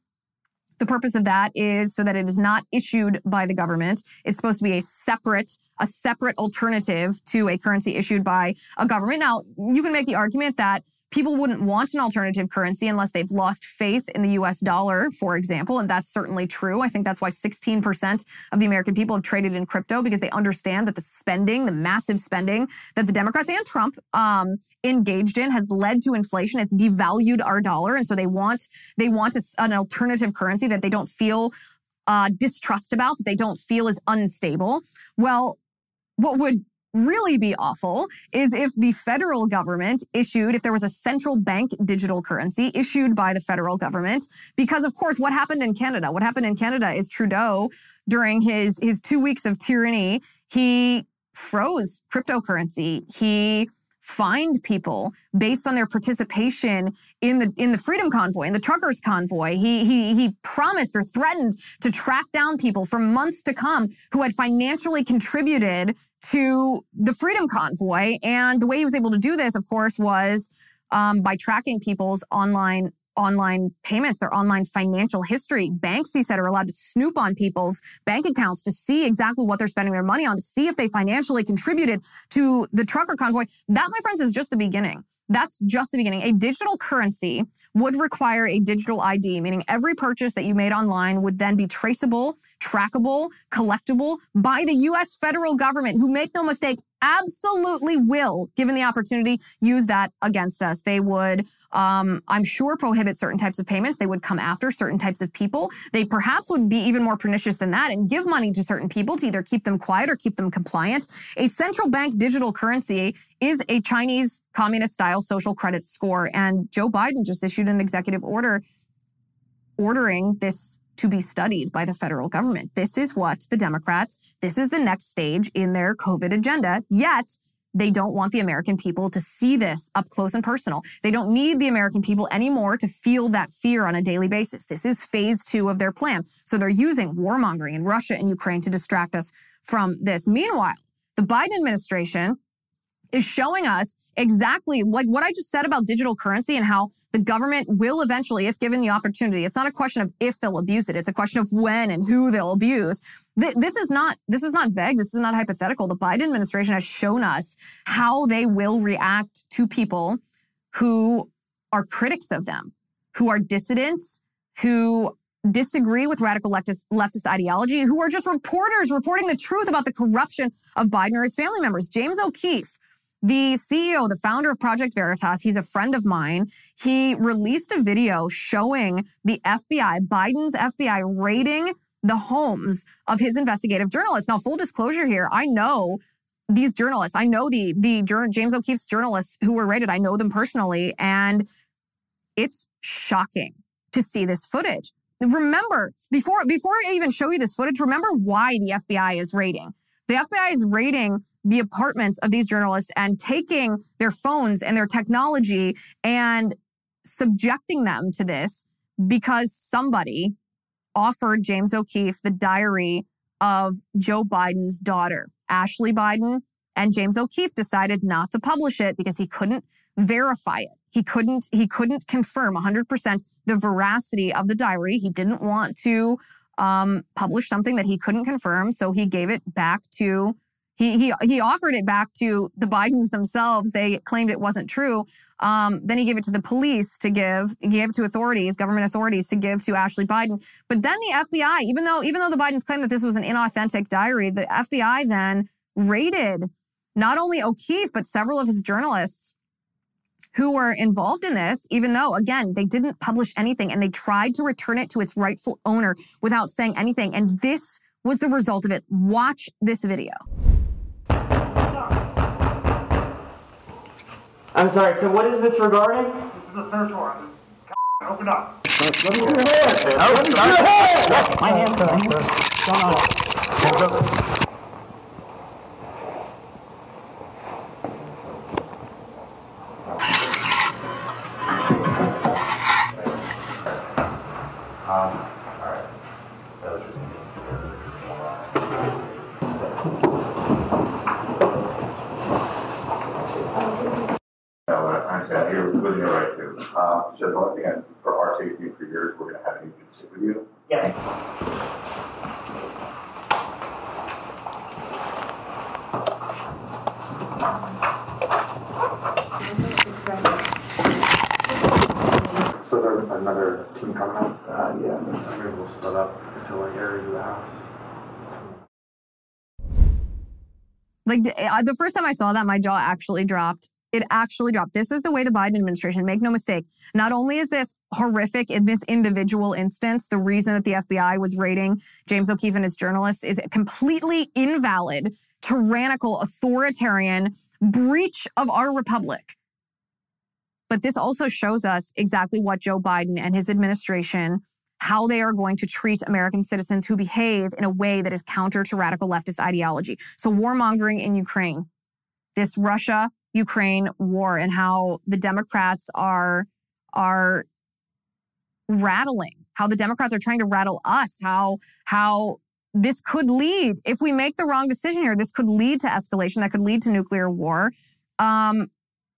the 0.84 0.88
purpose 0.88 1.16
of 1.16 1.24
that 1.24 1.52
is 1.56 1.96
so 1.96 2.04
that 2.04 2.18
it 2.18 2.28
is 2.28 2.38
not 2.38 2.66
issued 2.74 3.22
by 3.24 3.46
the 3.46 3.54
government. 3.54 4.04
It's 4.26 4.36
supposed 4.36 4.60
to 4.60 4.66
be 4.66 4.78
a 4.78 4.82
separate, 4.82 5.50
a 5.80 5.88
separate 5.88 6.38
alternative 6.38 7.24
to 7.26 7.48
a 7.48 7.58
currency 7.58 7.96
issued 7.96 8.24
by 8.24 8.56
a 8.78 8.86
government. 8.86 9.20
Now, 9.20 9.44
you 9.58 9.82
can 9.82 9.94
make 9.94 10.06
the 10.06 10.16
argument 10.16 10.58
that 10.58 10.84
people 11.14 11.36
wouldn't 11.36 11.62
want 11.62 11.94
an 11.94 12.00
alternative 12.00 12.50
currency 12.50 12.88
unless 12.88 13.12
they've 13.12 13.30
lost 13.30 13.66
faith 13.66 14.10
in 14.10 14.24
the 14.24 14.32
US 14.32 14.60
dollar, 14.60 15.12
for 15.12 15.38
example. 15.38 15.78
And 15.78 15.88
that's 15.88 16.12
certainly 16.12 16.48
true. 16.48 16.82
I 16.82 16.90
think 16.90 17.06
that's 17.06 17.22
why 17.22 17.30
16% 17.30 18.26
of 18.52 18.60
the 18.60 18.66
American 18.66 18.96
people 18.96 19.16
have 19.16 19.24
traded 19.24 19.54
in 19.54 19.68
crypto 19.68 20.02
because 20.02 20.20
they 20.20 20.32
understand 20.32 20.88
that 20.88 20.96
the 20.96 21.02
spending, 21.02 21.68
the 21.68 21.72
massive 21.72 22.20
spending 22.20 22.68
that 22.96 23.06
the 23.06 23.14
Democrats 23.14 23.48
and 23.48 23.64
Trump 23.64 24.00
um, 24.14 24.58
engaged 24.84 25.38
in 25.38 25.52
has 25.52 25.70
led 25.70 26.02
to 26.02 26.16
inflation. 26.16 26.60
It's 26.60 26.74
devalued 26.74 27.46
our 27.46 27.62
dollar. 27.62 27.96
And 27.96 28.08
so 28.08 28.16
they 28.16 28.28
want, 28.28 28.68
they 28.98 29.10
want 29.10 29.36
a, 29.36 29.42
an 29.60 29.72
alternative 29.72 30.34
currency 30.34 30.68
that 30.68 30.82
they 30.82 30.90
don't 30.90 31.08
feel 31.08 31.52
uh, 32.08 32.30
distrust 32.36 32.92
about, 32.92 33.18
that 33.18 33.24
they 33.24 33.36
don't 33.36 33.60
feel 33.60 33.88
is 33.88 34.00
unstable. 34.08 34.82
Well, 35.16 35.60
what 36.16 36.40
would 36.40 36.66
really 36.94 37.38
be 37.38 37.56
awful 37.56 38.08
is 38.32 38.54
if 38.54 38.74
the 38.76 38.92
federal 38.92 39.48
government 39.48 40.04
issued, 40.14 40.56
if 40.56 40.62
there 40.62 40.72
was 40.72 40.84
a 40.84 40.90
central 40.90 41.36
bank 41.36 41.72
digital 41.84 42.22
currency 42.22 42.72
issued 42.74 43.16
by 43.16 43.34
the 43.34 43.42
federal 43.42 43.78
government. 43.78 44.26
Because, 44.56 44.84
of 44.84 44.94
course, 44.96 45.20
what 45.20 45.34
happened 45.34 45.64
in 45.64 45.74
Canada? 45.74 46.12
What 46.12 46.24
happened 46.24 46.46
in 46.46 46.56
Canada 46.56 46.92
is 46.92 47.10
Trudeau, 47.10 47.70
during 48.08 48.42
his, 48.42 48.80
his 48.82 49.00
two 49.00 49.20
weeks 49.20 49.46
of 49.46 49.58
tyranny, 49.58 50.22
he 50.52 51.06
froze 51.34 52.02
cryptocurrency. 52.14 53.04
He 53.16 53.70
find 54.04 54.62
people 54.64 55.14
based 55.38 55.66
on 55.66 55.76
their 55.76 55.88
participation 55.88 56.94
in 57.22 57.40
the 57.40 57.54
in 57.56 57.72
the 57.72 57.78
freedom 57.78 58.12
convoy 58.12 58.44
in 58.44 58.54
the 58.54 58.60
truckers 58.60 59.00
convoy. 59.00 59.56
He 59.56 59.86
he 59.86 60.14
he 60.14 60.36
promised 60.44 60.96
or 60.98 61.04
threatened 61.04 61.58
to 61.80 61.90
track 61.90 62.26
down 62.34 62.58
people 62.58 62.86
for 62.86 63.00
months 63.00 63.42
to 63.44 63.54
come 63.54 63.90
who 64.12 64.22
had 64.22 64.34
financially 64.34 65.06
contributed 65.06 65.96
to 66.32 66.84
the 66.94 67.14
freedom 67.14 67.48
convoy. 67.48 68.18
And 68.24 68.62
the 68.62 68.68
way 68.68 68.80
he 68.80 68.84
was 68.84 68.94
able 68.94 69.12
to 69.12 69.18
do 69.18 69.38
this 69.38 69.56
of 69.56 69.68
course 69.70 69.98
was 69.98 70.50
um, 70.92 71.22
by 71.22 71.38
tracking 71.38 71.80
people's 71.80 72.26
online 72.30 72.92
online 73.16 73.72
payments, 73.84 74.20
their 74.20 74.34
online 74.34 74.66
financial 74.66 75.22
history. 75.24 75.70
Banks, 75.70 76.14
he 76.14 76.24
said, 76.24 76.40
are 76.40 76.48
allowed 76.48 76.68
to 76.68 76.74
snoop 76.76 77.18
on 77.18 77.36
people's 77.36 77.82
bank 78.06 78.26
accounts 78.26 78.64
to 78.64 78.72
see 78.72 79.06
exactly 79.06 79.46
what 79.46 79.60
they're 79.60 79.68
spending 79.68 79.94
their 79.94 80.04
money 80.04 80.26
on, 80.26 80.38
to 80.38 80.44
see 80.44 80.68
if 80.68 80.76
they 80.76 80.88
financially 80.88 81.44
contributed 81.44 82.04
to 82.32 82.68
the 82.72 82.86
trucker 82.86 83.16
convoy. 83.16 83.46
That, 83.68 83.88
my 83.90 84.00
friends, 84.02 84.22
is 84.22 84.34
just 84.34 84.50
the 84.50 84.58
beginning. 84.58 85.04
That's 85.30 85.60
just 85.66 85.92
the 85.92 85.98
beginning. 85.98 86.22
A 86.24 86.34
digital 86.34 86.78
currency 86.78 87.46
would 87.74 87.96
require 88.00 88.46
a 88.46 88.60
digital 88.60 89.00
ID, 89.00 89.40
meaning 89.42 89.64
every 89.68 89.96
purchase 89.96 90.34
that 90.34 90.44
you 90.44 90.54
made 90.54 90.74
online 90.74 91.22
would 91.22 91.40
then 91.40 91.56
be 91.56 91.66
traceable, 91.66 92.38
trackable, 92.62 93.32
collectible 93.52 94.18
by 94.36 94.66
the 94.66 94.74
US 94.74 95.16
federal 95.16 95.56
government, 95.56 95.98
who 95.98 96.12
make 96.12 96.36
no 96.36 96.44
mistake, 96.44 96.80
absolutely 97.02 97.98
will, 97.98 98.50
given 98.56 98.76
the 98.76 98.84
opportunity, 98.84 99.40
use 99.62 99.86
that 99.86 100.12
against 100.22 100.62
us. 100.62 100.82
They 100.82 101.00
would 101.00 101.48
um, 101.74 102.22
I'm 102.28 102.44
sure 102.44 102.78
prohibit 102.78 103.18
certain 103.18 103.38
types 103.38 103.60
of 103.60 103.66
payments. 103.66 103.98
They 103.98 104.06
would 104.06 104.22
come 104.22 104.40
after 104.40 104.72
certain 104.72 104.98
types 104.98 105.22
of 105.22 105.34
people. 105.34 105.72
They 105.92 106.06
perhaps 106.06 106.50
would 106.50 106.70
be 106.70 106.78
even 106.78 107.04
more 107.04 107.18
pernicious 107.18 107.58
than 107.58 107.72
that 107.72 107.92
and 107.92 108.10
give 108.10 108.26
money 108.26 108.52
to 108.52 108.64
certain 108.64 108.88
people 108.88 109.18
to 109.18 109.26
either 109.26 109.44
keep 109.44 109.64
them 109.64 109.78
quiet 109.78 110.10
or 110.10 110.16
keep 110.16 110.36
them 110.36 110.52
compliant. 110.52 111.08
A 111.38 111.48
central 111.48 111.90
bank 111.90 112.18
digital 112.18 112.54
currency 112.54 113.16
is 113.42 113.62
a 113.68 113.82
Chinese 113.82 114.42
communist 114.54 114.94
style 114.94 115.22
social 115.22 115.56
credit 115.56 115.84
score. 115.86 116.30
And 116.34 116.72
Joe 116.72 116.90
Biden 116.90 117.26
just 117.26 117.44
issued 117.44 117.68
an 117.68 117.82
executive 117.82 118.24
order 118.24 118.62
ordering 119.78 120.38
this 120.40 120.80
to 120.98 121.08
be 121.08 121.20
studied 121.20 121.72
by 121.72 121.86
the 121.86 121.94
federal 121.94 122.30
government. 122.30 122.72
This 122.76 122.98
is 122.98 123.16
what 123.16 123.46
the 123.50 123.58
Democrats, 123.58 124.36
this 124.42 124.58
is 124.58 124.70
the 124.70 124.80
next 124.80 125.10
stage 125.10 125.50
in 125.54 125.74
their 125.74 125.96
COVID 125.96 126.32
agenda. 126.32 126.84
Yet, 126.90 127.26
they 127.74 127.90
don't 127.90 128.14
want 128.14 128.32
the 128.32 128.40
American 128.40 128.78
people 128.78 129.10
to 129.10 129.20
see 129.20 129.58
this 129.58 129.90
up 129.96 130.10
close 130.10 130.34
and 130.34 130.44
personal. 130.44 130.82
They 131.02 131.12
don't 131.12 131.34
need 131.34 131.60
the 131.60 131.68
American 131.68 132.02
people 132.02 132.28
anymore 132.32 132.78
to 132.78 132.88
feel 132.88 133.30
that 133.30 133.52
fear 133.52 133.86
on 133.86 133.96
a 133.96 134.02
daily 134.02 134.28
basis. 134.28 134.66
This 134.66 134.86
is 134.86 135.04
phase 135.04 135.44
two 135.44 135.70
of 135.70 135.80
their 135.80 135.92
plan. 135.92 136.24
So 136.46 136.58
they're 136.58 136.70
using 136.70 137.16
warmongering 137.16 137.74
in 137.74 137.84
Russia 137.84 138.16
and 138.16 138.30
Ukraine 138.30 138.62
to 138.62 138.70
distract 138.70 139.16
us 139.16 139.32
from 139.64 139.98
this. 140.02 140.28
Meanwhile, 140.28 140.76
the 141.16 141.24
Biden 141.24 141.56
administration 141.56 142.38
is 143.14 143.24
showing 143.24 143.66
us 143.66 143.96
exactly 144.18 144.82
like 144.84 145.06
what 145.06 145.24
I 145.24 145.30
just 145.30 145.50
said 145.50 145.66
about 145.66 145.86
digital 145.86 146.16
currency 146.16 146.58
and 146.58 146.66
how 146.66 146.90
the 147.12 147.20
government 147.20 147.68
will 147.70 148.02
eventually, 148.02 148.48
if 148.48 148.60
given 148.60 148.82
the 148.82 148.90
opportunity, 148.90 149.46
it's 149.46 149.56
not 149.56 149.68
a 149.68 149.72
question 149.72 150.02
of 150.02 150.12
if 150.20 150.40
they'll 150.40 150.58
abuse 150.58 150.90
it. 150.90 150.96
It's 150.96 151.08
a 151.08 151.14
question 151.14 151.40
of 151.40 151.48
when 151.52 151.92
and 151.92 152.06
who 152.06 152.32
they'll 152.32 152.52
abuse. 152.52 153.00
This 153.36 153.76
is 153.76 153.90
not, 153.90 154.18
this 154.28 154.44
is 154.44 154.52
not 154.52 154.72
vague. 154.72 154.98
This 154.98 155.14
is 155.14 155.20
not 155.20 155.36
hypothetical. 155.36 155.88
The 155.88 155.96
Biden 155.96 156.24
administration 156.24 156.74
has 156.74 156.84
shown 156.84 157.24
us 157.24 157.56
how 157.86 158.26
they 158.26 158.46
will 158.46 158.82
react 158.82 159.44
to 159.52 159.68
people 159.68 160.18
who 160.76 161.30
are 161.72 161.86
critics 161.86 162.32
of 162.32 162.46
them, 162.46 162.74
who 163.16 163.30
are 163.30 163.40
dissidents, 163.40 164.22
who 164.60 165.18
disagree 165.52 166.08
with 166.08 166.22
radical 166.22 166.50
leftist, 166.50 166.86
leftist 166.92 167.28
ideology, 167.28 167.82
who 167.82 168.02
are 168.02 168.10
just 168.10 168.26
reporters 168.26 168.90
reporting 168.90 169.28
the 169.28 169.36
truth 169.36 169.68
about 169.68 169.86
the 169.86 169.94
corruption 169.94 170.50
of 170.76 170.88
Biden 170.88 171.14
or 171.14 171.24
his 171.24 171.36
family 171.36 171.60
members. 171.60 171.88
James 171.88 172.18
O'Keefe, 172.18 172.78
the 173.24 173.54
CEO, 173.54 174.10
the 174.10 174.18
founder 174.22 174.52
of 174.52 174.60
Project 174.60 174.94
Veritas, 174.94 175.42
he's 175.42 175.56
a 175.56 175.64
friend 175.64 175.96
of 175.96 176.06
mine. 176.06 176.48
He 176.78 177.16
released 177.16 177.72
a 177.72 177.82
video 177.82 178.28
showing 178.28 179.06
the 179.24 179.40
FBI, 179.46 180.08
Biden's 180.08 180.54
FBI, 180.54 181.04
raiding 181.18 181.74
the 182.04 182.18
homes 182.18 182.86
of 183.08 183.22
his 183.22 183.38
investigative 183.38 183.90
journalists. 183.90 184.28
Now, 184.28 184.40
full 184.40 184.58
disclosure 184.58 185.08
here, 185.08 185.30
I 185.32 185.46
know 185.46 186.00
these 186.50 186.74
journalists. 186.74 187.16
I 187.16 187.26
know 187.26 187.50
the 187.50 187.74
the 187.78 188.04
James 188.04 188.54
O'Keefe's 188.54 188.86
journalists 188.86 189.38
who 189.42 189.54
were 189.54 189.66
raided. 189.66 189.90
I 189.90 190.00
know 190.00 190.18
them 190.18 190.30
personally, 190.30 190.94
and 191.00 191.48
it's 192.36 192.68
shocking 192.82 193.54
to 193.94 194.02
see 194.02 194.26
this 194.26 194.46
footage. 194.46 194.92
Remember, 195.22 195.94
before 196.12 196.46
before 196.46 196.74
I 196.86 196.92
even 196.92 197.10
show 197.10 197.32
you 197.32 197.40
this 197.40 197.54
footage, 197.54 197.80
remember 197.80 198.12
why 198.12 198.58
the 198.60 198.82
FBI 198.86 199.16
is 199.16 199.34
raiding. 199.34 199.74
The 200.08 200.16
FBI 200.16 200.52
is 200.52 200.66
raiding 200.70 201.24
the 201.44 201.60
apartments 201.60 202.18
of 202.20 202.32
these 202.32 202.48
journalists 202.48 202.92
and 202.96 203.18
taking 203.18 203.78
their 204.00 204.12
phones 204.12 204.62
and 204.62 204.76
their 204.76 204.88
technology 204.88 205.78
and 206.04 206.56
subjecting 207.06 207.84
them 207.84 208.12
to 208.18 208.24
this 208.24 208.66
because 209.08 209.54
somebody 209.54 210.34
offered 210.96 211.44
James 211.44 211.74
O'Keefe 211.74 212.22
the 212.22 212.32
diary 212.32 213.06
of 213.40 213.76
Joe 213.98 214.24
Biden's 214.24 214.78
daughter, 214.78 215.30
Ashley 215.50 215.94
Biden. 215.94 216.40
And 216.76 216.94
James 216.94 217.18
O'Keefe 217.18 217.54
decided 217.54 218.04
not 218.04 218.32
to 218.32 218.40
publish 218.40 218.82
it 218.82 218.98
because 218.98 219.18
he 219.18 219.28
couldn't 219.28 219.64
verify 219.98 220.60
it. 220.60 220.70
He 220.90 221.04
couldn't 221.04 221.46
he 221.52 221.68
couldn't 221.68 222.08
confirm 222.08 222.56
100% 222.56 223.18
the 223.46 223.58
veracity 223.58 224.34
of 224.34 224.48
the 224.48 224.56
diary. 224.56 224.98
He 224.98 225.10
didn't 225.10 225.42
want 225.42 225.78
to 225.84 226.18
um, 226.58 227.04
published 227.16 227.50
something 227.50 227.76
that 227.76 227.86
he 227.86 227.98
couldn't 227.98 228.26
confirm, 228.26 228.72
so 228.72 228.92
he 228.92 229.06
gave 229.06 229.30
it 229.30 229.42
back 229.54 229.82
to 229.98 230.36
he 230.76 230.98
he 230.98 231.14
he 231.22 231.40
offered 231.40 231.76
it 231.76 231.86
back 231.86 232.12
to 232.14 232.52
the 232.58 232.66
Bidens 232.66 233.10
themselves. 233.10 233.72
They 233.72 234.00
claimed 234.00 234.32
it 234.32 234.40
wasn't 234.40 234.70
true. 234.70 235.06
Um, 235.40 235.82
then 235.84 235.98
he 235.98 236.06
gave 236.06 236.18
it 236.18 236.24
to 236.26 236.32
the 236.32 236.42
police 236.42 236.98
to 237.00 237.10
give. 237.10 237.60
Gave 237.60 237.90
it 237.90 237.96
to 237.96 238.04
authorities, 238.04 238.56
government 238.56 238.86
authorities, 238.86 239.28
to 239.28 239.36
give 239.36 239.64
to 239.66 239.76
Ashley 239.76 240.06
Biden. 240.06 240.44
But 240.70 240.82
then 240.82 240.98
the 241.00 241.26
FBI, 241.26 241.62
even 241.62 241.84
though 241.84 242.02
even 242.04 242.22
though 242.22 242.30
the 242.30 242.38
Bidens 242.38 242.66
claimed 242.66 242.84
that 242.84 242.90
this 242.90 243.04
was 243.04 243.16
an 243.16 243.24
inauthentic 243.24 243.88
diary, 243.88 244.32
the 244.32 244.46
FBI 244.46 245.08
then 245.08 245.48
raided 245.76 246.50
not 246.96 247.18
only 247.18 247.42
O'Keefe 247.42 247.92
but 247.94 248.06
several 248.06 248.40
of 248.40 248.48
his 248.48 248.62
journalists 248.62 249.34
who 250.36 250.52
were 250.52 250.74
involved 250.74 251.24
in 251.24 251.36
this, 251.36 251.68
even 251.70 251.94
though, 251.94 252.16
again, 252.16 252.54
they 252.54 252.66
didn't 252.66 253.00
publish 253.00 253.34
anything 253.38 253.72
and 253.72 253.82
they 253.82 253.90
tried 253.90 254.34
to 254.36 254.44
return 254.44 254.78
it 254.78 254.90
to 254.90 255.00
its 255.00 255.16
rightful 255.16 255.60
owner 255.66 255.96
without 256.22 256.50
saying 256.50 256.76
anything. 256.78 257.16
And 257.16 257.40
this 257.42 257.80
was 258.04 258.20
the 258.20 258.30
result 258.30 258.66
of 258.66 258.72
it. 258.72 258.84
Watch 258.90 259.50
this 259.62 259.84
video. 259.84 260.14
I'm 264.56 264.72
sorry, 264.72 265.00
so 265.00 265.10
what 265.10 265.26
is 265.34 265.42
this 265.42 265.60
regarding? 265.60 266.14
This 266.14 266.44
is 266.52 266.58
a 266.58 266.70
search 266.70 266.92
warrant. 266.92 267.28
Just 267.68 267.82
open 268.08 268.28
up. 268.28 268.68
Let 268.82 268.96
me 268.96 269.16
see 269.16 269.20
your 269.20 269.30
hands. 269.30 269.86
Let 269.86 270.20
me 270.20 270.32
see 270.32 270.38
your 270.38 270.58
hands. 270.64 271.10
My 273.72 274.33
hands. 284.94 285.34
here 295.50 295.72
within 295.72 296.00
your 296.00 296.12
right 296.12 296.38
to. 296.38 296.78
Uh, 296.78 297.12
just 297.12 297.34
the 297.34 297.54
thing 297.56 297.84
for 298.02 298.18
our 298.18 298.38
safety 298.40 298.66
for 298.78 298.86
yours, 298.86 299.16
we're 299.20 299.32
going 299.32 299.44
to 299.44 299.50
have 299.50 299.64
you 299.64 299.74
sit 299.98 300.12
with 300.12 300.22
you. 300.22 300.48
Yeah. 300.70 301.83
Another 313.24 313.68
team 313.80 313.94
coming 313.94 314.18
up? 314.18 314.44
Uh, 314.48 314.76
yeah. 314.84 315.24
So 315.24 315.38
maybe 315.38 315.56
we'll 315.56 315.70
split 315.70 315.96
up 315.96 316.22
into 316.38 316.56
like 316.58 316.76
areas 316.76 317.08
of 317.08 317.14
the 317.14 317.22
house. 317.22 317.50
Like 321.06 321.24
the 321.24 321.76
first 321.78 321.96
time 321.96 322.06
I 322.06 322.14
saw 322.14 322.34
that, 322.34 322.46
my 322.46 322.60
jaw 322.60 322.78
actually 322.78 323.26
dropped. 323.26 323.70
It 323.92 324.04
actually 324.10 324.52
dropped. 324.52 324.74
This 324.74 324.92
is 324.92 325.04
the 325.04 325.12
way 325.12 325.24
the 325.24 325.30
Biden 325.30 325.56
administration, 325.56 326.04
make 326.06 326.22
no 326.22 326.32
mistake. 326.32 326.66
Not 326.96 327.12
only 327.12 327.38
is 327.38 327.50
this 327.50 327.76
horrific 327.94 328.50
in 328.50 328.66
this 328.66 328.82
individual 328.88 329.54
instance, 329.54 330.08
the 330.08 330.18
reason 330.18 330.54
that 330.54 330.64
the 330.64 330.74
FBI 330.74 331.20
was 331.20 331.38
raiding 331.38 331.82
James 332.08 332.30
O'Keefe 332.30 332.56
and 332.56 332.64
his 332.64 332.76
journalists 332.76 333.24
is 333.24 333.38
a 333.38 333.48
completely 333.50 334.32
invalid, 334.34 335.16
tyrannical, 335.42 336.22
authoritarian 336.22 337.34
breach 337.62 338.28
of 338.36 338.50
our 338.50 338.76
republic. 338.76 339.36
But 340.74 340.82
this 340.82 340.98
also 340.98 341.28
shows 341.28 341.66
us 341.66 341.94
exactly 341.98 342.42
what 342.42 342.58
Joe 342.58 342.80
Biden 342.80 343.20
and 343.20 343.36
his 343.36 343.48
administration, 343.48 344.40
how 344.80 345.06
they 345.06 345.22
are 345.22 345.32
going 345.32 345.56
to 345.58 345.68
treat 345.68 346.02
American 346.08 346.42
citizens 346.42 346.88
who 346.88 346.96
behave 346.96 347.52
in 347.56 347.64
a 347.64 347.70
way 347.70 348.02
that 348.02 348.12
is 348.12 348.24
counter 348.24 348.64
to 348.64 348.76
radical 348.76 349.08
leftist 349.08 349.40
ideology. 349.40 350.00
So, 350.18 350.32
warmongering 350.32 351.00
in 351.00 351.14
Ukraine, 351.14 351.68
this 352.36 352.58
Russia 352.58 353.12
Ukraine 353.34 353.90
war, 354.00 354.40
and 354.40 354.52
how 354.52 354.98
the 355.06 355.16
Democrats 355.16 355.92
are 355.94 356.48
are 356.94 357.46
rattling, 358.68 359.46
how 359.54 359.68
the 359.68 359.76
Democrats 359.76 360.12
are 360.12 360.20
trying 360.20 360.40
to 360.40 360.46
rattle 360.46 360.82
us, 360.86 361.20
how 361.22 361.60
how 361.86 362.38
this 362.74 363.00
could 363.00 363.30
lead, 363.30 363.76
if 363.86 364.00
we 364.02 364.12
make 364.12 364.38
the 364.38 364.46
wrong 364.46 364.68
decision 364.68 365.04
here, 365.04 365.16
this 365.16 365.32
could 365.32 365.50
lead 365.50 365.82
to 365.82 365.88
escalation, 365.88 366.38
that 366.38 366.50
could 366.50 366.62
lead 366.62 366.82
to 366.82 366.90
nuclear 366.90 367.30
war. 367.30 367.72
Um, 368.18 368.72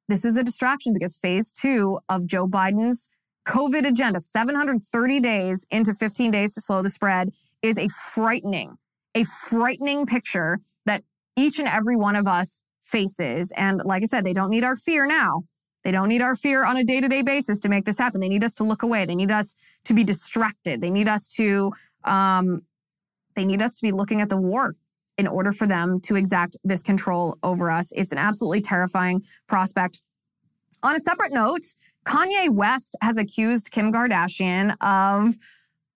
this 0.08 0.26
is 0.26 0.38
a 0.38 0.43
distraction 0.43 0.93
because 0.93 1.16
phase 1.16 1.51
two 1.51 1.99
of 2.10 2.26
Joe 2.26 2.47
Biden's 2.47 3.10
COVID 3.47 3.88
agenda, 3.88 4.20
730 4.20 5.20
days 5.20 5.66
into 5.70 5.93
15 5.93 6.32
days 6.32 6.53
to 6.56 6.62
slow 6.62 6.82
the 6.82 6.89
spread, 6.89 7.30
is 7.62 7.78
a 7.78 7.88
frightening, 7.88 8.78
a 9.14 9.24
frightening 9.24 10.06
picture 10.06 10.60
that 10.86 11.03
each 11.36 11.60
and 11.60 11.68
every 11.68 11.95
one 11.95 12.16
of 12.16 12.28
us 12.28 12.64
faces. 12.82 13.51
And 13.56 13.82
like 13.84 14.03
I 14.03 14.06
said, 14.06 14.24
they 14.24 14.34
don't 14.34 14.49
need 14.49 14.64
our 14.64 14.76
fear 14.76 15.06
now. 15.06 15.43
They 15.84 15.91
don't 15.91 16.10
need 16.10 16.22
our 16.22 16.36
fear 16.36 16.66
on 16.66 16.78
a 16.78 16.84
day 16.84 16.99
to 16.99 17.08
day 17.08 17.22
basis 17.22 17.60
to 17.60 17.70
make 17.70 17.86
this 17.86 17.99
happen. 17.99 18.20
They 18.20 18.30
need 18.30 18.43
us 18.43 18.56
to 18.56 18.64
look 18.64 18.82
away. 18.82 19.06
They 19.06 19.16
need 19.16 19.32
us 19.32 19.56
to 19.86 19.93
be 19.93 20.03
distracted. 20.03 20.82
They 20.82 20.89
need 20.89 21.08
us 21.08 21.28
to, 21.36 21.72
um, 22.03 22.62
they 23.36 23.45
need 23.45 23.62
us 23.62 23.76
to 23.76 23.82
be 23.84 23.91
looking 23.91 24.22
at 24.22 24.30
the 24.30 24.38
war 24.38 24.74
in 25.18 25.28
order 25.28 25.51
for 25.51 25.66
them 25.68 25.99
to 26.01 26.16
exact 26.16 26.57
this 26.63 26.82
control 26.82 27.38
over 27.43 27.72
us. 27.72 27.91
It's 27.95 28.11
an 28.11 28.18
absolutely 28.18 28.61
terrifying 28.61 29.24
prospect. 29.47 30.01
On 30.84 30.95
a 30.95 30.99
separate 30.99 31.34
note, 31.34 31.63
Kanye 32.05 32.53
West 32.53 32.95
has 33.01 33.18
accused 33.18 33.72
Kim 33.72 33.91
Kardashian 33.91 34.76
of 34.82 35.36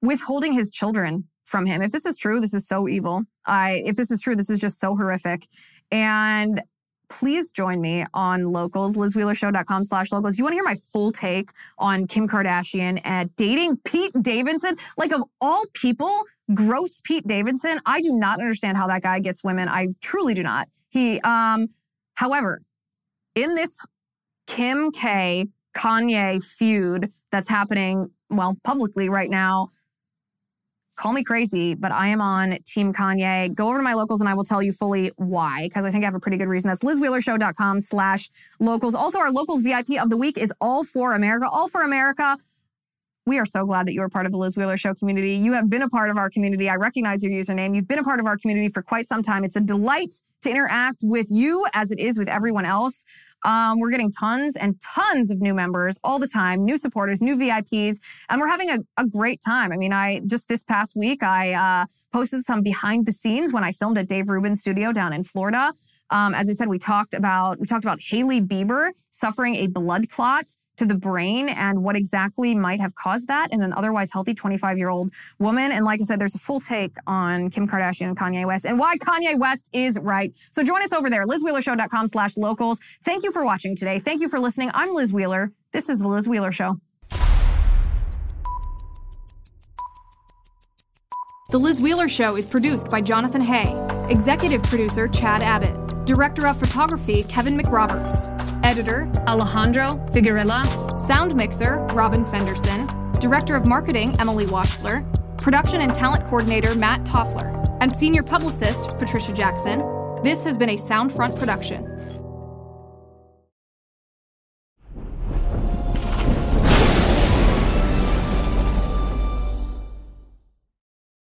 withholding 0.01 0.53
his 0.53 0.69
children 0.69 1.27
from 1.45 1.65
him. 1.65 1.81
If 1.81 1.91
this 1.91 2.05
is 2.05 2.17
true, 2.17 2.39
this 2.39 2.53
is 2.53 2.67
so 2.67 2.87
evil. 2.87 3.23
I 3.45 3.81
if 3.85 3.95
this 3.95 4.11
is 4.11 4.21
true, 4.21 4.35
this 4.35 4.49
is 4.49 4.59
just 4.59 4.79
so 4.79 4.95
horrific. 4.95 5.47
And 5.91 6.61
please 7.09 7.51
join 7.51 7.81
me 7.81 8.05
on 8.13 8.51
locals, 8.51 8.95
lizwheelershow.com 8.95 9.83
slash 9.83 10.11
locals. 10.11 10.37
You 10.37 10.43
want 10.43 10.53
to 10.53 10.57
hear 10.57 10.63
my 10.63 10.75
full 10.75 11.11
take 11.11 11.49
on 11.79 12.07
Kim 12.07 12.27
Kardashian 12.27 13.01
and 13.03 13.35
dating 13.35 13.77
Pete 13.83 14.13
Davidson? 14.21 14.77
Like 14.97 15.11
of 15.11 15.23
all 15.41 15.63
people, 15.73 16.23
gross 16.53 17.01
Pete 17.01 17.27
Davidson. 17.27 17.79
I 17.85 18.01
do 18.01 18.11
not 18.11 18.39
understand 18.39 18.77
how 18.77 18.87
that 18.87 19.01
guy 19.01 19.19
gets 19.19 19.43
women. 19.43 19.67
I 19.67 19.87
truly 20.01 20.33
do 20.33 20.43
not. 20.43 20.67
He, 20.89 21.19
um, 21.21 21.67
however, 22.15 22.61
in 23.35 23.55
this 23.55 23.85
Kim 24.47 24.91
K 24.91 25.47
Kanye 25.75 26.43
feud 26.43 27.11
that's 27.31 27.49
happening, 27.49 28.09
well, 28.29 28.57
publicly 28.63 29.09
right 29.09 29.29
now, 29.29 29.69
call 30.97 31.13
me 31.13 31.23
crazy, 31.23 31.75
but 31.75 31.91
I 31.91 32.07
am 32.07 32.19
on 32.19 32.57
Team 32.65 32.93
Kanye. 32.93 33.53
Go 33.53 33.69
over 33.69 33.77
to 33.77 33.83
my 33.83 33.93
locals 33.93 34.19
and 34.19 34.29
I 34.29 34.33
will 34.33 34.43
tell 34.43 34.61
you 34.61 34.73
fully 34.73 35.11
why, 35.15 35.63
because 35.63 35.85
I 35.85 35.91
think 35.91 36.03
I 36.03 36.07
have 36.07 36.15
a 36.15 36.19
pretty 36.19 36.37
good 36.37 36.49
reason. 36.49 36.67
That's 36.67 36.81
lizwheelershow.com 36.81 37.79
slash 37.79 38.29
locals. 38.59 38.95
Also, 38.95 39.19
our 39.19 39.31
locals 39.31 39.61
VIP 39.61 40.01
of 40.01 40.09
the 40.09 40.17
week 40.17 40.37
is 40.37 40.51
All 40.59 40.83
for 40.83 41.13
America. 41.13 41.47
All 41.49 41.69
for 41.69 41.83
America 41.83 42.37
we 43.29 43.37
are 43.37 43.45
so 43.45 43.63
glad 43.63 43.85
that 43.85 43.93
you 43.93 44.01
are 44.01 44.09
part 44.09 44.25
of 44.25 44.31
the 44.31 44.39
Liz 44.39 44.57
Wheeler 44.57 44.75
Show 44.75 44.95
community. 44.95 45.35
You 45.35 45.53
have 45.53 45.69
been 45.69 45.83
a 45.83 45.87
part 45.87 46.09
of 46.09 46.17
our 46.17 46.31
community. 46.31 46.67
I 46.67 46.75
recognize 46.75 47.23
your 47.23 47.31
username. 47.31 47.75
You've 47.75 47.87
been 47.87 47.99
a 47.99 48.03
part 48.03 48.19
of 48.19 48.25
our 48.25 48.37
community 48.37 48.69
for 48.69 48.81
quite 48.81 49.05
some 49.05 49.21
time. 49.21 49.43
It's 49.43 49.55
a 49.55 49.61
delight 49.61 50.15
to 50.41 50.49
interact 50.49 51.01
with 51.03 51.27
you 51.29 51.67
as 51.73 51.91
it 51.91 51.99
is 51.99 52.17
with 52.17 52.27
everyone 52.27 52.65
else. 52.65 53.05
Um, 53.45 53.79
we're 53.79 53.91
getting 53.91 54.11
tons 54.11 54.55
and 54.55 54.81
tons 54.81 55.29
of 55.29 55.41
new 55.41 55.53
members 55.53 55.99
all 56.03 56.17
the 56.17 56.27
time, 56.27 56.65
new 56.65 56.77
supporters, 56.77 57.21
new 57.21 57.37
VIPs, 57.37 57.97
and 58.29 58.41
we're 58.41 58.49
having 58.49 58.69
a, 58.71 58.79
a 58.97 59.05
great 59.05 59.41
time. 59.45 59.71
I 59.71 59.77
mean, 59.77 59.93
I 59.93 60.21
just 60.25 60.49
this 60.49 60.63
past 60.63 60.95
week 60.95 61.21
I 61.21 61.53
uh, 61.53 61.85
posted 62.11 62.43
some 62.43 62.63
behind 62.63 63.05
the 63.05 63.13
scenes 63.13 63.53
when 63.53 63.63
I 63.63 63.71
filmed 63.71 63.97
at 63.99 64.07
Dave 64.07 64.27
Rubin's 64.27 64.59
studio 64.59 64.91
down 64.91 65.13
in 65.13 65.23
Florida. 65.23 65.73
Um, 66.11 66.33
as 66.33 66.49
I 66.49 66.53
said, 66.53 66.67
we 66.67 66.79
talked 66.79 67.13
about 67.13 67.59
we 67.59 67.67
talked 67.67 67.85
about 67.85 67.99
Hailey 68.01 68.41
Bieber 68.41 68.91
suffering 69.11 69.55
a 69.55 69.67
blood 69.67 70.09
clot 70.09 70.45
to 70.77 70.85
the 70.85 70.95
brain 70.95 71.49
and 71.49 71.83
what 71.83 71.95
exactly 71.95 72.55
might 72.55 72.79
have 72.79 72.95
caused 72.95 73.27
that 73.27 73.51
in 73.51 73.61
an 73.61 73.73
otherwise 73.73 74.09
healthy 74.11 74.33
25 74.33 74.77
year 74.77 74.89
old 74.89 75.11
woman. 75.37 75.71
And 75.71 75.83
like 75.83 75.99
I 76.01 76.05
said, 76.05 76.19
there's 76.19 76.35
a 76.35 76.39
full 76.39 76.61
take 76.61 76.95
on 77.05 77.49
Kim 77.49 77.67
Kardashian 77.67 78.07
and 78.07 78.17
Kanye 78.17 78.45
West 78.45 78.65
and 78.65 78.79
why 78.79 78.97
Kanye 78.97 79.37
West 79.37 79.69
is 79.73 79.99
right. 80.01 80.33
So 80.51 80.63
join 80.63 80.81
us 80.81 80.93
over 80.93 81.09
there, 81.09 81.27
lizwheelershow.com 81.27 82.07
slash 82.07 82.37
locals. 82.37 82.79
Thank 83.03 83.23
you 83.23 83.31
for 83.31 83.43
watching 83.45 83.75
today. 83.75 83.99
Thank 83.99 84.21
you 84.21 84.29
for 84.29 84.39
listening. 84.39 84.71
I'm 84.73 84.93
Liz 84.93 85.11
Wheeler. 85.11 85.51
This 85.73 85.89
is 85.89 85.99
the 85.99 86.07
Liz 86.07 86.27
Wheeler 86.27 86.53
Show. 86.53 86.79
The 91.51 91.57
Liz 91.57 91.81
Wheeler 91.81 92.07
Show 92.07 92.37
is 92.37 92.45
produced 92.45 92.89
by 92.89 93.01
Jonathan 93.01 93.41
Hay, 93.41 93.75
executive 94.07 94.61
producer 94.63 95.07
Chad 95.07 95.41
Abbott, 95.41 95.88
director 96.09 96.47
of 96.47 96.57
photography 96.57 97.21
Kevin 97.25 97.55
McRoberts. 97.55 98.31
Editor 98.65 99.07
Alejandro 99.27 99.91
Figuerella. 100.11 100.99
Sound 100.99 101.35
mixer 101.35 101.85
Robin 101.93 102.25
Fenderson. 102.25 102.87
Director 103.19 103.55
of 103.55 103.67
Marketing 103.67 104.15
Emily 104.19 104.47
Wachler. 104.47 105.05
Production 105.37 105.81
and 105.81 105.93
talent 105.93 106.25
coordinator 106.25 106.73
Matt 106.73 107.03
Toffler. 107.03 107.77
And 107.79 107.95
senior 107.95 108.23
publicist 108.23 108.97
Patricia 108.97 109.31
Jackson. 109.31 109.81
This 110.23 110.43
has 110.45 110.57
been 110.57 110.69
a 110.69 110.77
Soundfront 110.77 111.37
production. 111.37 111.85